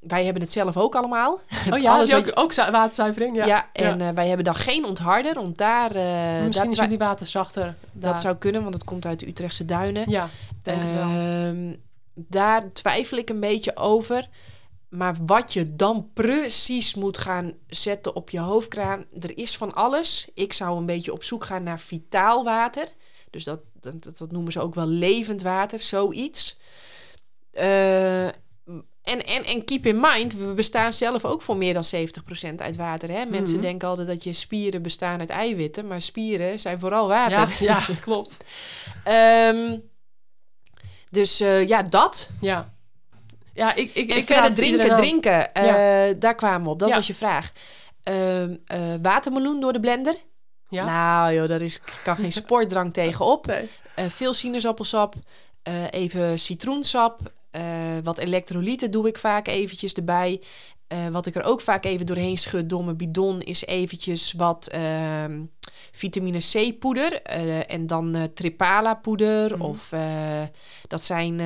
[0.01, 1.41] wij hebben het zelf ook allemaal.
[1.73, 3.37] Oh ja, Alles je ook, ook zu- waterzuivering?
[3.37, 3.47] Ja.
[3.47, 6.03] Ja, en wij hebben dan geen ontharder, want daar, eh,
[6.45, 7.63] Misschien daar is jullie water zachter.
[7.93, 8.11] daar.
[8.11, 10.11] dat zou kunnen, want het komt uit de Utrechtse duinen.
[10.11, 10.29] Ja,
[10.63, 11.09] denk wel.
[12.29, 14.29] Daar twijfel ik een beetje over.
[14.89, 20.29] Maar wat je dan precies moet gaan zetten op je hoofdkraan, er is van alles.
[20.35, 22.89] Ik zou een beetje op zoek gaan naar vitaal water.
[23.31, 26.59] Dus dat, dat, dat- noemen ze ook wel levend water, zoiets.
[27.53, 31.85] Eh, en, en, en keep in mind, we bestaan zelf ook voor meer dan
[32.51, 33.11] 70% uit water.
[33.11, 33.25] Hè?
[33.25, 33.65] Mensen Mhm.
[33.67, 37.39] denken altijd dat je spieren bestaan uit eiwitten, maar spieren zijn vooral water.
[37.65, 38.45] Ja, ja, klopt.
[39.05, 39.79] Ehm,
[41.11, 42.31] dus eh, ja, dat.
[42.41, 42.73] Ja.
[43.55, 45.55] Ja, ik, ik, En ik verder drinken, drinken.
[45.55, 46.79] eh, Daar kwamen we op.
[46.79, 46.95] Dat Ja.
[46.95, 47.53] was je vraag.
[48.03, 50.15] Ehm, eh, watermeloen door de blender.
[50.69, 50.85] Ja?
[50.85, 53.47] Nou joh, daar is, kan geen sportdrank tegenop.
[53.47, 53.69] Nee.
[54.11, 55.15] Veel sinaasappelsap.
[55.91, 57.21] even citroensap.
[58.03, 60.43] wat elektrolyten doe ik vaak eventjes erbij.
[61.11, 63.41] Wat ik er ook vaak even doorheen schud door mijn bidon...
[63.43, 65.43] is eventjes wat ehm,
[65.99, 67.23] vitamine C poeder.
[67.23, 69.53] eh, en dan eh, tripala poeder.
[69.53, 69.63] Mhm.
[69.63, 70.43] Of eh,
[70.89, 71.41] dat zijn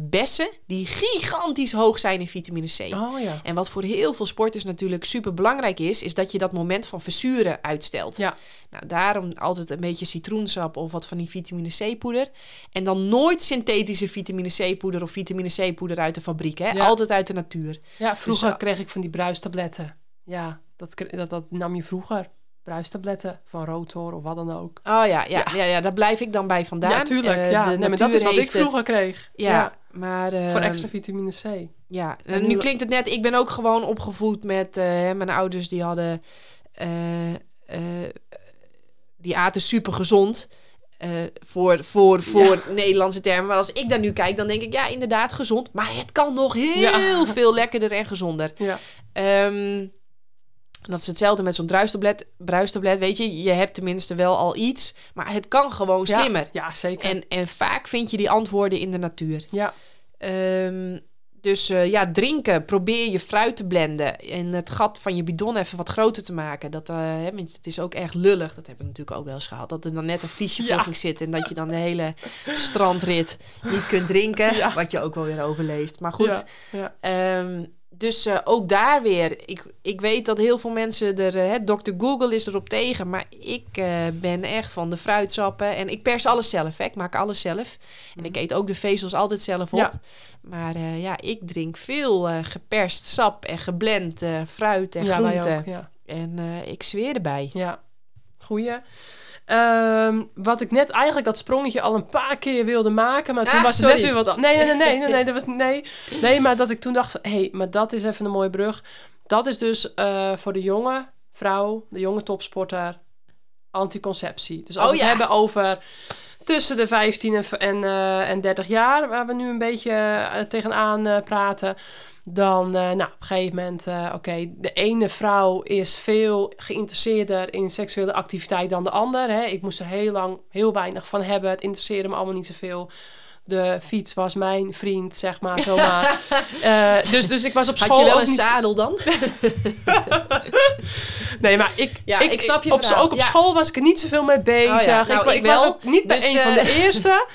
[0.00, 2.94] bessen die gigantisch hoog zijn in vitamine C.
[2.94, 3.40] Oh ja.
[3.42, 6.86] En wat voor heel veel sporters natuurlijk super belangrijk is, is dat je dat moment
[6.86, 8.16] van verzuren uitstelt.
[8.16, 8.36] Ja.
[8.70, 12.28] Nou, daarom altijd een beetje citroensap of wat van die vitamine C-poeder.
[12.72, 16.58] En dan nooit synthetische vitamine C-poeder of vitamine C-poeder uit de fabriek.
[16.58, 16.70] Hè?
[16.70, 16.86] Ja.
[16.86, 17.80] Altijd uit de natuur.
[17.98, 19.96] Ja, vroeger Dus, uh, kreeg ik van die bruistabletten.
[20.24, 22.30] Ja, dat, dat, dat nam je vroeger.
[22.68, 24.80] Bruistabletten van Rotor of wat dan ook.
[24.84, 25.44] Oh ja, ja, Ja.
[25.54, 25.64] ja.
[25.64, 26.90] ja, daar blijf ik dan bij vandaan.
[26.90, 27.36] ja, tuurlijk.
[27.36, 27.62] Eh, ja.
[27.62, 29.30] de nee, maar dat is wat ik het- vroeger kreeg.
[29.34, 30.30] Ja, maar...
[30.30, 31.66] Voor ehm, extra vitamine C.
[31.86, 35.68] Ja, En nu- klinkt het net, ik ben ook gewoon opgevoed met hè, mijn ouders
[35.68, 36.22] die hadden,
[36.72, 36.88] eh,
[39.16, 40.48] die aten super gezond.
[41.46, 43.46] voor voor, voor Nederlandse termen.
[43.46, 45.72] Maar als ik daar nu kijk, dan denk ik, ja, inderdaad gezond.
[45.72, 48.52] Maar het kan nog heel veel lekkerder en gezonder.
[48.56, 48.78] Ja.
[49.12, 49.86] Ehm,
[50.90, 52.26] dat is hetzelfde met zo'n druistablet.
[52.36, 54.94] Bruistablet, weet je, je hebt tenminste wel al iets.
[55.14, 56.48] Maar het kan gewoon slimmer.
[56.52, 57.10] Ja, zeker.
[57.10, 59.44] En, en vaak vind je die antwoorden in de natuur.
[59.50, 59.74] ja.
[60.18, 60.98] Ehm,
[61.40, 62.64] dus eh, ja, drinken.
[62.64, 64.18] Probeer je fruit te blenden.
[64.18, 66.70] En het gat van je bidon even wat groter te maken.
[66.70, 68.54] Dat, want het is ook erg lullig.
[68.54, 69.68] Dat heb ik natuurlijk ook wel eens gehad.
[69.68, 70.92] Dat er dan net een vliesje Ja.
[70.92, 71.26] zitten.
[71.26, 72.14] En dat je dan de hele
[72.54, 74.54] strandrit niet kunt drinken.
[74.56, 74.74] Ja.
[74.74, 76.00] Wat je ook wel weer overleeft.
[76.00, 76.44] Maar goed.
[76.70, 76.94] Ja.
[77.00, 79.48] Ehm, dus eh, ook daar weer.
[79.48, 81.36] Ik, ik weet dat heel veel mensen er...
[81.36, 81.90] eh, hè, Dr.
[81.98, 83.10] Google is erop tegen.
[83.10, 85.76] Maar ik eh, ben echt van de fruitsappen.
[85.76, 86.76] En ik pers alles zelf.
[86.76, 86.84] Hè.
[86.84, 87.78] Ik maak alles zelf.
[88.16, 89.78] En ik eet ook de vezels altijd zelf op.
[89.78, 89.92] Ja.
[90.40, 95.58] Maar ja, ik drink veel geperst sap en geblend fruit en ja, groenten.
[95.58, 95.64] ook.
[95.64, 95.90] Ja.
[96.06, 97.50] En ik zweer erbij.
[97.52, 97.82] Ja,
[98.38, 98.76] goeie.
[99.48, 103.58] Ehm, wat ik net eigenlijk dat sprongetje al een paar keer wilde maken, maar toen
[103.58, 104.02] Ah, was het sorry.
[104.02, 104.36] net weer wat.
[104.46, 105.84] Nee, nee, nee, nee, nee, nee, dat was nee,
[106.20, 108.84] nee, maar dat ik toen dacht, hé, hey, maar dat is even een mooie brug.
[109.26, 112.98] Dat is dus eh, voor de jonge vrouw, de jonge topsporter,
[113.70, 114.62] anticonceptie.
[114.62, 115.78] Dus als Oh, we het hebben over
[116.48, 120.40] tussen de 15 en, en, eh, en 30 jaar, waar we nu een beetje eh,
[120.40, 121.76] tegenaan eh, praten.
[122.24, 128.12] Dan, nou, op een gegeven moment, oké, de ene vrouw is veel geïnteresseerder in seksuele
[128.12, 129.28] activiteit dan de ander.
[129.28, 129.44] Hè.
[129.44, 131.50] Ik moest er heel lang heel weinig van hebben.
[131.50, 132.90] Het interesseerde me allemaal niet zoveel.
[133.48, 136.20] De fiets was mijn vriend, zeg maar, zomaar.
[136.62, 138.98] Eh, dus, dus ik was op school Had je wel een niet- zadel dan?
[141.40, 143.04] Nee, maar ik, Ja, ik snap je op, verhaal.
[143.04, 143.24] Ook op Ja.
[143.24, 144.80] school was ik er niet zoveel mee bezig.
[144.80, 145.68] Oh ja, nou, ik, wa- ik ik was wel.
[145.68, 147.26] ook niet bij Dus, een van eh, de eerste.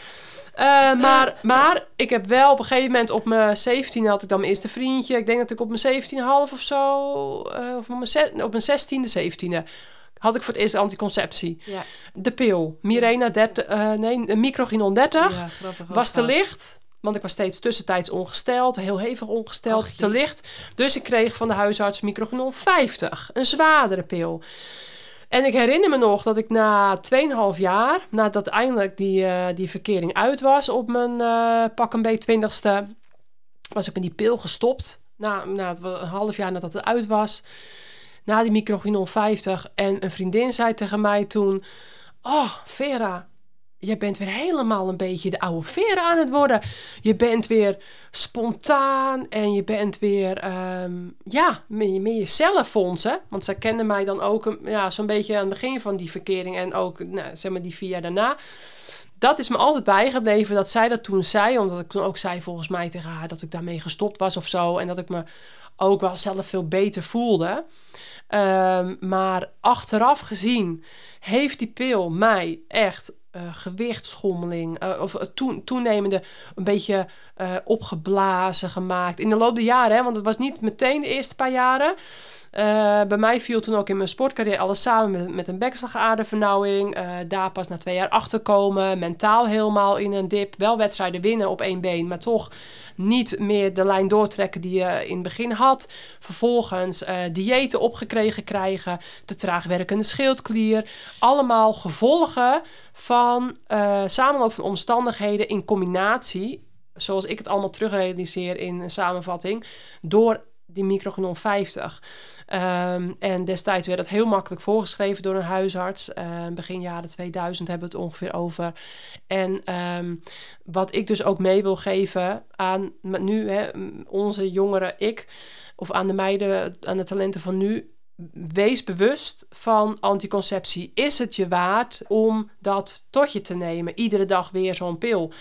[0.54, 4.30] Eh, maar, maar ik heb wel op een gegeven moment op mijn 17 had ik
[4.30, 5.18] dan mijn eerste vriendje.
[5.18, 8.64] Ik denk dat ik op mijn 17,5 of zo, eh, of op mijn, op mijn
[8.64, 9.64] 16e, 17e,
[10.24, 11.62] had ik voor het eerst anticonceptie.
[11.66, 11.84] Ja.
[12.14, 15.90] De pil, Mirena 30, eh, nee, microginon 30 Ja, grappig.
[15.90, 16.82] ook was te licht.
[17.00, 20.48] Want ik was steeds tussentijds ongesteld, heel hevig ongesteld, te licht.
[20.76, 24.42] Dus ik kreeg van de huisarts microgenon 50, een zwaardere pil.
[25.30, 29.70] En ik herinner me nog dat ik na 2,5 jaar, nadat eindelijk die, uh, die
[29.70, 32.88] verkering uit was op mijn uh, pak een beetje twintigste,
[33.70, 35.04] was ik met die pil gestopt.
[35.16, 37.44] Na, na een half jaar nadat het uit was.
[38.26, 39.72] Na die microginon 50.
[39.76, 41.64] En een vriendin zei tegen mij toen...
[42.22, 43.28] Oh, Vera,
[43.86, 46.62] je bent weer helemaal een beetje de oude Vera aan het worden.
[47.02, 47.78] Je bent weer
[48.12, 50.46] spontaan en je bent weer,
[50.84, 55.34] um, ja, meer, meer jezelf, vond Want zij kende mij dan ook ja, zo'n beetje
[55.34, 58.38] aan het begin van die verkering en ook, nou, zeg maar, die vier jaar daarna.
[59.18, 62.42] Dat is me altijd bijgebleven dat zij dat toen zei, omdat ik toen ook zei
[62.42, 64.78] volgens mij tegen haar dat ik daarmee gestopt was of zo.
[64.78, 65.24] En dat ik me
[65.76, 67.66] ook wel zelf veel beter voelde.
[68.30, 70.84] Um, maar achteraf gezien
[71.20, 76.24] heeft die pil mij echt uh, gewichtschommeling uh, of uh, toenemende
[76.56, 77.08] een beetje
[77.64, 79.98] opgeblazen gemaakt in de loop der jaren.
[79.98, 81.96] Hè, want het was niet meteen de eerste paar jaren.
[83.08, 86.98] Bij mij viel toen ook in mijn sportcarrière alles samen met, met een bekslagadervernauwing.
[87.28, 89.00] daar pas na twee jaar achterkomen.
[89.00, 90.54] Mentaal helemaal in een dip.
[90.58, 92.52] Wel wedstrijden winnen op één been, maar toch
[92.96, 95.92] niet meer de lijn doortrekken die je in het begin had.
[96.20, 100.90] Vervolgens uh, diëten opgekregen krijgen, te traag werkende schildklier.
[101.20, 102.62] Allemaal gevolgen
[102.94, 109.66] van uh, samenloop van omstandigheden in combinatie, zoals ik het allemaal terugrealiseer in een samenvatting,
[110.02, 112.02] door die microgenom 50.
[112.54, 116.10] Um, en destijds werd dat heel makkelijk voorgeschreven door een huisarts.
[116.18, 118.74] Uh, begin jaren 2000 hebben we het ongeveer over.
[119.28, 120.24] En um,
[120.66, 123.70] wat ik dus ook mee wil geven aan nu, hè,
[124.08, 125.28] onze jongeren, ik,
[125.76, 127.94] of aan de meiden, aan de talenten van nu.
[128.34, 130.92] Wees bewust van anticonceptie.
[130.96, 134.00] Is het je waard om dat tot je te nemen?
[134.00, 135.32] Iedere dag weer zo'n pil.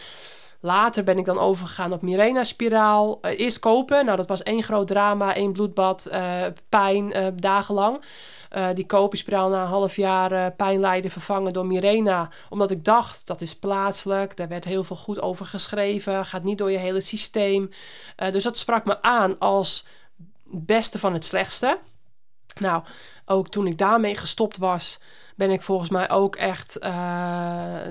[0.65, 3.19] Later ben ik dan overgegaan op Mirena-spiraal.
[3.23, 4.05] Uh, eerst kopen.
[4.05, 8.03] Nou, dat was één groot drama, één bloedbad, uh, pijn, uh, dagenlang.
[8.75, 12.29] die kopenspiraal na een half jaar pijn lijden vervangen door Mirena.
[12.49, 14.37] Omdat ik dacht, dat is plaatselijk.
[14.37, 16.27] Daar werd heel veel goed over geschreven.
[16.27, 17.71] Gaat niet door je hele systeem.
[18.17, 19.87] dus dat sprak me aan als
[20.45, 21.79] beste van het slechtste.
[22.59, 22.83] Nou,
[23.25, 25.01] ook toen ik daarmee gestopt was
[25.37, 26.89] ben ik volgens mij ook echt, uh,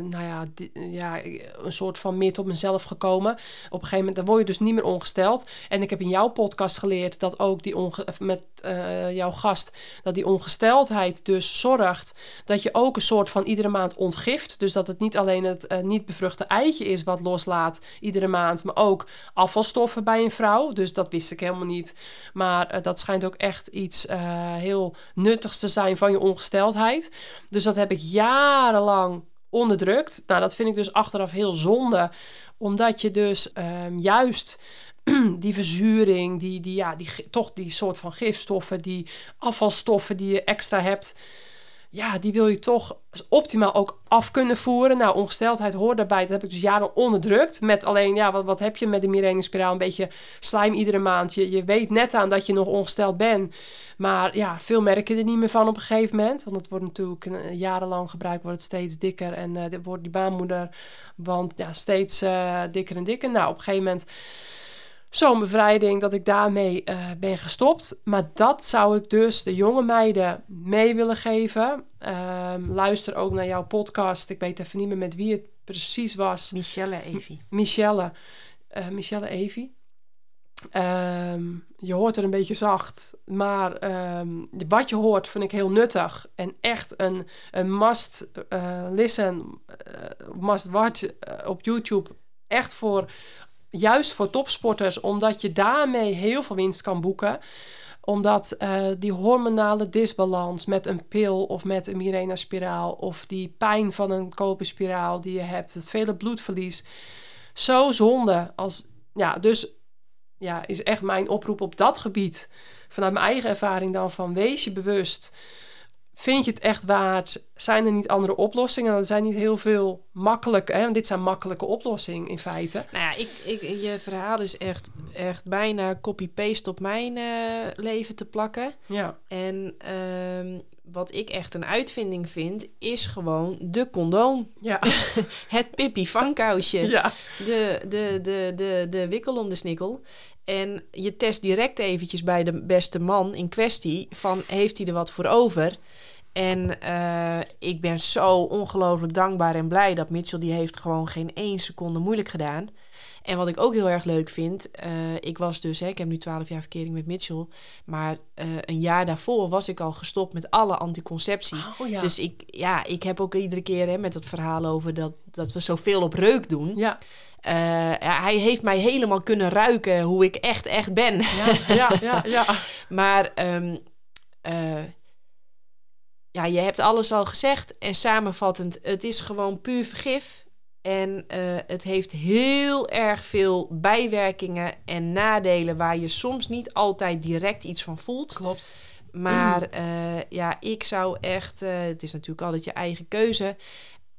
[0.10, 1.20] nou ja, ja,
[1.58, 3.32] een soort van meer tot mezelf gekomen.
[3.32, 3.40] Op
[3.72, 5.50] een gegeven moment, dan word je dus niet meer ongesteld.
[5.70, 9.78] En ik heb in jouw podcast geleerd dat ook die onge met uh, jouw gast,
[10.04, 14.60] dat die ongesteldheid dus zorgt dat je ook een soort van iedere maand ontgift.
[14.60, 18.76] Dus dat het niet alleen het niet bevruchte eitje is wat loslaat iedere maand, maar
[18.76, 20.72] ook afvalstoffen bij een vrouw.
[20.72, 21.96] Dus dat wist ik helemaal niet.
[22.34, 24.06] Maar dat schijnt ook echt iets
[24.58, 27.12] heel nuttigs te zijn van je ongesteldheid.
[27.50, 30.24] Dus dat heb ik jarenlang onderdrukt.
[30.28, 32.12] Nou, dat vind ik dus achteraf heel zonde.
[32.58, 33.52] Omdat je dus
[33.86, 34.60] um, juist
[35.40, 40.44] die verzuring, die, die, ja, die, toch die soort van gifstoffen, die afvalstoffen die je
[40.44, 41.16] extra hebt
[41.94, 42.98] ja, die wil je toch
[43.30, 44.98] optimaal ook af kunnen voeren.
[44.98, 46.22] Nou, ongesteldheid hoort daarbij.
[46.22, 47.62] Dat heb ik dus jaren onderdrukt.
[47.62, 49.72] Met alleen, ja, wat, wat heb je met de Mirene-spiraal?
[49.72, 50.10] Een beetje
[50.40, 51.34] slijm iedere maand.
[51.34, 53.56] Je, je weet net aan dat je nog ongesteld bent.
[53.98, 56.44] Maar ja, veel merken er niet meer van op een gegeven moment.
[56.44, 59.34] Want het wordt natuurlijk uh, jarenlang gebruikt, wordt het steeds dikker.
[59.34, 60.70] En uh, wordt die baarmoeder,
[61.16, 63.32] want ja, steeds uh, dikker en dikker.
[63.32, 64.06] Nou, op een gegeven moment
[65.12, 68.00] zo'n bevrijding dat ik daarmee uh, ben gestopt.
[68.04, 71.84] Maar dat zou ik dus de jonge meiden mee willen geven.
[72.00, 74.30] Um, luister ook naar jouw podcast.
[74.30, 76.52] Ik weet even niet meer met wie het precies was.
[76.52, 77.42] Michelle Evi.
[77.50, 78.12] Michelle.
[78.78, 79.74] Uh, Michelle Evi.
[80.74, 83.84] Um, je hoort er een beetje zacht, maar
[84.20, 89.62] um, wat je hoort vind ik heel nuttig en echt een, een must uh, listen,
[90.40, 91.04] must watch
[91.46, 92.10] op YouTube.
[92.48, 93.12] Echt voor
[93.72, 97.40] juist voor topsporters, omdat je daarmee heel veel winst kan boeken.
[98.02, 102.92] Omdat uh, die hormonale disbalans met een pil of met een Mirena-spiraal...
[102.92, 106.84] of die pijn van een koperspiraal die je hebt, het vele bloedverlies...
[107.54, 108.90] zo zonde als...
[109.14, 109.68] Ja, dus
[110.38, 112.50] ja, is echt mijn oproep op dat gebied.
[112.90, 115.36] Vanuit mijn eigen ervaring dan van wees je bewust
[116.22, 117.48] Vind je het echt waard?
[117.56, 118.94] Zijn er niet andere oplossingen?
[118.94, 120.74] Er zijn niet heel veel makkelijke.
[120.74, 120.92] Hè?
[120.92, 122.86] Dit zijn makkelijke oplossingen in feite.
[122.92, 127.24] Nou ja, ik, ik, je verhaal is echt, echt bijna copy-paste op mijn uh,
[127.76, 128.74] leven te plakken.
[128.86, 129.18] Ja.
[129.28, 134.50] En uh, wat ik echt een uitvinding vind, is gewoon de condoom.
[134.60, 134.80] Ja.
[135.48, 136.80] het Pippi vankousje.
[136.90, 137.12] Ja.
[137.38, 140.02] De, de, de, de, de wikkel om de snikkel.
[140.46, 144.94] En je test direct eventjes bij de beste man in kwestie van heeft hij er
[144.94, 145.76] wat voor over.
[146.34, 151.34] En eh, ik ben zo ongelooflijk dankbaar en blij dat Mitchell die heeft gewoon geen
[151.34, 152.68] één seconde moeilijk gedaan.
[153.22, 156.08] En wat ik ook heel erg leuk vind, eh, ik was dus, hè, ik heb
[156.08, 157.46] nu 12 jaar verkering met Mitchell,
[157.86, 161.58] maar eh, een jaar daarvoor was ik al gestopt met alle anticonceptie.
[161.80, 162.02] Oh, ja.
[162.02, 165.52] Dus ik, ja, ik heb ook iedere keer hè, met dat verhaal over dat, dat
[165.52, 166.76] we zoveel op reuk doen.
[166.76, 166.98] ja.
[168.00, 171.22] Hij heeft mij helemaal kunnen ruiken hoe ik echt, echt ben.
[171.22, 172.46] Ja, ja, ja, ja.
[172.90, 173.76] Maar ehm,
[174.42, 174.84] eh,
[176.32, 177.78] ja, je hebt alles al gezegd.
[177.78, 180.46] En samenvattend, het is gewoon puur vergif.
[180.82, 187.24] En eh, het heeft heel erg veel bijwerkingen en nadelen waar je soms niet altijd
[187.24, 188.34] direct iets van voelt.
[188.34, 188.74] Klopt.
[189.12, 193.56] Maar eh, ja, ik zou echt, eh, het is natuurlijk altijd je eigen keuze.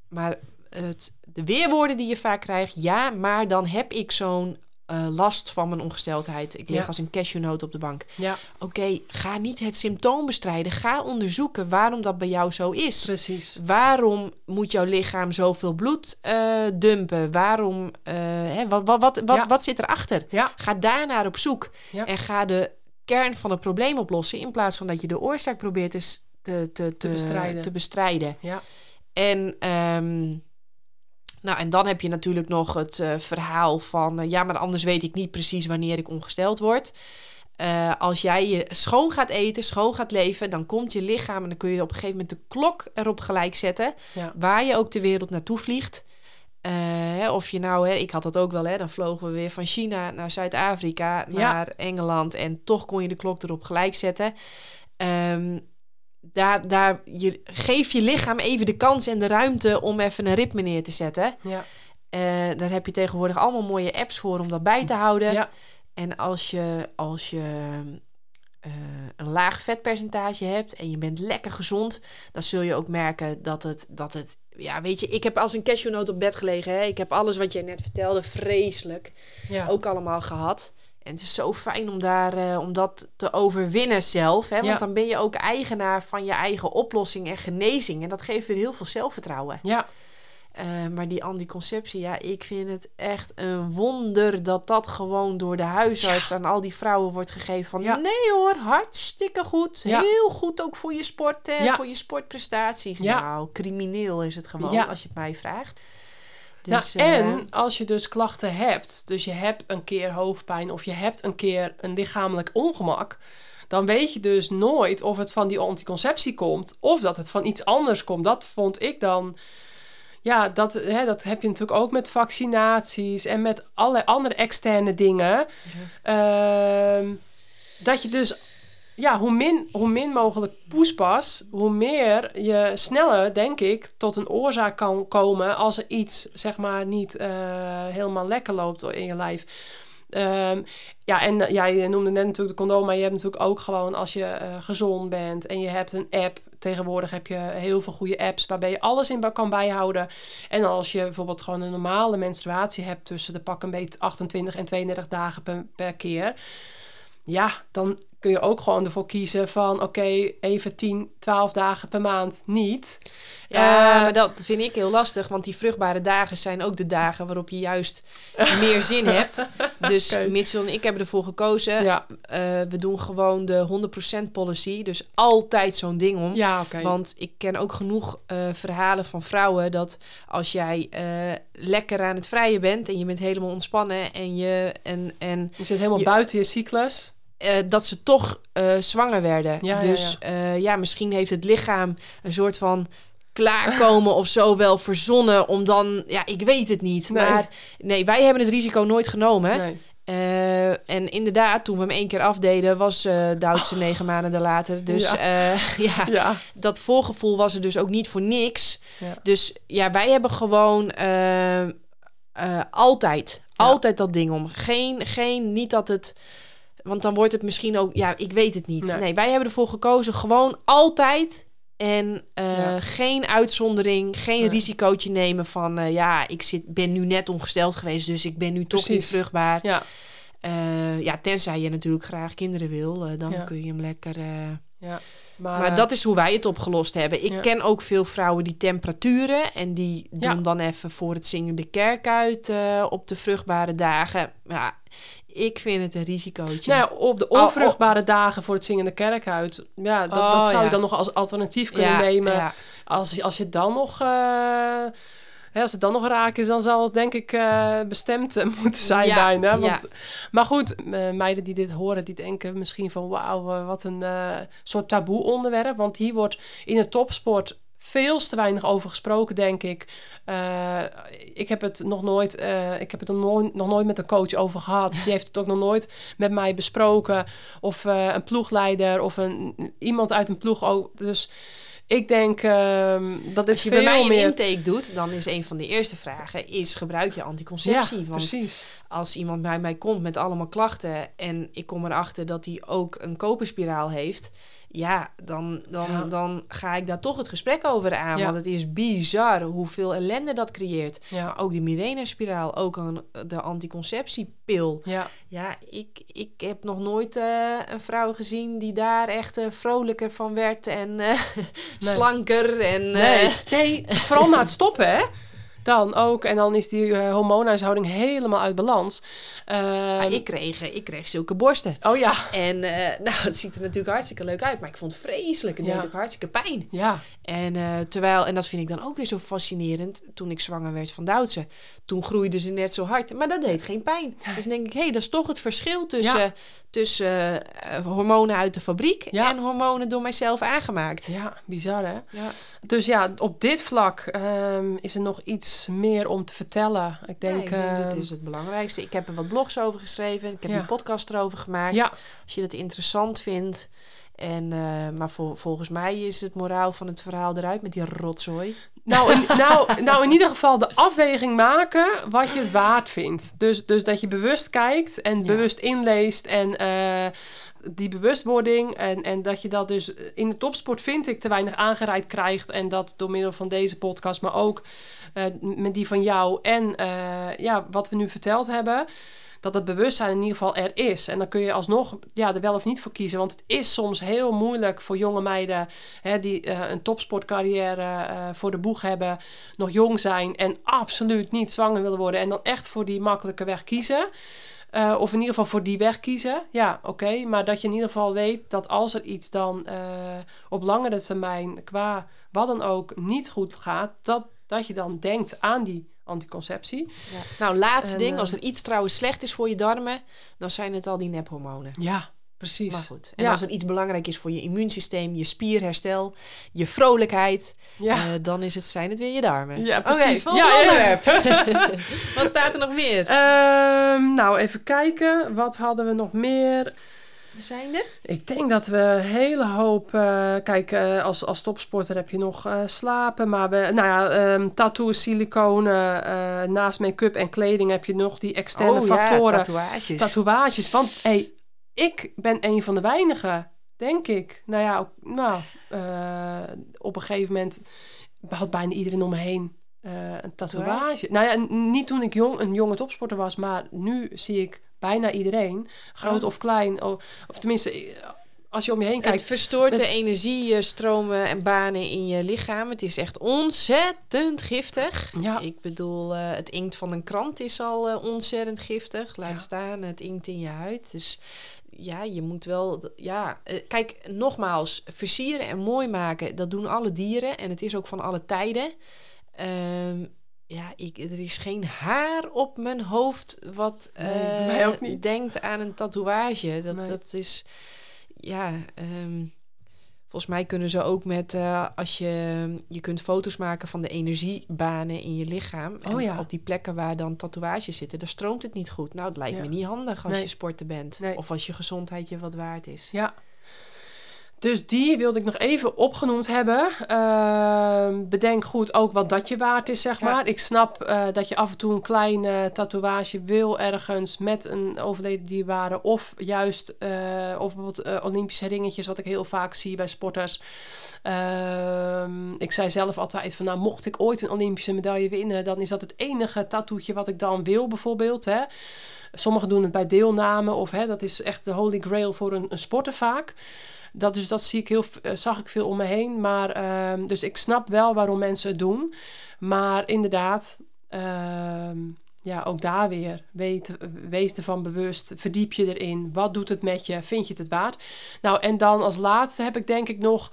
[0.09, 4.57] Maar het, de weerwoorden die je vaak krijgt, ja, maar dan heb ik zo'n
[4.87, 6.59] eh, last van mijn ongesteldheid.
[6.59, 6.87] Ik lig Ja.
[6.87, 8.05] als een cashewnoot op de bank.
[8.15, 10.73] Ja, Oké, ga niet het symptoom bestrijden.
[10.73, 13.05] Ga onderzoeken waarom dat bij jou zo is.
[13.05, 13.59] precies.
[13.65, 16.35] Waarom moet jouw lichaam zoveel bloed eh,
[16.75, 17.31] dumpen?
[17.31, 18.15] Waarom, eh,
[18.55, 19.47] hè, wat, wat, wat, wat, Ja.
[19.47, 20.27] wat zit erachter?
[20.31, 21.71] Ja, Ga daarnaar op zoek.
[22.07, 22.71] En ga de
[23.05, 24.39] kern van het probleem oplossen.
[24.39, 26.01] In plaats van dat je de oorzaak probeert te,
[26.43, 27.63] te, te, te, bestrijden.
[27.63, 28.37] te bestrijden.
[28.41, 28.63] ja,
[29.13, 30.35] En, ehm,
[31.43, 34.21] nou, en dan heb je natuurlijk nog het eh, verhaal van...
[34.21, 36.93] eh, ja, maar anders weet ik niet precies wanneer ik ongesteld word.
[37.57, 40.51] Eh, als jij je schoon gaat eten, schoon gaat leven...
[40.51, 43.21] dan komt je lichaam en dan kun je op een gegeven moment de klok erop
[43.21, 43.95] gelijk zetten...
[44.13, 44.33] ja.
[44.37, 46.05] waar je ook de wereld naartoe vliegt.
[47.31, 49.67] Of je nou, hè, ik had dat ook wel, hè, dan vlogen we weer van
[49.67, 51.53] China naar Zuid-Afrika, Ja.
[51.53, 54.35] naar Engeland en toch kon je de klok erop gelijk zetten.
[54.97, 55.59] Ehm,
[56.23, 60.35] daar, daar, je, geef je lichaam even de kans en de ruimte om even een
[60.35, 61.37] ritme neer te zetten.
[61.43, 61.65] ja.
[62.11, 62.21] Eh,
[62.57, 65.33] daar heb je tegenwoordig allemaal mooie apps voor om dat bij te houden.
[65.33, 65.49] Ja.
[65.95, 67.41] En als je, als je
[68.61, 68.73] eh,
[69.17, 72.01] een laag vetpercentage hebt en je bent lekker gezond,
[72.33, 75.53] dan zul je ook merken dat het, dat het ja, weet je, ik heb als
[75.53, 76.73] een cashewnoot op bed gelegen.
[76.73, 76.83] Hè?
[76.83, 79.13] Ik heb alles wat jij net vertelde, vreselijk,
[79.49, 79.67] ja.
[79.69, 80.73] ook allemaal gehad.
[81.05, 84.49] En het is zo fijn om, daar, eh, om dat te overwinnen zelf.
[84.49, 84.57] Hè?
[84.57, 84.77] Want Ja.
[84.79, 88.03] dan ben je ook eigenaar van je eigen oplossing en genezing.
[88.03, 89.59] En dat geeft weer heel veel zelfvertrouwen.
[89.63, 89.87] ja.
[90.53, 90.65] Eh,
[90.95, 95.63] maar die anticonceptie, ja, ik vind het echt een wonder dat dat gewoon door de
[95.63, 97.71] huisarts aan al die vrouwen wordt gegeven.
[97.71, 97.97] Van Ja.
[97.97, 99.81] nee hoor, hartstikke goed.
[99.83, 100.01] Ja.
[100.01, 102.99] Heel goed ook voor je sport voor je sportprestaties.
[102.99, 105.81] Nou, crimineel is het gewoon, als je het mij vraagt.
[106.65, 110.71] Nou, Dus, eh, en als je dus klachten hebt, dus je hebt een keer hoofdpijn
[110.71, 113.19] of je hebt een keer een lichamelijk ongemak,
[113.69, 117.45] dan weet je dus nooit of het van die anticonceptie komt of dat het van
[117.45, 118.25] iets anders komt.
[118.25, 119.37] Dat vond ik dan.
[120.21, 124.95] Ja, dat, hè, dat heb je natuurlijk ook met vaccinaties en met allerlei andere externe
[124.95, 125.47] dingen.
[126.03, 127.11] Ehm,
[127.79, 128.35] dat je dus,
[128.95, 134.29] ja, hoe min, hoe min mogelijk poespas, hoe meer je sneller, denk ik, tot een
[134.29, 137.29] oorzaak kan komen als er iets, zeg maar, niet eh,
[137.87, 139.45] helemaal lekker loopt in je lijf.
[140.11, 140.63] Ehm,
[141.05, 143.61] ja, en eh, ja, je noemde net natuurlijk de condoom, maar je hebt natuurlijk ook
[143.61, 146.39] gewoon als je eh, gezond bent en je hebt een app.
[146.59, 150.09] Tegenwoordig heb je heel veel goede apps waarbij je alles in kan bijhouden.
[150.49, 154.57] En als je bijvoorbeeld gewoon een normale menstruatie hebt tussen de pak een beetje 28
[154.57, 156.35] en 32 dagen per, per keer.
[157.25, 162.01] Ja, dan kun je ook gewoon ervoor kiezen van oké, even 10, 12 dagen per
[162.01, 162.99] maand niet.
[163.49, 166.87] Ja, Eh, maar dat vind ik heel lastig, want die vruchtbare dagen zijn ook de
[166.87, 168.03] dagen waarop je juist
[168.61, 169.47] meer zin hebt.
[169.79, 170.29] Dus Oké.
[170.31, 171.83] Mitchell en ik hebben ervoor gekozen.
[171.83, 172.39] ja, Eh,
[172.69, 173.67] we doen gewoon de
[174.27, 176.35] 100% policy, dus altijd zo'n ding om.
[176.35, 176.67] ja.
[176.83, 180.89] Want ik ken ook genoeg eh, verhalen van vrouwen dat als jij
[181.53, 185.65] lekker aan het vrijen bent en je bent helemaal ontspannen en je en, en Je
[185.65, 187.13] zit helemaal je- buiten je cyclus.
[187.43, 189.59] Eh, dat ze toch eh, zwanger werden.
[189.61, 190.53] Ja, ja, dus ja.
[190.53, 192.87] ja, misschien heeft het lichaam een soort van
[193.33, 197.11] klaarkomen of zo wel verzonnen om dan, ja, ik weet het niet.
[197.11, 197.25] Nee.
[197.25, 197.49] Maar
[197.79, 199.59] nee, wij hebben het risico nooit genomen.
[199.59, 199.81] Nee.
[200.05, 204.85] Eh, en inderdaad, toen we hem één keer afdeden, was eh Duitse negen maanden later.
[204.85, 205.53] Dus Ja.
[205.53, 205.57] ja.
[205.89, 208.81] ja, Ja, dat voorgevoel was er dus ook niet voor niks.
[208.99, 209.15] Ja.
[209.23, 211.71] Dus ja, wij hebben gewoon eh, eh,
[212.71, 214.47] altijd, altijd dat ding om.
[214.47, 216.15] Geen, geen, niet dat het...
[216.83, 217.95] Want dan wordt het misschien ook...
[217.97, 218.85] Ja, ik weet het niet.
[218.85, 218.99] Nee.
[218.99, 221.47] Nee, wij hebben ervoor gekozen gewoon altijd...
[221.77, 222.81] En eh, Ja.
[222.81, 224.49] geen uitzondering, geen Nee.
[224.49, 225.79] risicootje nemen van...
[225.79, 229.05] eh, ja, ik zit, ben nu net ongesteld geweest, dus ik ben nu toch niet
[229.07, 229.59] vruchtbaar.
[229.63, 229.83] ja,
[230.41, 233.45] Eh, ja, tenzij je natuurlijk graag kinderen wil, dan Ja.
[233.45, 234.17] kun je hem lekker...
[234.79, 235.01] Ja.
[235.37, 237.25] Maar, Maar, dat is hoe wij het opgelost hebben.
[237.25, 237.41] Ik Ja.
[237.41, 241.65] ken ook veel vrouwen die temperaturen en die doen dan even voor het zingen de
[241.65, 242.53] kerk uit
[242.91, 244.33] op de vruchtbare dagen.
[244.45, 244.77] Ja,
[245.33, 246.71] ik vind het een risicootje.
[246.71, 247.45] Nou ja, op de Oh, oh.
[247.45, 249.67] onvruchtbare dagen voor het zingende kerk uit.
[249.75, 250.65] Ja, dat, Oh, dat zou ja.
[250.65, 252.53] je dan nog als alternatief kunnen Ja, nemen.
[252.85, 253.99] Als, als je dan nog...
[253.99, 258.45] hè, als het dan nog raak is, dan zal het denk ik eh, bestemd eh,
[258.63, 259.59] moeten zijn bijna.
[259.59, 259.87] Want,
[260.31, 260.75] Maar goed,
[261.13, 263.09] meiden die dit horen, die denken misschien van...
[263.09, 264.05] wauw, wat een
[264.63, 265.77] soort taboe onderwerp.
[265.77, 269.87] Want hier wordt in de topsport veel te weinig over gesproken, denk ik.
[270.25, 270.83] Eh,
[271.35, 274.07] ik heb het nog nooit, eh, ik heb het nog nooit, nog nooit met een
[274.07, 274.93] coach over gehad.
[274.93, 277.25] Die heeft het ook nog nooit met mij besproken.
[277.61, 280.97] Of eh, een ploegleider of een, iemand uit een ploeg ook.
[280.97, 281.31] Dus
[281.87, 284.27] ik denk ehm, dat Als je bij mij een meer...
[284.27, 287.99] intake doet, dan is een van de eerste vragen: is gebruik je anticonceptie?
[287.99, 288.67] ja, Want precies.
[288.89, 292.97] als iemand bij mij komt met allemaal klachten en ik kom erachter dat hij ook
[293.01, 294.31] een koperspiraal heeft,
[294.73, 296.03] ja, dan, dan, Ja.
[296.05, 298.19] dan ga ik daar toch het gesprek over aan.
[298.19, 298.25] Ja.
[298.25, 301.01] Want het is bizar hoeveel ellende dat creëert.
[301.09, 304.81] Ja, Ook die Mirena-spiraal, ook een, de anticonceptiepil.
[304.85, 305.11] ja.
[305.29, 310.11] Ja, ik, ik heb nog nooit eh, een vrouw gezien die daar echt eh, vrolijker
[310.11, 311.21] van werd en eh,
[311.79, 312.61] slanker.
[312.61, 315.03] En, Nee, nee, vooral na het stoppen, hè?
[315.63, 316.25] Dan ook.
[316.25, 319.03] En dan is die eh, hormoonhuishouding helemaal uit balans.
[319.45, 321.77] Ehm, ik, kreeg, eh, ik kreeg zulke borsten.
[321.83, 324.93] Oh ja, En eh, nou, het ziet er natuurlijk hartstikke leuk uit, maar ik vond
[324.93, 325.57] het vreselijk.
[325.57, 325.75] Het Ja.
[325.75, 326.69] deed ook hartstikke pijn.
[326.71, 330.73] ja, En terwijl, en dat vind ik dan ook weer zo fascinerend, toen ik zwanger
[330.73, 331.47] werd van Duitse,
[331.93, 334.17] toen groeide ze net zo hard, maar dat deed geen pijn.
[334.37, 336.33] Dus denk ik, hé, hey, dat is toch het verschil tussen, Ja.
[336.71, 339.31] tussen eh, hormonen uit de fabriek Ja.
[339.31, 341.05] en hormonen door mijzelf aangemaakt.
[341.05, 341.93] ja, bizar hè?
[342.11, 342.31] Ja.
[342.63, 346.99] Dus ja, op dit vlak ehm, is er nog iets meer om te vertellen.
[347.07, 348.83] Ik denk, ik denk dat ehm, is het belangrijkste.
[348.83, 350.33] Ik heb er wat blogs over geschreven.
[350.33, 351.75] Ik heb een podcast erover gemaakt.
[351.75, 351.93] Ja.
[352.25, 353.69] Als je dat interessant vindt.
[354.23, 357.85] En, eh, maar vol- volgens mij is het moraal van het verhaal eruit met die
[357.97, 358.57] rotzooi.
[358.85, 363.35] Nou in, nou, nou, in ieder geval de afweging maken wat je het waard vindt.
[363.39, 365.25] Dus, dus dat je bewust kijkt en Ja.
[365.25, 367.07] bewust inleest en eh,
[367.71, 368.75] die bewustwording.
[368.75, 372.51] En, en dat je dat dus in de topsport, vind ik, te weinig aangereikt krijgt.
[372.51, 374.63] En dat door middel van deze podcast, maar ook
[375.15, 376.75] eh, met die van jou en
[377.37, 378.87] ja, wat we nu verteld hebben.
[379.43, 381.09] Dat het bewustzijn in ieder geval er is.
[381.09, 383.19] En dan kun je alsnog ja, er wel of niet voor kiezen.
[383.19, 385.69] Want het is soms heel moeilijk voor jonge meiden
[386.03, 389.19] hè, die eh, een topsportcarrière eh, voor de boeg hebben,
[389.57, 392.21] nog jong zijn en absoluut niet zwanger willen worden.
[392.21, 394.09] En dan echt voor die makkelijke weg kiezen.
[394.71, 396.43] Eh, of in ieder geval voor die weg kiezen.
[396.51, 397.25] Ja, oké.
[397.25, 399.67] Maar dat je in ieder geval weet dat als er iets dan
[400.49, 405.41] op langere termijn qua wat dan ook niet goed gaat, dat, dat je dan denkt
[405.41, 406.93] aan die anticonceptie.
[407.39, 408.13] Nou, laatste En, ding.
[408.15, 410.01] eh, Als er iets trouwens slecht is voor je darmen,
[410.39, 411.73] dan zijn het al die nephormonen.
[411.81, 412.73] Ja, precies.
[412.73, 413.13] Maar goed.
[413.17, 413.31] En Ja.
[413.31, 416.15] als er iets belangrijk is voor je immuunsysteem, je spierherstel,
[416.53, 417.95] je vrolijkheid, Ja.
[417.97, 419.65] eh, dan is het, zijn het weer je darmen.
[419.65, 420.23] Ja, precies.
[420.23, 420.71] volgende Ja, ja.
[420.71, 421.05] onderwerp.
[422.15, 423.07] Wat staat er nog meer?
[423.07, 425.35] Ehm, nou, even kijken.
[425.35, 426.75] Wat hadden we nog meer?
[427.37, 427.85] We zijn er.
[428.03, 429.95] Ik denk dat we een hele hoop...
[429.95, 433.29] eh, kijk, eh, als, als topsporter heb je nog eh, slapen.
[433.29, 438.35] Maar we, nou ja, ehm tattoos, siliconen, naast make-up en kleding heb je nog die
[438.35, 439.43] externe oh ja, factoren.
[439.43, 439.99] tatoeages.
[439.99, 440.71] tatoeages.
[440.71, 441.33] Want hey,
[441.75, 444.43] ik ben een van de weinigen, denk ik.
[444.47, 445.41] Nou ja, nou,
[446.79, 447.63] op een gegeven moment
[448.29, 449.57] had bijna iedereen om me heen
[450.21, 451.07] een tatoeage.
[451.11, 455.11] Nou ja, niet toen ik jong, een jonge topsporter was, maar nu zie ik bijna
[455.11, 456.27] iedereen, groot Oh.
[456.29, 457.95] of klein, of, of tenminste,
[458.49, 459.19] als je om je heen kijkt.
[459.19, 462.71] Het verstoort Het- de energiestromen en banen in je lichaam.
[462.71, 465.13] Het is echt ontzettend giftig.
[465.21, 465.39] Ja.
[465.41, 469.17] Ik bedoel, eh, het inkt van een krant is al eh, ontzettend giftig.
[469.17, 469.39] Laat Ja.
[469.39, 470.91] staan het inkt in je huid.
[470.93, 471.19] Dus
[471.71, 472.91] ja, je moet wel...
[472.97, 477.39] Ja, eh, kijk, nogmaals, versieren en mooi maken, dat doen alle dieren.
[477.39, 478.73] En het is ook van alle tijden.
[479.37, 480.05] Ehm,
[480.55, 485.03] ja, ik, er is geen haar op mijn hoofd wat Nee, mij ook niet.
[485.03, 486.61] denkt aan een tatoeage.
[486.63, 486.87] Dat, Nee.
[486.89, 487.45] dat is...
[488.17, 489.25] Ja, ehm,
[490.09, 491.35] volgens mij kunnen ze ook met...
[491.35, 492.57] eh, als je...
[492.69, 495.77] Je kunt foto's maken van de energiebanen in je lichaam.
[495.81, 496.19] En Oh ja.
[496.19, 498.95] op die plekken waar dan tatoeages zitten, daar stroomt het niet goed.
[498.95, 499.43] Nou, het lijkt Ja.
[499.43, 500.23] me niet handig als Nee.
[500.23, 501.01] je sporter bent.
[501.17, 502.89] Of als je gezondheid je wat waard is.
[502.91, 503.15] Ja.
[504.43, 506.69] Dus die wilde ik nog even opgenoemd hebben.
[506.87, 510.11] Ehm, bedenk goed ook wat dat je waard is, zeg Ja.
[510.11, 510.27] maar.
[510.27, 514.45] Ik snap eh, dat je af en toe een klein eh, tatoeage wil ergens met
[514.45, 515.83] een overleden dierbare.
[515.83, 516.91] Of juist, eh,
[517.39, 520.41] of bijvoorbeeld eh, Olympische ringetjes, wat ik heel vaak zie bij sporters.
[521.03, 525.61] Ehm, ik zei zelf altijd van, nou, mocht ik ooit een Olympische medaille winnen, dan
[525.61, 528.25] is dat het enige tattoetje wat ik dan wil, bijvoorbeeld.
[528.25, 528.41] Hè.
[529.13, 532.47] Sommigen doen het bij deelname, of hè, dat is echt de holy grail voor een,
[532.49, 533.35] een sporter vaak.
[533.93, 536.21] Dat, dus dat zie ik heel, eh, zag ik veel om me heen.
[536.21, 538.95] Maar, ehm, dus ik snap wel waarom mensen het doen.
[539.39, 540.59] Maar inderdaad,
[540.89, 541.79] ehm,
[542.21, 543.25] ja, ook daar weer.
[543.33, 543.77] Weet,
[544.09, 545.13] wees ervan bewust.
[545.17, 546.13] Verdiep je erin.
[546.13, 547.03] Wat doet het met je?
[547.03, 547.83] Vind je het het waard?
[548.21, 550.33] Nou, en dan als laatste heb ik denk ik nog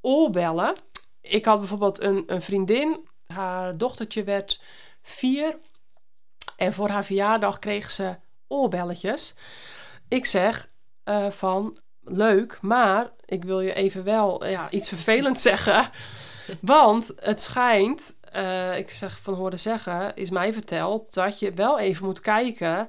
[0.00, 0.74] oorbellen.
[1.20, 3.08] Ik had bijvoorbeeld een, een vriendin.
[3.26, 4.62] Haar dochtertje werd
[5.02, 5.58] vier.
[6.56, 8.16] En voor haar verjaardag kreeg ze
[8.48, 9.34] oorbelletjes.
[10.08, 10.68] Ik zeg
[11.04, 11.78] uh, van
[12.08, 15.90] leuk, maar ik wil je even wel ja, iets vervelends zeggen.
[16.60, 21.78] Want het schijnt, uh, ik zeg van horen zeggen, is mij verteld dat je wel
[21.78, 22.88] even moet kijken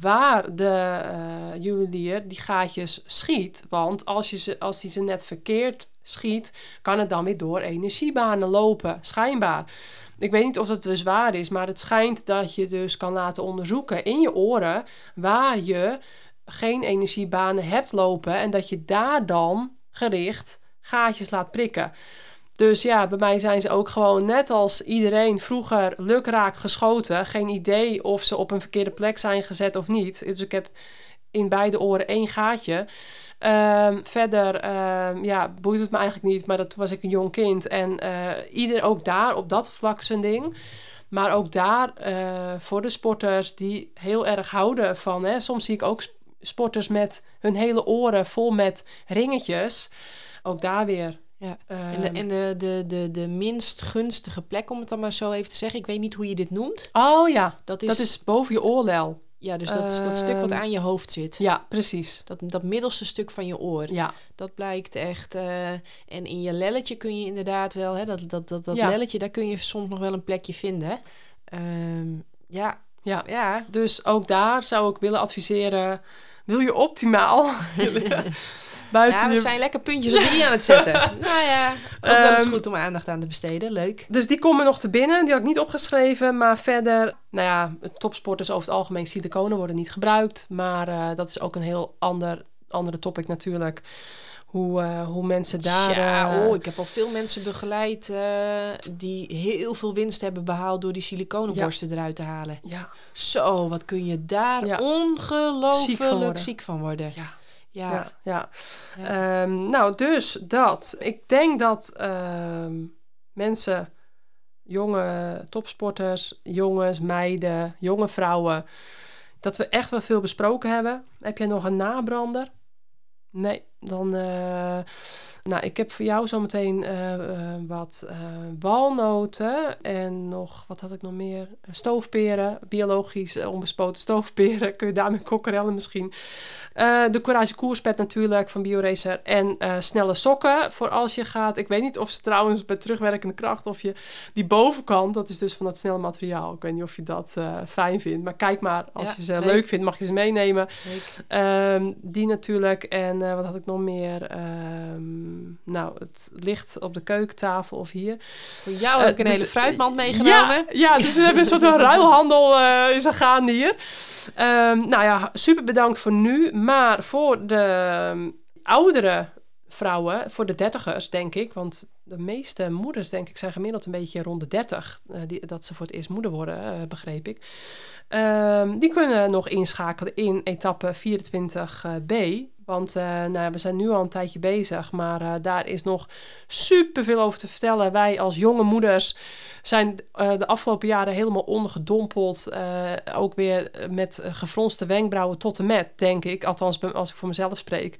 [0.00, 3.64] waar de uh, juwelier die gaatjes schiet.
[3.68, 7.60] Want als, je ze, als hij ze net verkeerd schiet, kan het dan weer door
[7.60, 9.72] energiebanen lopen, schijnbaar.
[10.18, 13.12] Ik weet niet of dat dus waar is, maar het schijnt dat je dus kan
[13.12, 14.84] laten onderzoeken in je oren
[15.14, 15.98] waar je
[16.44, 21.92] geen energiebanen hebt lopen en dat je daar dan gericht gaatjes laat prikken.
[22.54, 27.26] Dus ja, bij mij zijn ze ook gewoon net als iedereen vroeger lukraak geschoten.
[27.26, 30.24] Geen idee of ze op een verkeerde plek zijn gezet of niet.
[30.24, 30.68] Dus ik heb
[31.30, 32.86] in beide oren één gaatje.
[33.38, 36.46] Um, verder, um, ja, boeit het me eigenlijk niet.
[36.46, 37.68] Maar dat was ik een jong kind.
[37.68, 40.56] En uh, ieder ook daar op dat vlak zijn ding.
[41.08, 45.24] Maar ook daar uh, voor de sporters die heel erg houden van.
[45.24, 46.02] Hè, soms zie ik ook
[46.46, 49.90] sporters met hun hele oren vol met ringetjes.
[50.42, 51.22] Ook daar weer.
[51.36, 51.58] Ja.
[51.66, 55.12] en de, ehm, en de, de, de, de minst gunstige plek, om het dan maar
[55.12, 55.78] zo even te zeggen.
[55.78, 56.88] Ik weet niet hoe je dit noemt.
[56.92, 59.22] Oh ja, dat is, dat is boven je oorlel.
[59.38, 61.36] Ja, dus dat is dat stuk wat ehm, aan je hoofd zit.
[61.38, 62.22] Ja, precies.
[62.24, 63.92] Dat, dat middelste stuk van je oor.
[63.92, 64.14] Ja.
[64.34, 65.34] Dat blijkt echt.
[65.34, 69.18] Uh, en in je lelletje kun je inderdaad wel, hè, dat, dat, dat, dat lelletje,
[69.18, 71.00] daar kun je soms nog wel een plekje vinden.
[71.54, 72.82] Um, ja.
[73.02, 73.24] Ja.
[73.26, 76.00] ja, dus ook daar zou ik willen adviseren.
[76.44, 77.50] Wil je optimaal?
[78.94, 80.92] Buiten ja, we zijn lekker puntjes op die aan het zetten.
[81.20, 83.72] nou ja, ook wel eens ehm, goed om aandacht aan te besteden.
[83.72, 84.06] Leuk.
[84.08, 85.24] Dus die komen nog te binnen.
[85.24, 86.36] Die had ik niet opgeschreven.
[86.36, 90.46] Maar verder, nou ja, topsporters over het algemeen siliconen worden niet gebruikt.
[90.48, 93.82] Maar uh, dat is ook een heel ander, andere topic natuurlijk.
[94.54, 95.98] Hoe, uh, hoe mensen daar.
[95.98, 98.18] Ja, uh, oh, ik heb al veel mensen begeleid uh,
[98.92, 101.94] die heel veel winst hebben behaald door die siliconenborsten ja.
[101.94, 102.58] eruit te halen.
[102.62, 102.88] Ja.
[103.12, 104.78] Zo, wat kun je daar ja.
[104.78, 107.12] ongelooflijk ziek van worden.
[107.14, 107.34] Ja.
[107.70, 108.12] Ja.
[108.22, 108.48] ja,
[108.98, 109.42] ja.
[109.42, 110.96] Um, nou, dus dat.
[110.98, 112.94] Ik denk dat um,
[113.32, 113.92] mensen,
[114.62, 118.66] jonge topsporters, jongens, meiden, jonge vrouwen,
[119.40, 121.04] dat we echt wel veel besproken hebben.
[121.20, 122.50] Heb jij nog een nabrander?
[123.30, 124.14] Nee, dan.
[124.14, 124.78] Uh,
[125.42, 127.14] nou, ik heb voor jou zometeen uh,
[127.66, 128.06] wat
[128.58, 131.48] walnoten en nog, wat had ik nog meer?
[131.70, 134.72] Stoofperen, biologisch onbespoten stoofperen.
[134.76, 136.12] Kun je daarmee kokkerellen misschien.
[137.10, 139.20] De Courage Koerspet natuurlijk van BioRacer.
[139.22, 141.56] En snelle sokken voor als je gaat.
[141.56, 143.66] Ik weet niet of ze trouwens bij terugwerkende kracht...
[143.66, 143.94] of je
[144.32, 146.52] die bovenkant, dat is dus van dat snelle materiaal.
[146.52, 147.34] Ik weet niet of je dat
[147.66, 148.24] fijn vindt.
[148.24, 149.68] Maar kijk maar, als ja, je ze leuk.
[149.68, 150.68] vindt, mag je ze meenemen.
[151.28, 152.84] Um, die natuurlijk.
[152.84, 154.30] En wat had ik nog meer?
[154.94, 158.16] Um, nou, het ligt op de keukentafel of hier.
[158.62, 160.32] Voor jou heb ik een dus, hele fruitmand meegenomen.
[160.32, 162.60] Ja, ja, dus we hebben een soort van ruilhandel
[162.90, 163.74] is er gaande hier.
[164.38, 166.52] Um, nou ja, super bedankt voor nu.
[166.52, 169.26] Maar voor de um, oudere
[169.68, 173.92] vrouwen, voor de dertigers denk ik, want de meeste moeders denk ik zijn gemiddeld een
[173.92, 176.86] beetje rond de 30 uh, eh, die, dat ze voor het eerst moeder worden, uh,
[176.88, 177.46] begreep ik.
[178.08, 182.14] Um, die kunnen nog inschakelen in etappe 24b.
[182.64, 186.08] Want uh, nou, we zijn nu al een tijdje bezig, maar uh, daar is nog
[186.46, 187.92] superveel over te vertellen.
[187.92, 189.16] Wij als jonge moeders
[189.62, 192.50] zijn uh, de afgelopen jaren helemaal ondergedompeld.
[193.14, 196.44] ook weer met gefronste wenkbrauwen tot en met, denk ik.
[196.44, 197.98] Althans, als ik voor mezelf spreek.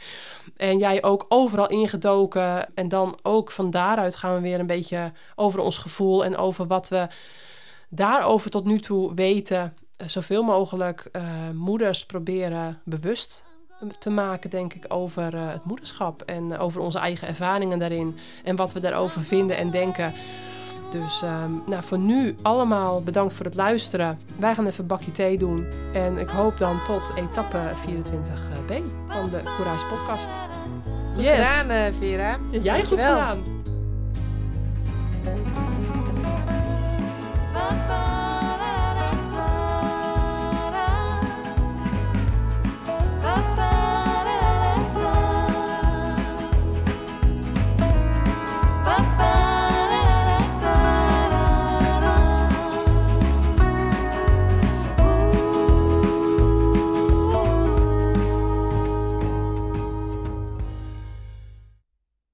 [0.56, 2.74] En jij ook overal ingedoken.
[2.74, 6.66] En dan ook van daaruit gaan we weer een beetje over ons gevoel en over
[6.66, 7.06] wat we
[7.88, 9.76] daarover tot nu toe weten.
[9.96, 11.10] zoveel mogelijk
[11.52, 13.44] moeders proberen bewust
[13.98, 18.16] te maken, denk ik, over uh, het moederschap en uh, over onze eigen ervaringen daarin
[18.44, 20.12] en wat we daarover vinden en denken.
[20.90, 24.18] Dus um, nou, voor nu allemaal bedankt voor het luisteren.
[24.36, 25.66] Wij gaan even een bakje thee doen.
[25.94, 28.74] En ik hoop dan tot etappe 24b
[29.08, 30.30] van de Courage podcast.
[31.14, 31.56] Goed yes.
[31.56, 32.38] gedaan, uh, Vera.
[32.50, 33.42] Jij goed gedaan.